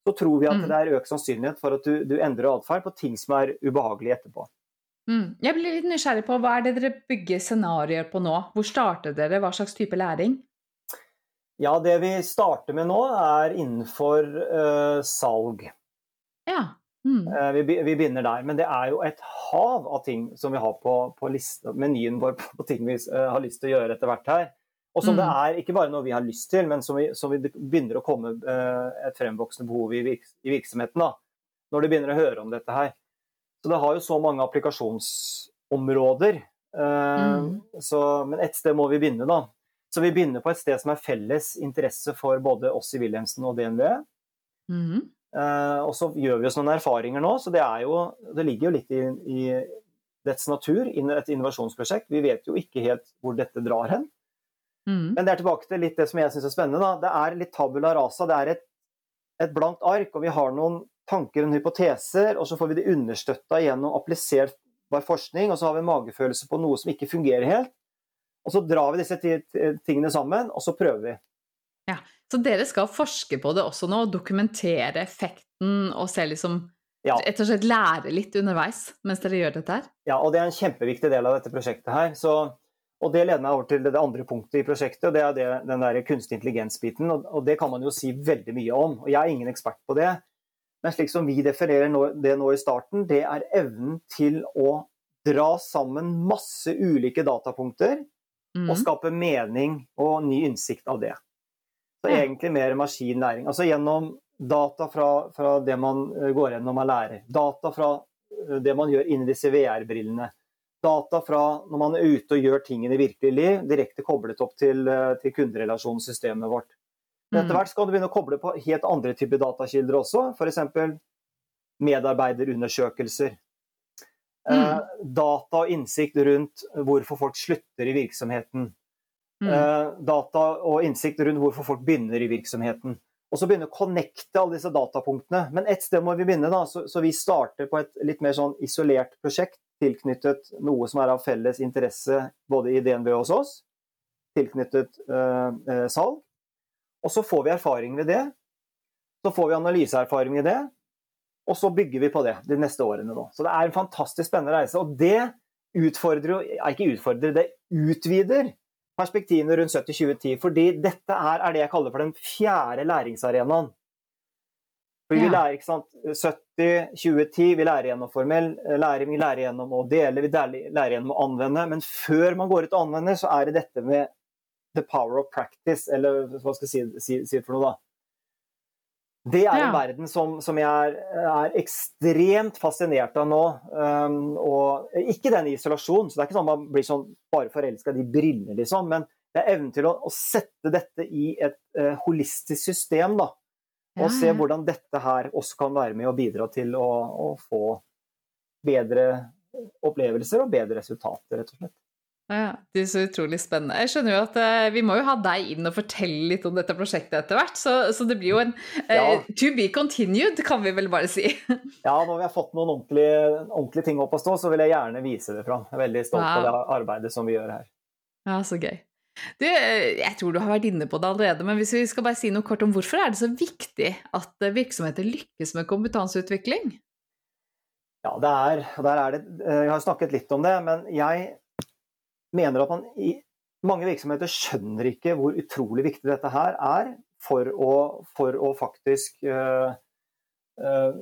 så 0.09 0.15
tror 0.19 0.41
vi 0.43 0.49
at 0.51 0.59
mm. 0.59 0.67
det 0.69 0.79
er 0.79 0.95
økt 0.99 1.11
sannsynlighet 1.11 1.61
for 1.63 1.77
at 1.77 1.87
du, 1.87 2.05
du 2.09 2.17
endrer 2.21 2.51
atferd 2.51 2.85
på 2.85 2.95
ting 2.97 3.17
som 3.21 3.37
er 3.39 3.55
ubehagelige 3.65 4.19
etterpå. 4.19 4.47
Mm. 5.09 5.39
Jeg 5.41 5.57
blir 5.57 5.79
litt 5.79 5.89
nysgjerrig 5.89 6.27
på 6.27 6.37
hva 6.43 6.59
er 6.59 6.67
det 6.67 6.75
dere 6.77 6.93
bygger 7.09 7.41
scenarioer 7.41 8.11
på 8.13 8.21
nå? 8.21 8.35
Hvor 8.53 8.67
starter 8.67 9.17
dere? 9.17 9.41
Hva 9.41 9.55
slags 9.57 9.77
type 9.77 9.97
læring? 9.97 10.37
Ja, 11.59 11.79
Det 11.83 11.97
vi 11.99 12.13
starter 12.23 12.77
med 12.77 12.87
nå, 12.91 13.01
er 13.19 13.57
innenfor 13.57 14.29
uh, 14.29 15.01
salg. 15.03 15.65
Mm. 17.07 17.29
Uh, 17.29 17.53
vi, 17.53 17.63
vi, 17.83 17.97
begynner 17.97 18.23
der. 18.23 18.43
Men 18.43 18.59
det 18.59 18.67
er 18.67 18.93
jo 18.93 19.03
et 19.07 19.21
hav 19.23 19.87
av 19.87 20.05
ting 20.07 20.29
som 20.39 20.55
vi 20.55 20.63
har 20.63 20.75
på, 20.83 20.95
på 21.19 21.31
liste, 21.33 21.73
menyen 21.79 22.19
vår 22.23 22.37
på, 22.41 22.67
ting 22.69 22.85
vi 22.87 22.99
uh, 23.13 23.29
har 23.35 23.43
lyst 23.45 23.63
til 23.63 23.71
å 23.71 23.77
gjøre 23.77 23.97
etter 23.97 24.11
hvert 24.11 24.33
her. 24.33 24.47
Og 24.97 25.05
som 25.05 25.15
mm. 25.15 25.21
det 25.21 25.29
er 25.41 25.61
ikke 25.61 25.77
bare 25.77 25.93
noe 25.93 26.07
vi 26.07 26.15
har 26.15 26.25
lyst 26.25 26.51
til, 26.51 26.67
men 26.71 26.83
som 26.83 26.99
vi, 26.99 27.11
som 27.15 27.31
vi 27.31 27.41
begynner 27.45 28.01
å 28.01 28.05
komme 28.05 28.35
uh, 28.43 28.89
et 29.07 29.19
fremvoksende 29.19 29.69
behov 29.69 29.95
i, 29.95 30.03
virks, 30.07 30.35
i 30.43 30.55
virksomheten. 30.55 31.05
da, 31.05 31.13
Når 31.75 31.85
de 31.85 31.93
begynner 31.93 32.15
å 32.15 32.19
høre 32.19 32.43
om 32.43 32.55
dette 32.55 32.75
her. 32.75 32.95
Så 33.63 33.71
det 33.71 33.83
har 33.83 33.95
jo 33.95 34.03
så 34.03 34.19
mange 34.23 34.45
applikasjonsområder. 34.45 36.43
Mm. 36.79 37.47
Så, 37.83 38.01
men 38.29 38.43
ett 38.45 38.55
sted 38.55 38.77
må 38.77 38.85
vi 38.93 39.01
begynne, 39.03 39.27
da. 39.27 39.41
Så 39.91 40.03
vi 40.05 40.13
begynner 40.15 40.45
på 40.45 40.53
et 40.53 40.61
sted 40.61 40.79
som 40.79 40.93
er 40.93 41.01
felles 41.01 41.57
interesse 41.59 42.13
for 42.15 42.39
både 42.45 42.71
oss 42.71 42.93
i 42.95 43.01
Wilhelmsen 43.03 43.47
og 43.49 43.57
DNV. 43.59 43.83
Mm. 44.71 45.09
Uh, 45.37 45.85
og 45.85 45.93
så 45.97 46.09
gjør 46.17 46.41
vi 46.41 46.49
oss 46.49 46.57
noen 46.57 46.73
erfaringer 46.73 47.21
nå, 47.21 47.35
så 47.43 47.53
det, 47.53 47.61
jo, 47.83 47.99
det 48.37 48.47
ligger 48.49 48.71
jo 48.71 48.77
litt 48.79 48.95
i, 48.97 49.03
i 49.29 49.43
dets 50.29 50.49
natur, 50.49 50.89
et 50.89 51.33
innovasjonsprosjekt. 51.33 52.09
Vi 52.13 52.23
vet 52.25 52.49
jo 52.49 52.57
ikke 52.59 52.85
helt 52.85 53.05
hvor 53.21 53.37
dette 53.37 53.63
drar 53.65 53.93
hen. 53.93 54.07
Mm. 54.89 55.13
Men 55.17 55.25
det 55.25 55.35
er 55.35 55.41
tilbake 55.43 55.69
til 55.69 55.83
litt 55.85 55.99
det 56.01 56.09
som 56.09 56.21
jeg 56.23 56.33
syns 56.33 56.49
er 56.49 56.55
spennende. 56.55 56.81
Da. 56.81 56.95
Det 57.03 57.13
er 57.21 57.37
litt 57.43 57.53
tabula 57.55 57.93
rasa. 57.97 58.29
Det 58.29 58.39
er 58.39 58.53
et, 58.55 58.65
et 59.45 59.53
blankt 59.55 59.85
ark, 59.87 60.15
og 60.15 60.25
vi 60.25 60.33
har 60.33 60.55
noen 60.57 60.81
tanker 61.09 61.45
og 61.45 61.57
hypoteser, 61.57 62.37
og 62.37 62.49
så 62.49 62.57
får 62.61 62.73
vi 62.73 62.81
det 62.81 62.89
understøtta 62.93 63.61
gjennom 63.65 63.97
appliserbar 63.97 65.05
forskning, 65.05 65.53
og 65.53 65.61
så 65.61 65.69
har 65.69 65.77
vi 65.77 65.85
en 65.85 65.89
magefølelse 65.89 66.49
på 66.49 66.61
noe 66.61 66.81
som 66.81 66.93
ikke 66.93 67.09
fungerer 67.11 67.49
helt. 67.49 67.75
Og 68.49 68.55
så 68.55 68.63
drar 68.65 68.95
vi 68.95 69.03
disse 69.03 69.19
tingene 69.85 70.11
sammen, 70.13 70.49
og 70.53 70.65
så 70.65 70.77
prøver 70.77 71.05
vi. 71.05 71.15
Ja, 71.89 71.99
Så 72.29 72.41
dere 72.45 72.67
skal 72.69 72.91
forske 72.93 73.39
på 73.41 73.55
det 73.57 73.65
også 73.65 73.89
nå, 73.89 74.05
og 74.05 74.13
dokumentere 74.13 75.01
effekten 75.01 75.89
og 75.97 76.11
se 76.13 76.27
liksom 76.29 76.67
ja. 77.07 77.15
Rett 77.23 77.41
og 77.41 77.47
slett 77.47 77.67
lære 77.67 78.11
litt 78.13 78.35
underveis 78.37 78.81
mens 79.07 79.21
dere 79.23 79.39
gjør 79.39 79.53
dette 79.61 79.77
her? 79.77 79.85
Ja, 80.09 80.17
og 80.19 80.33
det 80.35 80.41
er 80.41 80.49
en 80.49 80.57
kjempeviktig 80.57 81.11
del 81.13 81.29
av 81.29 81.37
dette 81.39 81.53
prosjektet 81.53 81.93
her. 81.95 82.11
Så, 82.19 82.33
og 82.99 83.13
det 83.15 83.23
leder 83.23 83.45
meg 83.45 83.55
over 83.55 83.69
til 83.71 83.85
det, 83.85 83.93
det 83.95 84.03
andre 84.03 84.27
punktet 84.29 84.61
i 84.61 84.65
prosjektet, 84.67 85.07
og 85.09 85.15
det 85.15 85.23
er 85.25 85.37
det, 85.37 85.47
den 85.71 85.85
der 85.85 86.01
kunstig 86.07 86.37
intelligens-biten. 86.41 87.13
Og, 87.15 87.29
og, 87.31 87.45
det 87.47 87.55
kan 87.61 87.71
man 87.73 87.87
jo 87.87 87.95
si 87.95 88.11
veldig 88.13 88.57
mye 88.57 88.81
om. 88.83 88.99
Og 89.05 89.13
jeg 89.13 89.19
er 89.21 89.35
ingen 89.35 89.53
ekspert 89.53 89.79
på 89.89 89.97
det. 89.99 90.11
Men 90.85 90.95
slik 90.95 91.11
som 91.11 91.27
vi 91.27 91.39
definerer 91.47 91.89
nå, 91.91 92.05
det 92.23 92.35
nå 92.39 92.51
i 92.53 92.61
starten, 92.61 93.07
det 93.09 93.23
er 93.27 93.47
evnen 93.57 94.01
til 94.15 94.43
å 94.59 94.83
dra 95.27 95.53
sammen 95.63 96.13
masse 96.29 96.75
ulike 96.75 97.25
datapunkter 97.27 97.99
mm. 98.59 98.69
og 98.69 98.77
skape 98.79 99.11
mening 99.15 99.81
og 100.01 100.27
ny 100.27 100.45
innsikt 100.51 100.87
av 100.91 101.01
det. 101.03 101.15
Så 102.05 102.11
egentlig 102.15 102.51
mer 102.55 102.75
maskinlæring. 102.79 103.47
Altså 103.47 103.67
gjennom 103.67 104.13
data 104.39 104.89
fra, 104.89 105.31
fra 105.35 105.61
det 105.61 105.77
man 105.77 106.05
eh, 106.17 106.31
går 106.31 106.51
gjennom 106.57 106.79
av 106.79 106.87
lærer. 106.87 107.23
Data 107.27 107.73
fra 107.75 107.95
eh, 107.97 108.59
det 108.63 108.75
man 108.79 108.93
gjør 108.93 109.09
inni 109.11 109.27
disse 109.27 109.51
VR-brillene. 109.51 110.31
Data 110.83 111.21
fra 111.27 111.43
når 111.67 111.81
man 111.83 111.97
er 111.99 112.07
ute 112.07 112.37
og 112.37 112.45
gjør 112.47 112.63
tingene 112.67 112.95
i 112.95 113.01
virkelig 113.01 113.33
liv, 113.35 113.65
direkte 113.67 114.05
koblet 114.07 114.41
opp 114.45 114.55
til, 114.59 114.87
eh, 114.87 115.17
til 115.23 115.35
kunderelasjonssystemet 115.41 116.51
vårt. 116.51 116.71
Men 117.33 117.43
etter 117.43 117.53
Mm. 117.53 117.59
hvert 117.59 117.69
skal 117.69 117.87
du 117.87 117.93
begynne 117.93 118.09
å 118.09 118.15
koble 118.15 118.39
på 118.39 118.55
helt 118.65 118.85
andre 118.85 119.13
typer 119.15 119.39
datakilder 119.39 119.99
også, 119.99 120.23
f.eks. 120.39 120.99
medarbeiderundersøkelser. 121.83 123.37
Mm. 124.49 124.81
data 125.13 125.59
og 125.59 125.69
innsikt 125.69 126.17
rundt 126.25 126.63
hvorfor 126.73 127.19
folk 127.19 127.37
slutter 127.37 127.85
i 127.85 127.93
virksomheten. 127.93 128.71
Mm. 129.43 129.53
Eh, 129.55 129.91
data 130.03 130.45
og 130.67 130.83
innsikt 130.87 131.21
rundt 131.23 131.39
hvorfor 131.43 131.67
folk 131.67 131.85
begynner 131.87 132.23
i 132.23 132.31
virksomheten. 132.31 132.97
Og 133.29 133.39
så 133.39 133.47
begynne 133.47 133.69
å 133.69 133.73
connecte 133.75 134.41
alle 134.41 134.57
disse 134.57 134.73
datapunktene. 134.73 135.49
Men 135.55 135.69
ett 135.69 135.85
sted 135.85 136.03
må 136.05 136.15
vi 136.17 136.25
begynne, 136.27 136.51
da. 136.53 136.63
Så, 136.67 136.87
så 136.89 137.03
vi 137.05 137.13
starter 137.15 137.69
på 137.71 137.81
et 137.83 137.91
litt 138.09 138.23
mer 138.25 138.35
sånn 138.37 138.57
isolert 138.65 139.13
prosjekt 139.23 139.61
tilknyttet 139.83 140.51
noe 140.65 140.89
som 140.91 141.03
er 141.03 141.13
av 141.13 141.23
felles 141.23 141.61
interesse 141.63 142.23
både 142.51 142.73
i 142.75 142.83
DNB 142.83 143.13
og 143.13 143.23
hos 143.23 143.35
oss, 143.35 143.53
tilknyttet 144.35 144.99
eh, 145.07 145.53
eh, 145.71 145.85
salg. 145.93 146.19
Og 147.05 147.15
så 147.15 147.23
får 147.23 147.45
vi 147.47 147.55
erfaring 147.55 147.95
ved 148.01 148.09
det. 148.11 148.25
Så 149.23 149.31
får 149.35 149.51
vi 149.51 149.59
analyseerfaring 149.59 150.39
i 150.41 150.47
det. 150.47 150.59
Og 151.49 151.57
så 151.57 151.71
bygger 151.75 152.03
vi 152.03 152.11
på 152.13 152.23
det 152.27 152.35
de 152.49 152.59
neste 152.61 152.85
årene. 152.85 153.15
Da. 153.15 153.29
Så 153.35 153.47
det 153.47 153.53
er 153.55 153.69
en 153.69 153.77
fantastisk 153.77 154.27
spennende 154.29 154.57
reise. 154.57 154.81
Og 154.81 154.97
det 154.99 155.31
utfordrer 155.79 156.33
jo 156.33 156.39
Ikke 156.71 156.89
utfordrer, 156.95 157.35
det 157.37 157.47
utvider 157.71 158.51
perspektivene 158.99 159.57
rundt 159.59 159.75
70-2010. 159.75 160.37
Fordi 160.43 160.69
dette 160.83 161.17
er, 161.17 161.43
er 161.43 161.55
det 161.55 161.65
jeg 161.65 161.73
kaller 161.73 161.95
for 161.95 162.05
den 162.05 162.15
fjerde 162.19 162.87
læringsarenaen. 162.89 163.71
Fordi 165.09 165.23
vi 165.25 165.29
lærer 165.33 165.55
ikke 165.57 165.65
sant, 165.65 165.87
70-2010, 166.05 167.45
vi 167.57 167.65
lærer 167.65 167.87
gjennom 167.89 168.11
formell 168.13 168.51
læring, 168.77 169.09
vi 169.15 169.21
lærer 169.23 169.47
gjennom 169.47 169.71
å 169.73 169.87
dele, 169.89 170.21
vi 170.21 170.29
lærer 170.29 170.75
lærer 170.77 170.99
gjennom 170.99 171.15
å 171.15 171.23
anvende. 171.25 171.65
Men 171.71 171.85
før 171.85 172.37
man 172.37 172.51
går 172.51 172.69
ut 172.69 172.75
og 172.77 172.83
anvender, 172.83 173.17
så 173.17 173.31
er 173.39 173.49
det 173.49 173.55
dette 173.57 173.85
med 173.87 174.13
the 174.77 174.85
power 174.85 175.23
of 175.23 175.31
practice, 175.33 175.89
eller 175.89 176.27
hva 176.43 176.53
skal 176.53 176.69
jeg 176.69 176.73
si, 176.75 176.83
si, 177.01 177.21
si 177.31 177.41
for 177.41 177.57
noe, 177.57 177.71
da. 177.71 177.88
Det 179.29 179.43
er 179.45 179.61
en 179.61 179.75
verden 179.75 180.09
som, 180.09 180.37
som 180.45 180.59
jeg 180.61 180.69
er, 180.69 180.95
er 181.29 181.57
ekstremt 181.59 182.59
fascinert 182.61 183.17
av 183.19 183.27
nå. 183.29 183.43
Um, 183.73 184.21
og 184.41 184.95
ikke 185.11 185.33
den 185.35 185.51
isolasjonen, 185.53 186.09
så 186.09 186.19
det 186.19 186.23
er 186.23 186.31
ikke 186.31 186.39
sånn 186.39 186.49
man 186.49 186.69
blir 186.73 186.87
sånn 186.87 187.05
bare 187.33 187.53
forelska 187.53 187.93
i 187.93 187.99
de 187.99 188.07
brillene, 188.09 188.57
liksom. 188.57 188.89
Men 188.89 189.05
det 189.35 189.43
er 189.43 189.51
evnen 189.57 189.73
til 189.75 189.89
å, 189.91 189.93
å 190.07 190.13
sette 190.15 190.73
dette 190.73 191.05
i 191.05 191.33
et 191.35 191.59
uh, 191.79 191.99
holistisk 192.07 192.71
system, 192.71 193.19
da. 193.21 193.29
Og 193.99 194.13
se 194.15 194.31
hvordan 194.31 194.63
dette 194.63 195.01
her 195.03 195.27
også 195.35 195.59
kan 195.59 195.75
være 195.75 195.97
med 195.99 196.07
å 196.07 196.15
bidra 196.15 196.47
til 196.55 196.77
å, 196.79 196.87
å 197.27 197.29
få 197.49 197.73
bedre 198.67 199.09
opplevelser 199.83 200.45
og 200.45 200.53
bedre 200.53 200.79
resultater, 200.79 201.41
rett 201.41 201.51
og 201.51 201.63
slett. 201.65 201.75
Ja, 202.29 202.51
det 202.77 202.83
er 202.83 202.89
så 202.91 203.03
utrolig 203.07 203.39
spennende. 203.41 203.79
Jeg 203.81 203.89
skjønner 203.89 204.13
jo 204.13 204.19
at 204.27 204.35
uh, 204.37 204.67
Vi 204.75 204.83
må 204.85 204.99
jo 204.99 205.05
ha 205.07 205.15
deg 205.25 205.47
inn 205.55 205.65
og 205.71 205.73
fortelle 205.79 206.27
litt 206.35 206.45
om 206.45 206.59
dette 206.59 206.75
prosjektet 206.77 207.17
etter 207.23 207.39
hvert, 207.39 207.57
så, 207.57 207.73
så 207.97 208.05
det 208.05 208.19
blir 208.21 208.35
jo 208.35 208.41
en 208.43 208.51
uh, 208.53 208.91
Ja. 208.93 209.07
To 209.41 209.49
be 209.57 209.71
continued, 209.73 210.43
kan 210.45 210.61
vi 210.67 210.75
vel 210.77 210.91
bare 210.93 211.09
si. 211.09 211.25
Ja, 211.87 211.95
når 212.05 212.19
vi 212.19 212.27
har 212.27 212.35
fått 212.35 212.53
noen 212.59 212.75
ordentlige, 212.75 213.23
ordentlige 213.49 213.87
ting 213.89 214.03
opp 214.05 214.13
å 214.13 214.21
stå, 214.21 214.37
så 214.43 214.53
vil 214.53 214.61
jeg 214.67 214.75
gjerne 214.75 215.01
vise 215.07 215.39
det 215.39 215.47
fram. 215.49 215.65
Jeg 215.71 215.79
er 215.79 215.85
veldig 215.87 216.05
stolt 216.11 216.27
av 216.29 216.45
Wow. 216.45 216.45
det 216.45 216.77
arbeidet 216.77 217.15
som 217.17 217.25
vi 217.29 217.39
gjør 217.39 217.55
her. 217.55 217.65
Ja, 218.29 218.43
så 218.45 218.61
gøy. 218.61 218.77
Du, 219.41 219.47
eh, 219.49 219.97
jeg 220.03 220.13
tror 220.21 220.35
du 220.37 220.39
har 220.43 220.53
vært 220.53 220.69
inne 220.69 220.87
på 220.91 221.01
det 221.01 221.09
allerede, 221.09 221.47
men 221.49 221.57
hvis 221.59 221.73
vi 221.75 221.87
skal 221.91 222.05
bare 222.07 222.19
si 222.21 222.29
noe 222.35 222.45
kort 222.47 222.61
om 222.63 222.75
hvorfor 222.77 223.01
er 223.03 223.15
det 223.15 223.19
så 223.23 223.31
viktig 223.33 223.89
at 224.15 224.47
virksomheter 224.55 225.07
lykkes 225.09 225.57
med 225.57 225.67
kompetanseutvikling? 225.71 226.77
Ja, 228.07 228.13
det 228.23 228.31
er, 228.31 228.63
der 228.85 229.01
er 229.03 229.17
det, 229.17 229.23
Jeg 229.43 229.71
har 229.73 229.83
snakket 229.83 230.13
litt 230.15 230.31
om 230.37 230.45
det, 230.45 230.55
men 230.69 230.85
jeg 230.95 231.33
mener 232.37 232.65
at 232.65 232.73
man 232.73 232.85
i 233.01 233.15
mange 233.67 233.89
virksomheter 233.89 234.31
skjønner 234.31 234.93
ikke 234.93 235.17
hvor 235.19 235.37
utrolig 235.39 235.89
viktig 235.89 236.09
dette 236.11 236.31
her 236.33 236.57
er 236.57 236.95
for 237.23 237.51
å, 237.51 237.75
for 238.17 238.37
å 238.39 238.53
faktisk 238.59 239.25
uh, 239.27 239.73
uh, 240.63 240.99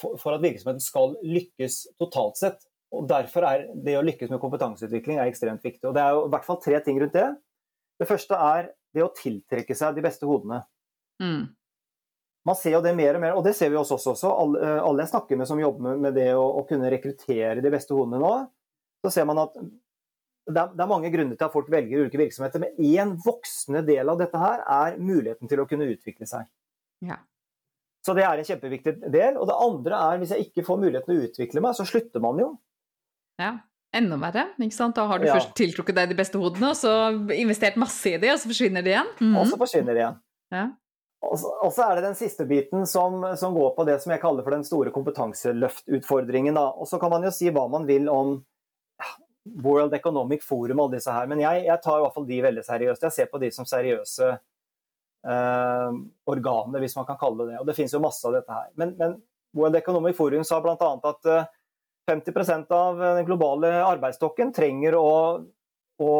for, 0.00 0.18
for 0.20 0.36
at 0.36 0.44
virksomheten 0.44 0.82
skal 0.84 1.16
lykkes 1.24 1.82
totalt 2.00 2.38
sett. 2.38 2.60
Og 2.94 3.06
Derfor 3.10 3.46
er 3.46 3.68
det 3.74 3.96
å 3.98 4.04
lykkes 4.06 4.30
med 4.32 4.42
kompetanseutvikling 4.42 5.18
er 5.18 5.30
ekstremt 5.30 5.64
viktig. 5.66 5.84
Og 5.88 5.94
Det 5.96 6.02
er 6.02 6.14
jo 6.14 6.26
i 6.26 6.34
hvert 6.34 6.46
fall 6.46 6.60
tre 6.62 6.78
ting 6.84 6.98
rundt 7.02 7.16
det. 7.16 7.28
Det 8.00 8.08
første 8.08 8.38
er 8.38 8.70
det 8.94 9.04
å 9.04 9.12
tiltrekke 9.14 9.76
seg 9.78 9.96
de 9.96 10.04
beste 10.04 10.26
hodene. 10.26 10.62
Mm. 11.22 11.50
Man 12.48 12.56
ser 12.56 12.78
jo 12.78 12.80
det 12.82 12.94
mer 12.96 13.18
og 13.18 13.22
mer, 13.22 13.36
og 13.36 13.44
det 13.44 13.52
ser 13.58 13.70
vi 13.70 13.78
også. 13.78 13.98
oss 13.98 14.08
også. 14.14 14.30
Alle, 14.32 15.02
jeg 15.02 15.12
snakker 15.12 15.38
med 15.38 15.50
som 15.50 15.60
jobber 15.60 15.90
med, 15.90 16.00
med 16.06 16.16
det 16.16 16.30
å, 16.34 16.46
å 16.62 16.64
kunne 16.68 16.90
rekruttere 16.90 17.60
de 17.60 17.72
beste 17.72 17.94
hodene 17.94 18.22
nå, 18.22 18.32
så 19.04 19.12
ser 19.12 19.28
man 19.28 19.42
at 19.44 19.58
det 20.54 20.60
er, 20.62 20.74
det 20.76 20.84
er 20.84 20.90
mange 20.90 21.10
grunner 21.12 21.36
til 21.38 21.46
at 21.46 21.52
folk 21.54 21.70
velger 21.72 22.04
ulike 22.04 22.18
virksomheter, 22.20 22.60
men 22.60 22.76
én 22.78 23.16
voksende 23.24 23.82
del 23.86 24.08
av 24.08 24.18
dette 24.20 24.38
her 24.38 24.62
er 24.66 24.98
muligheten 24.98 25.48
til 25.50 25.60
å 25.62 25.66
kunne 25.70 25.88
utvikle 25.90 26.26
seg. 26.28 26.46
Ja. 27.06 27.16
Så 28.04 28.14
det 28.16 28.24
er 28.24 28.38
en 28.40 28.44
kjempeviktig 28.48 28.94
del. 29.12 29.36
Og 29.36 29.46
det 29.50 29.56
andre 29.60 29.98
er 30.10 30.18
hvis 30.22 30.30
jeg 30.32 30.46
ikke 30.48 30.64
får 30.64 30.78
muligheten 30.80 31.10
til 31.10 31.18
å 31.20 31.26
utvikle 31.28 31.60
meg, 31.64 31.74
så 31.76 31.84
slutter 31.88 32.20
man 32.24 32.38
jo. 32.40 32.52
ja. 33.40 33.58
Enda 33.92 34.14
verre. 34.22 34.44
ikke 34.62 34.70
sant? 34.76 34.94
Da 34.94 35.02
har 35.10 35.18
du 35.18 35.24
Ja. 35.26 35.34
først 35.34 35.50
tiltrukket 35.58 35.96
deg 35.96 36.08
de 36.12 36.14
beste 36.14 36.38
hodene, 36.38 36.68
og 36.70 36.76
så 36.78 37.10
investert 37.34 37.74
masse 37.76 38.06
i 38.06 38.18
det, 38.22 38.30
og 38.30 38.38
så 38.38 38.46
forsvinner 38.46 38.84
de 38.86 38.92
igjen. 38.92 39.08
Mhm. 39.18 39.36
Og 39.40 39.46
så 39.50 39.58
forsvinner 39.58 39.94
de 39.94 39.98
igjen. 40.04 40.20
Ja. 40.54 40.68
Og 41.26 41.34
så, 41.36 41.50
og 41.64 41.72
så 41.74 41.88
er 41.90 41.96
det 41.98 42.04
den 42.04 42.14
siste 42.14 42.46
biten 42.46 42.86
som, 42.86 43.18
som 43.36 43.52
går 43.52 43.74
på 43.74 43.84
det 43.88 43.96
som 44.00 44.12
jeg 44.14 44.20
kaller 44.22 44.44
for 44.46 44.54
den 44.54 44.62
store 44.62 44.92
kompetanseløftutfordringen. 44.94 46.54
Da. 46.54 46.68
Og 46.78 46.86
så 46.86 47.00
kan 47.02 47.10
man 47.10 47.26
jo 47.26 47.32
si 47.34 47.50
hva 47.50 47.66
man 47.70 47.86
vil 47.88 48.08
om 48.08 48.44
World 49.64 49.94
Economic 49.96 50.44
Forum 50.44 50.80
og 50.80 50.88
alle 50.88 50.98
disse 50.98 51.12
her, 51.14 51.28
men 51.30 51.40
jeg, 51.40 51.64
jeg 51.66 51.82
tar 51.84 51.98
i 51.98 52.04
hvert 52.04 52.16
fall 52.16 52.28
de 52.28 52.40
veldig 52.44 52.64
seriøst. 52.66 53.06
Jeg 53.06 53.16
ser 53.16 53.30
på 53.30 53.40
de 53.40 53.48
som 53.54 53.68
seriøse 53.68 54.28
eh, 54.30 56.00
organer, 56.34 56.82
hvis 56.82 56.96
man 56.98 57.08
kan 57.08 57.18
kalle 57.20 57.46
det 57.46 57.54
det. 57.54 57.62
Og 57.62 57.70
det 57.70 57.76
finnes 57.78 57.94
jo 57.96 58.02
masse 58.04 58.26
av 58.28 58.36
dette 58.36 58.58
her. 58.58 58.68
Men, 58.80 58.92
men 59.00 59.16
World 59.56 59.80
Economic 59.80 60.18
Forum 60.18 60.44
sa 60.46 60.60
bl.a. 60.62 60.76
at 60.76 61.30
eh, 61.32 61.48
50% 62.10 62.76
av 62.76 63.00
den 63.00 63.26
globale 63.28 63.72
arbeidsstokken 63.86 64.52
trenger 64.56 64.96
å, 64.98 65.10
å 66.02 66.12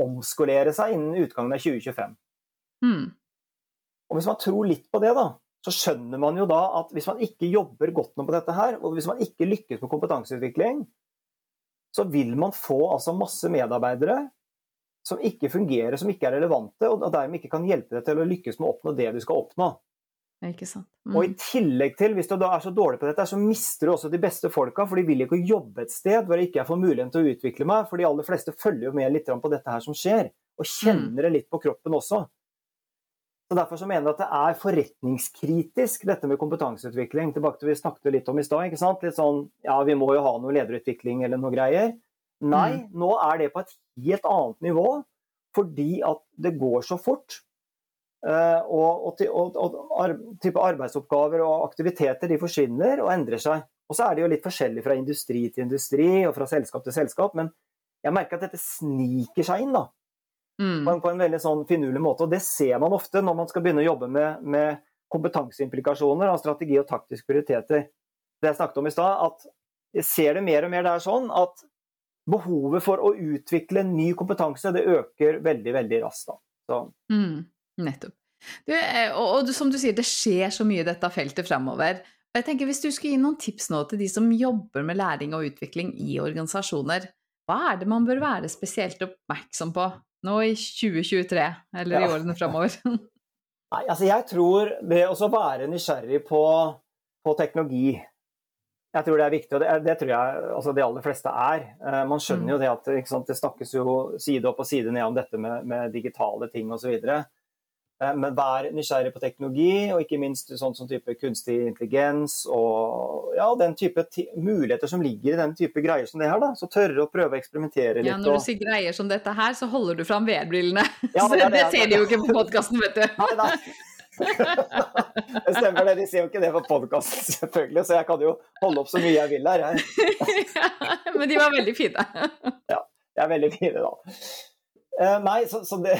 omskolere 0.00 0.72
seg 0.74 0.96
innen 0.96 1.16
utgangen 1.24 1.54
av 1.54 1.62
2025. 1.62 2.16
Mm. 2.84 3.06
Og 4.10 4.18
hvis 4.18 4.28
man 4.28 4.40
tror 4.40 4.68
litt 4.68 4.86
på 4.92 5.00
det, 5.02 5.14
da, 5.16 5.30
så 5.64 5.72
skjønner 5.72 6.20
man 6.20 6.36
jo 6.38 6.46
da 6.48 6.60
at 6.80 6.92
hvis 6.94 7.08
man 7.08 7.22
ikke 7.24 7.48
jobber 7.48 7.92
godt 7.96 8.12
nok 8.18 8.28
på 8.28 8.36
dette 8.36 8.56
her, 8.56 8.76
og 8.80 8.96
hvis 8.96 9.08
man 9.10 9.22
ikke 9.24 9.48
lykkes 9.48 9.80
med 9.82 9.90
kompetanseutvikling, 9.90 10.84
så 11.94 12.04
vil 12.10 12.34
man 12.38 12.54
få 12.56 12.80
altså 12.94 13.14
masse 13.16 13.48
medarbeidere 13.52 14.24
som 15.04 15.20
ikke 15.20 15.50
fungerer, 15.52 15.96
som 16.00 16.10
ikke 16.10 16.30
er 16.30 16.38
relevante, 16.38 16.88
og 16.88 17.04
dermed 17.12 17.38
ikke 17.38 17.52
kan 17.52 17.66
hjelpe 17.68 17.98
deg 17.98 18.06
til 18.06 18.20
å 18.22 18.28
lykkes 18.28 18.58
med 18.58 18.66
å 18.66 18.72
oppnå 18.72 18.94
det 18.96 19.10
du 19.12 19.20
skal 19.22 19.42
oppnå. 19.42 19.74
Ikke 20.44 20.66
sant. 20.68 20.88
Mm. 21.08 21.16
Og 21.16 21.26
i 21.26 21.34
tillegg 21.40 21.96
til, 21.96 22.14
hvis 22.16 22.28
du 22.28 22.34
da 22.40 22.50
er 22.56 22.62
så 22.64 22.72
dårlig 22.74 22.98
på 23.00 23.08
dette, 23.08 23.26
så 23.28 23.38
mister 23.40 23.88
du 23.88 23.94
også 23.94 24.10
de 24.12 24.20
beste 24.20 24.50
folka, 24.52 24.86
for 24.88 25.00
de 25.00 25.04
vil 25.08 25.24
ikke 25.24 25.40
jobbe 25.40 25.84
et 25.84 25.92
sted 25.92 26.24
hvor 26.24 26.40
jeg 26.40 26.50
ikke 26.50 26.66
får 26.68 26.80
muligheten 26.80 27.12
til 27.14 27.24
å 27.24 27.34
utvikle 27.34 27.68
meg, 27.68 27.86
for 27.90 28.00
de 28.00 28.08
aller 28.08 28.26
fleste 28.26 28.56
følger 28.60 28.88
jo 28.88 28.94
med 28.96 29.12
litt 29.14 29.28
på 29.28 29.52
dette 29.52 29.76
her 29.76 29.84
som 29.84 29.96
skjer, 29.96 30.32
og 30.58 30.68
kjenner 30.68 31.28
det 31.28 31.32
litt 31.36 31.48
på 31.52 31.60
kroppen 31.62 31.96
også. 32.00 32.24
Så 33.44 33.56
Derfor 33.58 33.76
så 33.76 33.86
mener 33.86 34.08
jeg 34.08 34.14
at 34.14 34.22
det 34.22 34.28
er 34.40 34.58
forretningskritisk, 34.60 36.06
dette 36.08 36.28
med 36.30 36.40
kompetanseutvikling. 36.40 37.34
Tilbake 37.34 37.60
til 37.60 37.70
vi 37.70 37.76
snakket 37.76 38.14
litt 38.14 38.30
om 38.32 38.40
i 38.40 38.44
stad. 38.46 38.72
Litt 39.04 39.18
sånn 39.18 39.42
ja, 39.66 39.76
vi 39.84 39.96
må 40.00 40.08
jo 40.16 40.22
ha 40.24 40.36
noe 40.40 40.54
lederutvikling 40.56 41.26
eller 41.26 41.40
noe 41.40 41.52
greier. 41.52 41.92
Nei, 42.44 42.84
nå 42.92 43.10
er 43.22 43.42
det 43.42 43.50
på 43.52 43.62
et 43.62 43.74
helt 44.06 44.24
annet 44.28 44.70
nivå, 44.70 44.88
fordi 45.56 46.00
at 46.04 46.22
det 46.40 46.56
går 46.60 46.86
så 46.88 46.98
fort. 47.00 47.42
Eh, 48.24 48.60
og, 48.72 49.20
og, 49.28 49.54
og, 49.60 49.78
og 49.92 50.16
type 50.42 50.60
arbeidsoppgaver 50.60 51.44
og 51.44 51.66
aktiviteter 51.68 52.30
de 52.30 52.40
forsvinner 52.40 53.02
og 53.04 53.12
endrer 53.12 53.42
seg. 53.42 53.66
Og 53.90 53.98
så 53.98 54.06
er 54.06 54.16
det 54.16 54.24
jo 54.24 54.30
litt 54.32 54.44
forskjellig 54.46 54.84
fra 54.84 54.96
industri 54.96 55.44
til 55.52 55.66
industri 55.66 56.08
og 56.24 56.32
fra 56.36 56.48
selskap 56.48 56.86
til 56.86 56.96
selskap, 56.96 57.36
men 57.36 57.52
jeg 58.04 58.16
merker 58.16 58.38
at 58.38 58.46
dette 58.46 58.60
sniker 58.60 59.44
seg 59.44 59.64
inn 59.64 59.76
da, 59.76 59.86
Mm. 60.60 60.84
på, 60.84 60.90
en, 60.92 61.00
på 61.02 61.10
en 61.10 61.22
veldig 61.24 61.40
sånn 61.42 61.64
finurlig 61.66 62.02
måte. 62.02 62.26
Og 62.26 62.30
det 62.30 62.42
ser 62.46 62.78
man 62.82 62.94
ofte 62.94 63.22
når 63.24 63.38
man 63.40 63.50
skal 63.50 63.64
begynne 63.64 63.82
å 63.82 63.88
jobbe 63.88 64.08
med, 64.12 64.44
med 64.46 64.82
kompetanseimplikasjoner 65.14 66.30
av 66.30 66.40
strategi 66.42 66.78
og 66.80 66.88
taktiske 66.88 67.26
prioriteter. 67.28 67.88
Det 68.42 68.50
jeg 68.50 68.58
snakket 68.58 68.80
om 68.82 68.90
i 68.90 68.94
stad, 68.94 69.28
at 69.28 69.46
jeg 69.94 70.08
ser 70.08 70.38
det 70.38 70.44
mer 70.46 70.66
og 70.66 70.74
mer 70.74 70.86
det 70.86 70.94
er 70.94 71.04
sånn 71.04 71.30
at 71.34 71.64
behovet 72.30 72.82
for 72.84 73.02
å 73.04 73.12
utvikle 73.14 73.84
ny 73.86 74.12
kompetanse, 74.16 74.72
det 74.74 74.86
øker 74.88 75.42
veldig, 75.44 75.74
veldig 75.76 76.00
raskt. 76.06 76.32
Mm, 77.12 77.44
nettopp. 77.84 78.14
Du, 78.68 78.74
eh, 78.76 79.12
og, 79.12 79.40
og 79.40 79.52
som 79.56 79.70
du 79.72 79.78
sier, 79.80 79.94
det 79.96 80.06
skjer 80.08 80.52
så 80.52 80.66
mye 80.68 80.82
i 80.82 80.86
dette 80.86 81.10
feltet 81.12 81.48
fremover. 81.48 82.00
Og 82.34 82.40
jeg 82.40 82.46
tenker, 82.48 82.66
Hvis 82.68 82.82
du 82.82 82.90
skulle 82.90 83.14
gi 83.14 83.20
noen 83.22 83.38
tips 83.40 83.70
nå 83.70 83.84
til 83.88 84.00
de 84.02 84.08
som 84.10 84.26
jobber 84.32 84.82
med 84.86 84.98
læring 84.98 85.36
og 85.36 85.46
utvikling 85.52 85.94
i 86.02 86.18
organisasjoner, 86.20 87.06
hva 87.48 87.58
er 87.70 87.78
det 87.80 87.88
man 87.88 88.08
bør 88.08 88.22
være 88.24 88.50
spesielt 88.50 89.02
oppmerksom 89.04 89.72
på 89.76 89.86
nå 90.24 90.38
i 90.44 90.54
2023, 90.56 91.44
eller 91.80 92.00
i 92.00 92.08
årene 92.08 92.36
fremover? 92.38 92.78
Nei, 93.74 93.84
altså 93.88 94.06
jeg 94.06 94.26
tror 94.30 94.72
det 94.86 95.04
å 95.10 95.30
være 95.32 95.68
nysgjerrig 95.70 96.20
på, 96.28 96.42
på, 97.24 97.36
teknologi 97.38 97.94
jeg 98.94 99.06
tror 99.08 99.18
det 99.18 99.24
er 99.24 99.32
viktig, 99.32 99.54
og 99.56 99.62
det, 99.62 99.70
det 99.82 99.94
tror 99.98 100.10
jeg 100.12 100.42
altså 100.54 100.72
de 100.74 100.82
aller 100.84 101.02
fleste 101.02 101.30
er. 101.44 101.64
Uh, 101.82 102.02
man 102.06 102.20
skjønner 102.22 102.52
jo 102.52 102.58
mm. 102.58 102.62
det 102.62 102.68
at 102.70 103.08
sant, 103.10 103.26
det 103.26 103.34
snakkes 103.40 103.72
jo 103.74 103.86
side 104.22 104.46
opp 104.46 104.60
og 104.62 104.68
side 104.68 104.92
ned 104.94 105.02
om 105.02 105.16
dette 105.16 105.40
med, 105.40 105.66
med 105.66 105.90
digitale 105.94 106.46
ting 106.52 106.70
osv. 106.70 106.94
Eh, 108.02 108.14
men 108.18 108.34
vær 108.34 108.66
nysgjerrig 108.74 109.12
på 109.14 109.22
teknologi, 109.22 109.74
og 109.94 110.02
ikke 110.02 110.18
minst 110.18 110.50
sånn 110.58 110.74
som 110.74 110.88
type 110.90 111.14
kunstig 111.20 111.60
intelligens 111.68 112.40
og 112.50 113.34
ja, 113.38 113.46
den 113.60 113.76
type 113.78 114.02
muligheter 114.34 114.90
som 114.90 115.02
ligger 115.04 115.34
i 115.34 115.40
den 115.40 115.54
type 115.58 115.82
greier 115.84 116.08
som 116.10 116.22
det 116.22 116.30
her. 116.30 116.40
da, 116.42 116.52
Så 116.58 116.68
tørre 116.72 117.04
å 117.04 117.10
prøve 117.10 117.36
å 117.36 117.40
eksperimentere 117.40 118.02
litt. 118.02 118.10
Ja, 118.10 118.18
Når 118.18 118.34
du 118.34 118.38
og... 118.40 118.44
sier 118.44 118.58
greier 118.60 118.96
som 118.96 119.10
dette 119.10 119.34
her, 119.34 119.54
så 119.58 119.70
holder 119.70 120.00
du 120.00 120.04
fram 120.08 120.26
VR-brillene. 120.28 120.86
Ja, 121.14 121.28
det, 121.32 121.50
det, 121.54 121.66
ser 121.74 121.90
de 121.90 122.00
jo 122.00 122.08
ikke 122.08 122.22
på 122.24 122.38
podkasten, 122.40 122.82
vet 122.82 122.98
du. 122.98 123.04
Nei, 123.24 123.34
nei. 123.40 123.50
det 125.44 125.52
stemmer 125.56 125.88
det, 125.88 125.94
de 125.98 126.04
ser 126.06 126.20
jo 126.20 126.28
ikke 126.28 126.38
det 126.38 126.52
på 126.54 126.60
podkasten, 126.68 127.24
selvfølgelig, 127.34 127.82
så 127.82 127.96
jeg 127.96 128.06
kan 128.06 128.20
jo 128.22 128.36
holde 128.62 128.84
opp 128.84 128.90
så 128.92 129.02
mye 129.02 129.10
jeg 129.16 129.32
vil 129.32 129.48
her. 129.50 129.64
Jeg. 129.64 130.44
ja, 130.54 131.14
men 131.16 131.26
de 131.30 131.38
var 131.40 131.50
veldig 131.56 131.74
fine. 131.74 132.06
ja, 132.70 132.78
de 132.78 133.24
er 133.26 133.32
veldig 133.34 133.50
fine, 133.56 133.82
da. 133.82 134.14
Uh, 134.94 135.18
nei, 135.24 135.40
så, 135.50 135.64
så 135.66 135.80
det, 135.82 135.96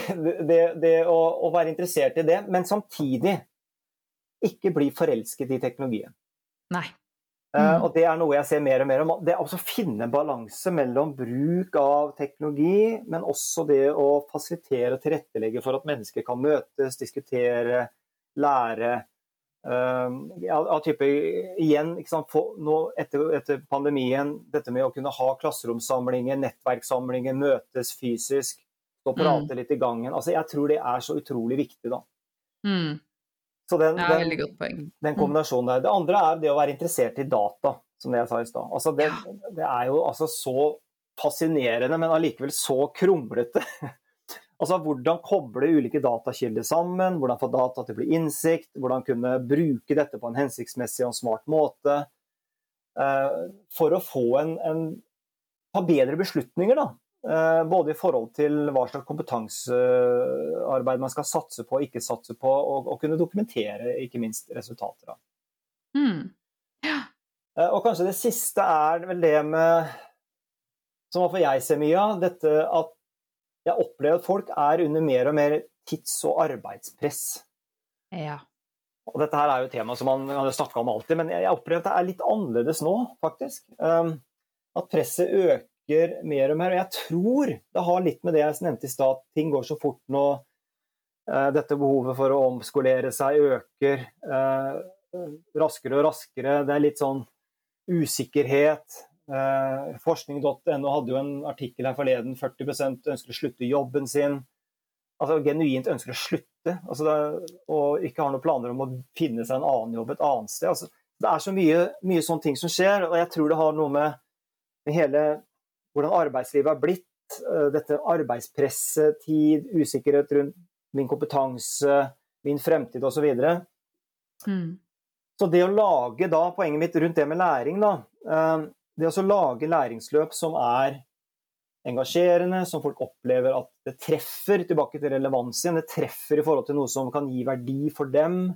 det, 0.47 0.61
det 0.79 0.97
å, 1.11 1.17
å, 1.43 1.51
være 1.55 1.73
interessert 1.73 2.19
i 2.21 2.27
det, 2.27 2.45
men 2.47 2.67
samtidig 2.69 3.41
ikke 4.45 4.71
bli 4.75 4.91
forelsket 4.95 5.51
i 5.57 5.59
teknologien. 5.63 6.13
Nei. 6.75 6.87
Eh, 7.55 7.59
mm. 7.59 7.73
Uh, 7.75 7.87
og 7.87 7.95
det 7.97 8.05
er 8.07 8.21
noe 8.21 8.37
jeg 8.37 8.49
ser 8.53 8.63
mer 8.63 8.85
og 8.85 8.91
mer 8.91 9.03
om. 9.03 9.15
Det 9.27 9.35
er 9.35 9.43
å 9.43 9.59
finne 9.59 10.07
balanse 10.11 10.71
mellom 10.75 11.15
bruk 11.19 11.75
av 11.81 12.15
teknologi, 12.19 13.01
men 13.11 13.27
også 13.27 13.67
det 13.67 13.89
å 13.91 14.09
fasilitere 14.31 14.95
og 14.95 15.03
tilrettelegge 15.03 15.65
for 15.65 15.79
at 15.79 15.91
mennesker 15.91 16.27
kan 16.27 16.39
møtes, 16.43 16.99
diskutere, 17.01 17.89
lære. 18.39 18.95
Uh, 19.65 20.21
av 20.55 20.83
type, 20.85 21.07
igjen, 21.59 21.97
nå 21.97 22.79
etter, 23.01 23.31
etter, 23.39 23.63
pandemien, 23.71 24.37
dette 24.53 24.75
med 24.75 24.87
å 24.87 24.93
kunne 24.95 25.15
ha 25.15 25.31
klasseromsamlinger, 25.41 26.39
nettverkssamlinger, 26.43 27.39
møtes 27.39 27.95
fysisk 27.99 28.61
og 29.11 29.17
prate 29.19 29.53
mm. 29.53 29.59
litt 29.61 29.73
i 29.75 29.81
gangen. 29.81 30.13
Altså, 30.13 30.33
jeg 30.35 30.49
tror 30.51 30.71
det 30.73 30.79
er 30.81 31.03
så 31.05 31.17
utrolig 31.19 31.59
viktig, 31.65 31.91
da. 31.93 32.01
Mm. 32.65 32.95
Så 33.71 33.79
den, 33.81 33.99
ja, 34.01 34.09
veldig 34.13 34.39
godt 34.43 34.57
poeng. 34.61 34.79
den 35.01 35.15
mm. 35.15 35.19
kombinasjonen 35.19 35.73
der. 35.73 35.85
Det 35.85 35.93
andre 35.93 36.23
er 36.29 36.41
det 36.43 36.53
å 36.53 36.57
være 36.59 36.75
interessert 36.75 37.21
i 37.21 37.29
data, 37.29 37.77
som 38.01 38.13
det 38.13 38.23
jeg 38.23 38.31
sa 38.31 38.41
i 38.41 38.49
stad. 38.49 38.73
Altså, 38.79 38.95
det, 38.97 39.11
det, 39.57 39.67
er 39.67 39.91
jo 39.91 40.01
altså 40.05 40.29
så 40.31 40.71
fascinerende, 41.21 41.99
men 42.01 42.13
allikevel 42.13 42.53
så 42.53 42.89
kronglete. 42.97 43.63
altså 44.61 44.81
hvordan 44.85 45.23
koble 45.25 45.71
ulike 45.79 46.03
datakilder 46.05 46.67
sammen, 46.67 47.21
hvordan 47.21 47.41
få 47.41 47.49
data 47.53 47.85
til 47.85 47.97
å 47.97 48.01
bli 48.03 48.11
innsikt, 48.19 48.73
hvordan 48.81 49.07
kunne 49.07 49.39
bruke 49.49 49.97
dette 49.97 50.21
på 50.21 50.31
en 50.31 50.43
hensiktsmessig 50.43 51.07
og 51.09 51.17
smart 51.17 51.47
måte. 51.51 52.03
Uh, 52.95 53.49
for 53.75 53.97
å 53.97 54.03
få 54.03 54.27
en, 54.39 54.53
en 54.63 54.85
ta 55.75 55.83
bedre 55.83 56.19
beslutninger, 56.21 56.79
da. 56.79 56.93
Eh, 57.31 57.65
både 57.65 57.95
i 57.95 57.97
forhold 57.97 58.35
til 58.37 58.67
hva 58.69 58.83
slags 58.91 59.07
kompetansearbeid 59.09 61.01
man 61.01 61.13
skal 61.13 61.25
satse 61.25 61.65
på 61.65 61.79
og 61.79 61.87
ikke 61.87 62.03
satse 62.05 62.37
på, 62.37 62.51
og, 62.51 62.91
og 62.93 62.99
kunne 63.01 63.17
dokumentere 63.17 63.95
ikke 64.03 64.21
minst 64.21 64.53
resultater 64.53 65.15
av. 65.15 65.21
Mm. 65.97 66.35
Ja. 66.85 66.99
Eh, 67.57 67.71
og 67.71 67.81
kanskje 67.87 68.11
det 68.11 68.17
siste 68.19 68.61
er 68.61 69.07
vel 69.09 69.25
det 69.25 69.39
med 69.47 69.95
Som 71.15 71.23
iallfall 71.23 71.45
jeg 71.47 71.63
ser 71.65 71.79
mye 71.81 71.97
av, 71.97 72.17
dette 72.21 72.53
at 72.67 72.93
jeg 73.65 73.81
opplever 73.87 74.19
at 74.19 74.27
folk 74.27 74.51
er 74.51 74.83
under 74.85 75.05
mer 75.07 75.31
og 75.31 75.37
mer 75.39 75.53
tids- 75.89 76.25
og 76.29 76.43
arbeidspress. 76.45 77.21
Ja. 78.13 78.43
Og 79.09 79.21
dette 79.23 79.39
her 79.39 79.49
er 79.49 79.63
jo 79.63 79.69
et 79.71 79.77
tema 79.79 79.95
som 79.97 80.11
man 80.11 80.29
har 80.29 80.51
snakka 80.53 80.83
om 80.83 80.91
alltid, 80.93 81.17
men 81.23 81.31
jeg 81.33 81.49
opplever 81.49 81.81
at 81.81 81.87
det 81.87 81.95
er 81.95 82.09
litt 82.11 82.25
annerledes 82.25 82.83
nå, 82.85 82.95
faktisk. 83.25 83.65
Um, 83.79 84.19
at 84.75 84.91
presset 84.91 85.31
øker 85.31 85.63
øker 85.85 86.25
mer 86.25 86.51
og 86.51 86.57
mer. 86.59 86.73
Og 86.73 86.77
jeg 86.77 86.91
tror 86.91 87.47
det 87.47 87.85
har 87.85 88.05
litt 88.05 88.25
med 88.25 88.35
det 88.35 88.41
jeg 88.41 88.65
nevnte 88.65 88.87
i 88.87 88.93
stad, 88.93 89.23
ting 89.35 89.51
går 89.51 89.63
så 89.63 89.77
fort 89.81 90.01
nå. 90.09 90.45
Eh, 91.31 91.51
dette 91.53 91.77
behovet 91.77 92.17
for 92.17 92.31
å 92.31 92.43
omskolere 92.51 93.13
seg 93.13 93.41
øker 93.41 94.05
eh, 94.05 94.81
raskere 95.57 95.99
og 95.99 96.07
raskere. 96.09 96.65
Det 96.65 96.75
er 96.75 96.83
litt 96.83 97.01
sånn 97.01 97.25
usikkerhet. 97.91 99.05
Eh, 99.33 99.95
Forskning.no 100.05 100.91
hadde 100.93 101.15
jo 101.15 101.21
en 101.21 101.37
artikkel 101.49 101.89
her 101.89 101.97
forleden. 101.97 102.37
40 102.37 103.15
ønsker 103.15 103.33
å 103.33 103.39
slutte 103.39 103.69
jobben 103.69 104.09
sin. 104.09 104.43
Altså 105.23 105.39
genuint 105.45 105.89
ønsker 105.89 106.13
å 106.13 106.19
slutte. 106.19 106.77
Altså 106.89 107.07
det, 107.07 107.55
og 107.73 108.05
ikke 108.05 108.25
har 108.25 108.35
noen 108.35 108.45
planer 108.45 108.75
om 108.75 108.85
å 108.85 108.91
finne 109.17 109.47
seg 109.47 109.61
en 109.61 109.69
annen 109.71 109.97
jobb 109.97 110.13
et 110.13 110.25
annet 110.27 110.53
sted. 110.53 110.69
Altså, 110.75 110.91
det 111.23 111.31
er 111.31 111.41
så 111.41 111.53
mye, 111.55 111.81
mye 112.05 112.23
sånne 112.27 112.43
ting 112.43 112.57
som 112.59 112.73
skjer, 112.73 113.07
og 113.07 113.15
jeg 113.17 113.29
tror 113.31 113.49
det 113.49 113.59
har 113.61 113.77
noe 113.79 113.93
med 113.95 114.91
hele 114.93 115.23
hvordan 115.95 116.17
arbeidslivet 116.21 116.73
har 116.73 116.81
blitt. 116.83 117.09
Eh, 117.51 117.67
dette 117.75 117.99
arbeidspresset, 117.99 119.21
tid, 119.25 119.71
usikkerhet 119.73 120.33
rundt 120.37 120.57
min 120.95 121.09
kompetanse, 121.11 122.11
min 122.45 122.59
fremtid 122.59 123.05
osv. 123.05 123.25
Så, 123.25 124.51
mm. 124.51 124.69
så 125.41 125.49
det 125.51 125.65
å 125.65 125.73
lage 125.73 126.29
da, 126.31 126.45
poenget 126.55 126.83
mitt 126.83 127.01
rundt 127.03 127.19
det 127.19 127.27
med 127.27 127.41
læring, 127.41 127.81
da, 127.83 127.97
eh, 128.29 128.69
det 128.95 129.11
å 129.11 129.27
lage 129.27 129.71
læringsløp 129.71 130.37
som 130.37 130.55
er 130.61 131.01
engasjerende, 131.85 132.63
som 132.67 132.83
folk 132.83 133.01
opplever 133.05 133.53
at 133.53 133.69
det 133.85 133.99
treffer 134.01 134.63
tilbake 134.65 135.01
til 135.01 135.13
relevans 135.13 135.59
igjen, 135.65 135.81
det 135.81 135.91
treffer 135.91 136.41
i 136.41 136.45
forhold 136.45 136.69
til 136.69 136.79
noe 136.79 136.89
som 136.89 137.11
kan 137.13 137.27
gi 137.29 137.45
verdi 137.45 137.91
for 137.93 138.13
dem. 138.13 138.47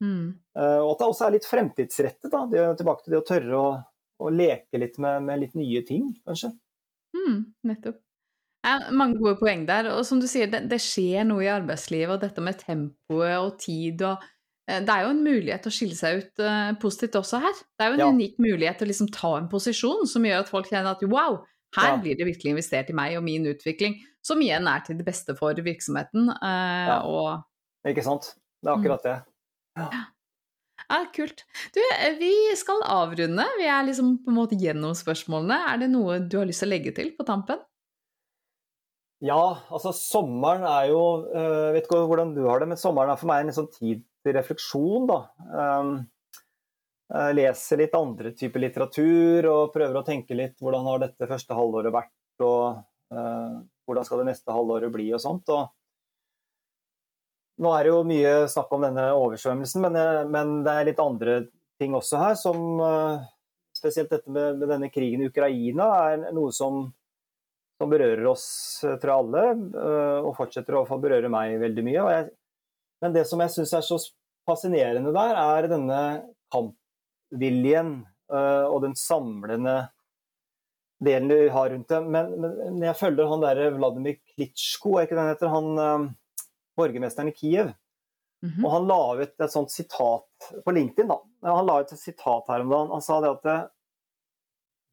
Mm. 0.00 0.26
Eh, 0.56 0.80
og 0.80 0.94
at 0.94 1.00
det 1.00 1.08
også 1.08 1.26
er 1.26 1.36
litt 1.36 1.48
fremtidsrettet. 1.48 2.28
Da. 2.32 2.44
Det, 2.50 2.66
tilbake 2.80 3.04
til 3.04 3.14
det 3.14 3.20
å 3.20 3.28
tørre 3.28 3.60
å 3.60 3.70
og 4.20 4.36
leke 4.36 4.80
litt 4.80 4.98
med, 5.02 5.24
med 5.26 5.42
litt 5.42 5.56
nye 5.58 5.82
ting, 5.86 6.10
kanskje. 6.28 6.52
Mm, 7.16 7.42
nettopp. 7.66 7.98
Ja, 8.60 8.74
mange 8.92 9.16
gode 9.20 9.38
poeng 9.40 9.64
der. 9.68 9.88
Og 9.94 10.04
som 10.06 10.20
du 10.20 10.26
sier, 10.28 10.50
det, 10.52 10.66
det, 10.70 10.80
skjer 10.84 11.24
noe 11.28 11.44
i 11.46 11.50
arbeidslivet, 11.52 12.12
og 12.12 12.20
dette 12.24 12.44
med 12.44 12.60
tempoet 12.60 13.38
og 13.38 13.56
tid 13.62 14.04
og 14.04 14.26
eh, 14.68 14.82
Det 14.84 14.92
er 14.92 15.06
jo 15.06 15.14
en 15.14 15.22
mulighet 15.24 15.64
til 15.64 15.72
å 15.72 15.76
skille 15.78 15.96
seg 15.96 16.20
ut 16.20 16.44
uh, 16.44 16.74
positivt 16.82 17.16
også 17.22 17.40
her. 17.42 17.62
Det 17.72 17.86
er 17.86 17.90
jo 17.90 17.98
en 17.98 18.04
ja. 18.04 18.10
unik 18.12 18.36
mulighet 18.42 18.80
til 18.80 18.90
å 18.90 18.92
liksom 18.92 19.10
ta 19.16 19.32
en 19.38 19.48
posisjon 19.52 20.04
som 20.10 20.28
gjør 20.28 20.44
at 20.44 20.52
folk 20.52 20.68
kjenner 20.68 20.92
at 20.92 21.06
wow, 21.08 21.40
her 21.78 21.94
ja. 21.94 21.98
blir 22.04 22.20
det 22.20 22.28
virkelig 22.28 22.54
investert 22.56 22.92
i 22.92 22.96
meg 23.00 23.16
og 23.16 23.24
min 23.24 23.48
utvikling, 23.48 23.96
som 24.26 24.40
igjen 24.44 24.68
er 24.68 24.84
til 24.84 25.00
det 25.00 25.08
beste 25.08 25.34
for 25.38 25.56
virksomheten. 25.64 26.28
Uh, 26.36 26.96
og... 27.08 27.28
Ikke 27.88 28.04
sant. 28.04 28.34
Det 28.60 28.68
er 28.68 28.76
akkurat 28.76 29.06
det. 29.06 29.18
Ja. 29.80 30.04
Ja, 30.90 31.04
kult. 31.14 31.44
Du, 31.70 31.80
vi 32.18 32.34
skal 32.58 32.80
avrunde. 32.82 33.44
Vi 33.60 33.66
er 33.70 33.84
liksom 33.86 34.16
på 34.24 34.32
en 34.32 34.38
måte 34.40 34.58
gjennom 34.58 34.96
spørsmålene. 34.98 35.58
Er 35.70 35.82
det 35.84 35.90
noe 35.92 36.18
du 36.26 36.40
har 36.40 36.48
lyst 36.48 36.64
til 36.64 36.70
å 36.70 36.74
legge 36.74 36.92
til 36.96 37.12
på 37.14 37.26
tampen? 37.28 37.60
Ja, 39.20 39.60
altså 39.68 39.92
sommeren 39.92 40.64
er 40.64 40.86
jo 40.88 41.00
Jeg 41.28 41.42
eh, 41.44 41.72
vet 41.76 41.84
ikke 41.86 42.06
hvordan 42.08 42.32
du 42.34 42.40
har 42.48 42.62
det, 42.62 42.70
men 42.72 42.80
sommeren 42.80 43.12
er 43.12 43.20
for 43.20 43.28
meg 43.30 43.44
en 43.44 43.54
sånn 43.54 43.68
tid 43.74 44.00
til 44.24 44.34
refleksjon, 44.36 45.06
da. 45.08 45.18
Jeg 47.10 47.36
leser 47.36 47.80
litt 47.80 47.94
andre 47.96 48.32
typer 48.38 48.62
litteratur 48.62 49.46
og 49.50 49.72
prøver 49.74 49.98
å 49.98 50.06
tenke 50.06 50.36
litt 50.36 50.58
hvordan 50.62 50.88
har 50.88 51.00
dette 51.02 51.28
første 51.28 51.56
halvåret 51.56 51.94
vært, 51.94 52.44
og 52.44 52.82
hvordan 53.10 54.06
skal 54.06 54.20
det 54.22 54.28
neste 54.28 54.54
halvåret 54.54 54.92
bli, 54.94 55.08
og 55.16 55.22
sånt. 55.24 55.48
Og 55.50 55.72
nå 57.60 57.72
er 57.76 57.84
det 57.84 57.92
jo 57.92 58.04
mye 58.08 58.32
snakk 58.50 58.70
om 58.72 58.86
denne 58.86 59.10
oversvømmelsen, 59.16 59.84
men, 59.84 59.98
eh, 60.00 60.22
men 60.32 60.54
det 60.64 60.72
er 60.72 60.88
litt 60.88 61.02
andre 61.02 61.36
ting 61.80 61.96
også 61.96 62.22
her. 62.22 62.38
som 62.40 62.80
eh, 62.86 63.28
Spesielt 63.80 64.10
dette 64.12 64.28
med, 64.28 64.58
med 64.60 64.68
denne 64.68 64.90
krigen 64.92 65.22
i 65.22 65.28
Ukraina 65.30 65.86
er 66.10 66.24
noe 66.36 66.50
som, 66.52 66.82
som 67.80 67.92
berører 67.92 68.26
oss, 68.28 68.46
eh, 68.84 68.96
tror 69.00 69.12
jeg 69.12 69.22
alle, 69.22 69.44
og 70.26 70.34
fortsetter 70.36 70.76
å 70.76 71.00
berøre 71.00 71.30
meg 71.32 71.54
veldig 71.62 71.84
mye. 71.86 72.08
Jeg, 72.16 72.26
men 73.00 73.14
det 73.14 73.24
som 73.28 73.40
jeg 73.40 73.54
syns 73.54 73.72
er 73.78 73.86
så 73.86 74.00
fascinerende 74.48 75.14
der, 75.16 75.38
er 75.38 75.70
denne 75.70 76.00
kampviljen 76.52 78.00
og 78.30 78.76
den 78.84 78.92
samlende 78.94 79.88
delen 81.02 81.30
du 81.30 81.48
har 81.50 81.72
rundt 81.72 81.88
det. 81.90 81.98
Men, 82.04 82.34
men 82.38 82.84
jeg 82.84 82.98
følger 83.00 83.30
han 83.30 83.42
derre 83.42 83.72
Vladimir 83.74 84.20
Klitsjko, 84.34 84.98
er 84.98 85.08
ikke 85.08 85.18
den 85.18 85.30
heter? 85.32 85.50
Han 85.50 86.12
borgermesteren 86.76 87.28
i 87.28 87.32
Kiev. 87.32 87.72
Mm 88.42 88.52
-hmm. 88.52 88.64
Og 88.64 88.72
han 88.72 88.86
la 88.86 89.22
ut 89.22 89.40
et 89.40 89.52
sånt 89.52 89.70
sitat 89.70 90.28
på 90.64 90.70
LinkedIn. 90.70 91.08
da. 91.08 91.18
Han 91.42 91.66
la 91.66 91.80
ut 91.80 91.92
et 91.92 91.98
sitat 91.98 92.44
her 92.48 92.60
om 92.60 92.70
dagen. 92.70 92.90
Han 92.90 93.02
sa 93.02 93.20
det 93.20 93.30
at 93.30 93.70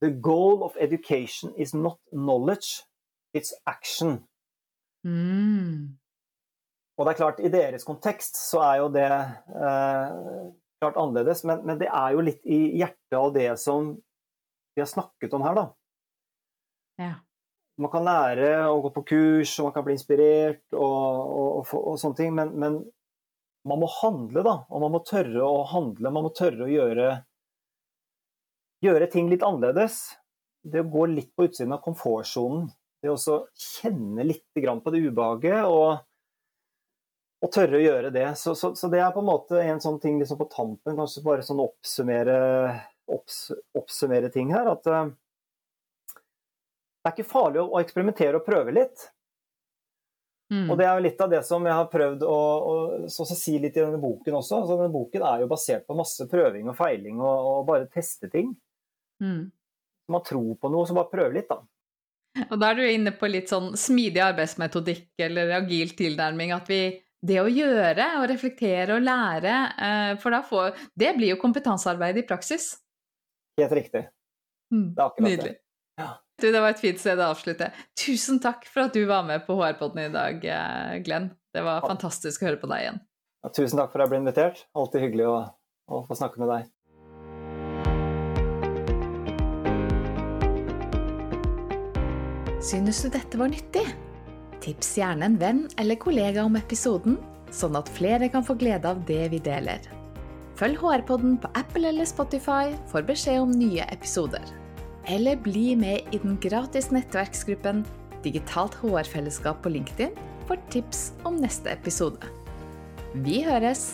The 0.02 0.12
goal 0.22 0.64
of 0.64 0.78
education 0.78 1.56
is 1.56 1.74
not 1.74 2.00
knowledge, 2.12 2.86
it's 3.38 3.54
action. 3.66 4.28
Mm. 5.04 5.98
Og 6.98 7.06
det 7.06 7.12
er 7.12 7.18
klart, 7.18 7.40
i 7.40 7.50
deres 7.50 7.84
kontekst 7.84 8.38
så 8.38 8.60
er 8.60 8.76
jo 8.76 8.90
det 8.94 9.10
eh, 9.10 10.52
klart 10.82 10.98
annerledes, 10.98 11.44
men, 11.44 11.66
men, 11.66 11.80
det 11.80 11.88
er 11.88 12.12
jo 12.14 12.22
litt 12.22 12.46
i 12.46 12.78
hjertet 12.78 13.18
av 13.18 13.34
det 13.34 13.60
som 13.60 13.96
vi 14.76 14.82
har 14.82 14.86
snakket 14.86 15.34
om 15.34 15.42
her, 15.42 15.54
da. 15.54 15.66
Ja 17.02 17.14
man 17.78 17.92
kan 17.94 18.06
lære 18.06 18.52
å 18.72 18.80
gå 18.82 18.92
på 18.96 19.04
kurs, 19.12 19.54
og 19.60 19.68
man 19.68 19.74
kan 19.76 19.86
bli 19.86 19.96
inspirert 19.98 20.64
og, 20.74 20.84
og, 20.84 21.50
og, 21.60 21.74
og 21.94 22.00
sånne 22.02 22.18
ting, 22.18 22.32
men, 22.38 22.54
men, 22.58 22.80
man 23.68 23.82
må 23.82 23.90
handle, 24.00 24.44
da. 24.46 24.56
Og 24.72 24.84
man 24.84 24.94
må 24.96 25.04
tørre 25.06 25.44
å 25.44 25.64
handle. 25.68 26.12
Man 26.14 26.28
må 26.28 26.32
tørre 26.36 26.66
å 26.66 26.72
gjøre, 26.72 27.10
gjøre 28.86 29.10
ting 29.12 29.30
litt 29.32 29.46
annerledes. 29.46 30.00
Det 30.68 30.84
å 30.84 30.92
gå 30.92 31.06
litt 31.12 31.34
på 31.36 31.48
utsiden 31.48 31.76
av 31.76 31.84
komfortsonen. 31.84 32.70
Det 33.04 33.12
å 33.14 33.18
kjenne 33.54 34.26
litt 34.26 34.46
på 34.56 34.94
det 34.94 35.04
ubehaget 35.06 35.68
og, 35.70 36.00
og, 37.44 37.50
tørre 37.54 37.78
å 37.78 37.84
gjøre 37.84 38.12
det. 38.16 38.28
Så, 38.40 38.56
så, 38.58 38.74
så, 38.76 38.90
det 38.92 39.04
er 39.04 39.14
på 39.14 39.22
en 39.22 39.30
måte 39.30 39.62
en 39.62 39.84
sånn 39.84 40.00
ting 40.04 40.18
liksom 40.22 40.40
på 40.40 40.50
tampen, 40.54 40.98
kanskje 40.98 41.26
bare 41.28 41.46
sånn 41.46 41.62
oppsummere, 41.62 42.40
opps, 43.14 43.52
oppsummere 43.78 44.32
ting 44.34 44.56
her. 44.56 44.72
At 44.74 44.90
uh, 44.90 45.12
det 47.08 47.14
er 47.14 47.24
ikke 47.24 47.32
farlig 47.32 47.62
å, 47.62 47.70
å 47.72 47.80
eksperimentere 47.80 48.40
og 48.40 48.44
prøve 48.44 48.74
litt. 48.76 49.06
Mm. 50.52 50.70
Og 50.72 50.78
det 50.80 50.86
er 50.88 50.96
jo 50.96 51.04
litt 51.04 51.22
av 51.24 51.32
det 51.32 51.40
som 51.44 51.66
jeg 51.68 51.76
har 51.76 51.88
prøvd 51.92 52.24
å, 52.24 52.40
å 53.08 53.26
si 53.28 53.58
litt 53.60 53.76
i 53.76 53.82
denne 53.82 54.00
boken 54.00 54.38
også. 54.40 54.62
Altså, 54.62 54.76
denne 54.76 54.94
boken 54.94 55.26
er 55.28 55.44
jo 55.44 55.50
basert 55.52 55.88
på 55.88 55.96
masse 55.98 56.28
prøving 56.32 56.70
og 56.72 56.78
feiling 56.78 57.20
og, 57.20 57.50
og 57.52 57.66
bare 57.68 57.90
teste 57.92 58.30
ting. 58.32 58.54
Mm. 59.24 59.50
Man 60.12 60.24
tror 60.24 60.56
på 60.60 60.72
noe, 60.72 60.88
så 60.88 60.96
bare 60.96 61.12
prøve 61.12 61.36
litt, 61.36 61.52
da. 61.52 61.60
Og 62.48 62.56
da 62.62 62.70
er 62.70 62.80
du 62.80 62.86
inne 62.86 63.12
på 63.18 63.28
litt 63.32 63.52
sånn 63.52 63.72
smidig 63.80 64.22
arbeidsmetodikk 64.24 65.24
eller 65.28 65.56
agil 65.58 65.96
tilnærming. 65.98 66.54
At 66.56 66.70
vi 66.72 66.82
Det 67.18 67.40
å 67.42 67.50
gjøre 67.50 68.12
og 68.22 68.28
reflektere 68.30 68.94
og 68.94 69.02
lære, 69.02 69.54
eh, 69.82 70.12
for 70.22 70.32
da 70.32 70.44
får 70.46 70.76
Det 70.94 71.16
blir 71.18 71.34
jo 71.34 71.42
kompetansearbeid 71.42 72.18
i 72.18 72.28
praksis. 72.30 72.76
Helt 73.58 73.74
riktig. 73.74 74.08
Mm. 74.72 74.94
Det 74.94 75.02
er 75.02 75.08
akkurat 75.08 75.30
Nydelig. 75.32 75.56
det. 75.56 75.67
Du, 76.38 76.52
det 76.52 76.60
var 76.62 76.70
et 76.70 76.78
fint 76.82 77.00
sted 77.02 77.18
å 77.18 77.32
avslutte. 77.32 77.72
Tusen 77.98 78.38
takk 78.38 78.68
for 78.70 78.86
at 78.86 78.94
du 78.94 79.08
var 79.10 79.24
med 79.26 79.42
på 79.48 79.56
HR-podden 79.58 80.04
i 80.04 80.10
dag, 80.14 80.44
eh, 80.46 80.98
Glenn. 81.02 81.32
Det 81.50 81.64
var 81.66 81.82
fantastisk 81.82 82.44
å 82.44 82.52
høre 82.52 82.60
på 82.62 82.70
deg 82.70 82.84
igjen. 82.84 83.00
Ja, 83.42 83.50
tusen 83.58 83.80
takk 83.82 83.90
for 83.90 83.98
at 83.98 84.06
jeg 84.06 84.12
ble 84.12 84.20
invitert. 84.22 84.62
Alltid 84.78 85.02
hyggelig 85.02 85.26
å, 85.26 85.38
å 85.90 86.02
få 86.06 86.18
snakke 86.20 86.38
med 86.38 86.52
deg. 86.54 86.68
Synes 92.62 93.02
du 93.02 93.10
dette 93.18 93.42
var 93.42 93.50
nyttig? 93.56 93.88
Tips 94.62 94.94
gjerne 95.00 95.32
en 95.32 95.40
venn 95.42 95.66
eller 95.82 95.98
kollega 95.98 96.46
om 96.46 96.60
episoden, 96.62 97.18
sånn 97.50 97.82
at 97.82 97.90
flere 97.98 98.30
kan 98.30 98.46
få 98.46 98.54
glede 98.62 98.94
av 98.94 99.02
det 99.10 99.24
vi 99.34 99.42
deler. 99.42 99.82
Følg 100.62 100.86
HR-podden 100.86 101.42
på 101.42 101.50
Apple 101.58 101.90
eller 101.90 102.06
Spotify 102.06 102.78
for 102.94 103.02
beskjed 103.10 103.42
om 103.42 103.58
nye 103.58 103.90
episoder 103.90 104.46
eller 105.08 105.40
bli 105.40 105.72
med 105.80 106.12
i 106.12 106.20
den 106.22 106.38
gratis 106.44 106.92
nettverksgruppen 106.92 107.86
Digitalt 108.26 108.76
HR-fellesskap 108.82 109.62
på 109.64 109.72
LinkedIn 109.72 110.16
for 110.50 110.60
tips 110.74 111.12
om 111.28 111.38
neste 111.40 111.72
episode. 111.72 112.28
Vi 113.14 113.42
høres! 113.46 113.94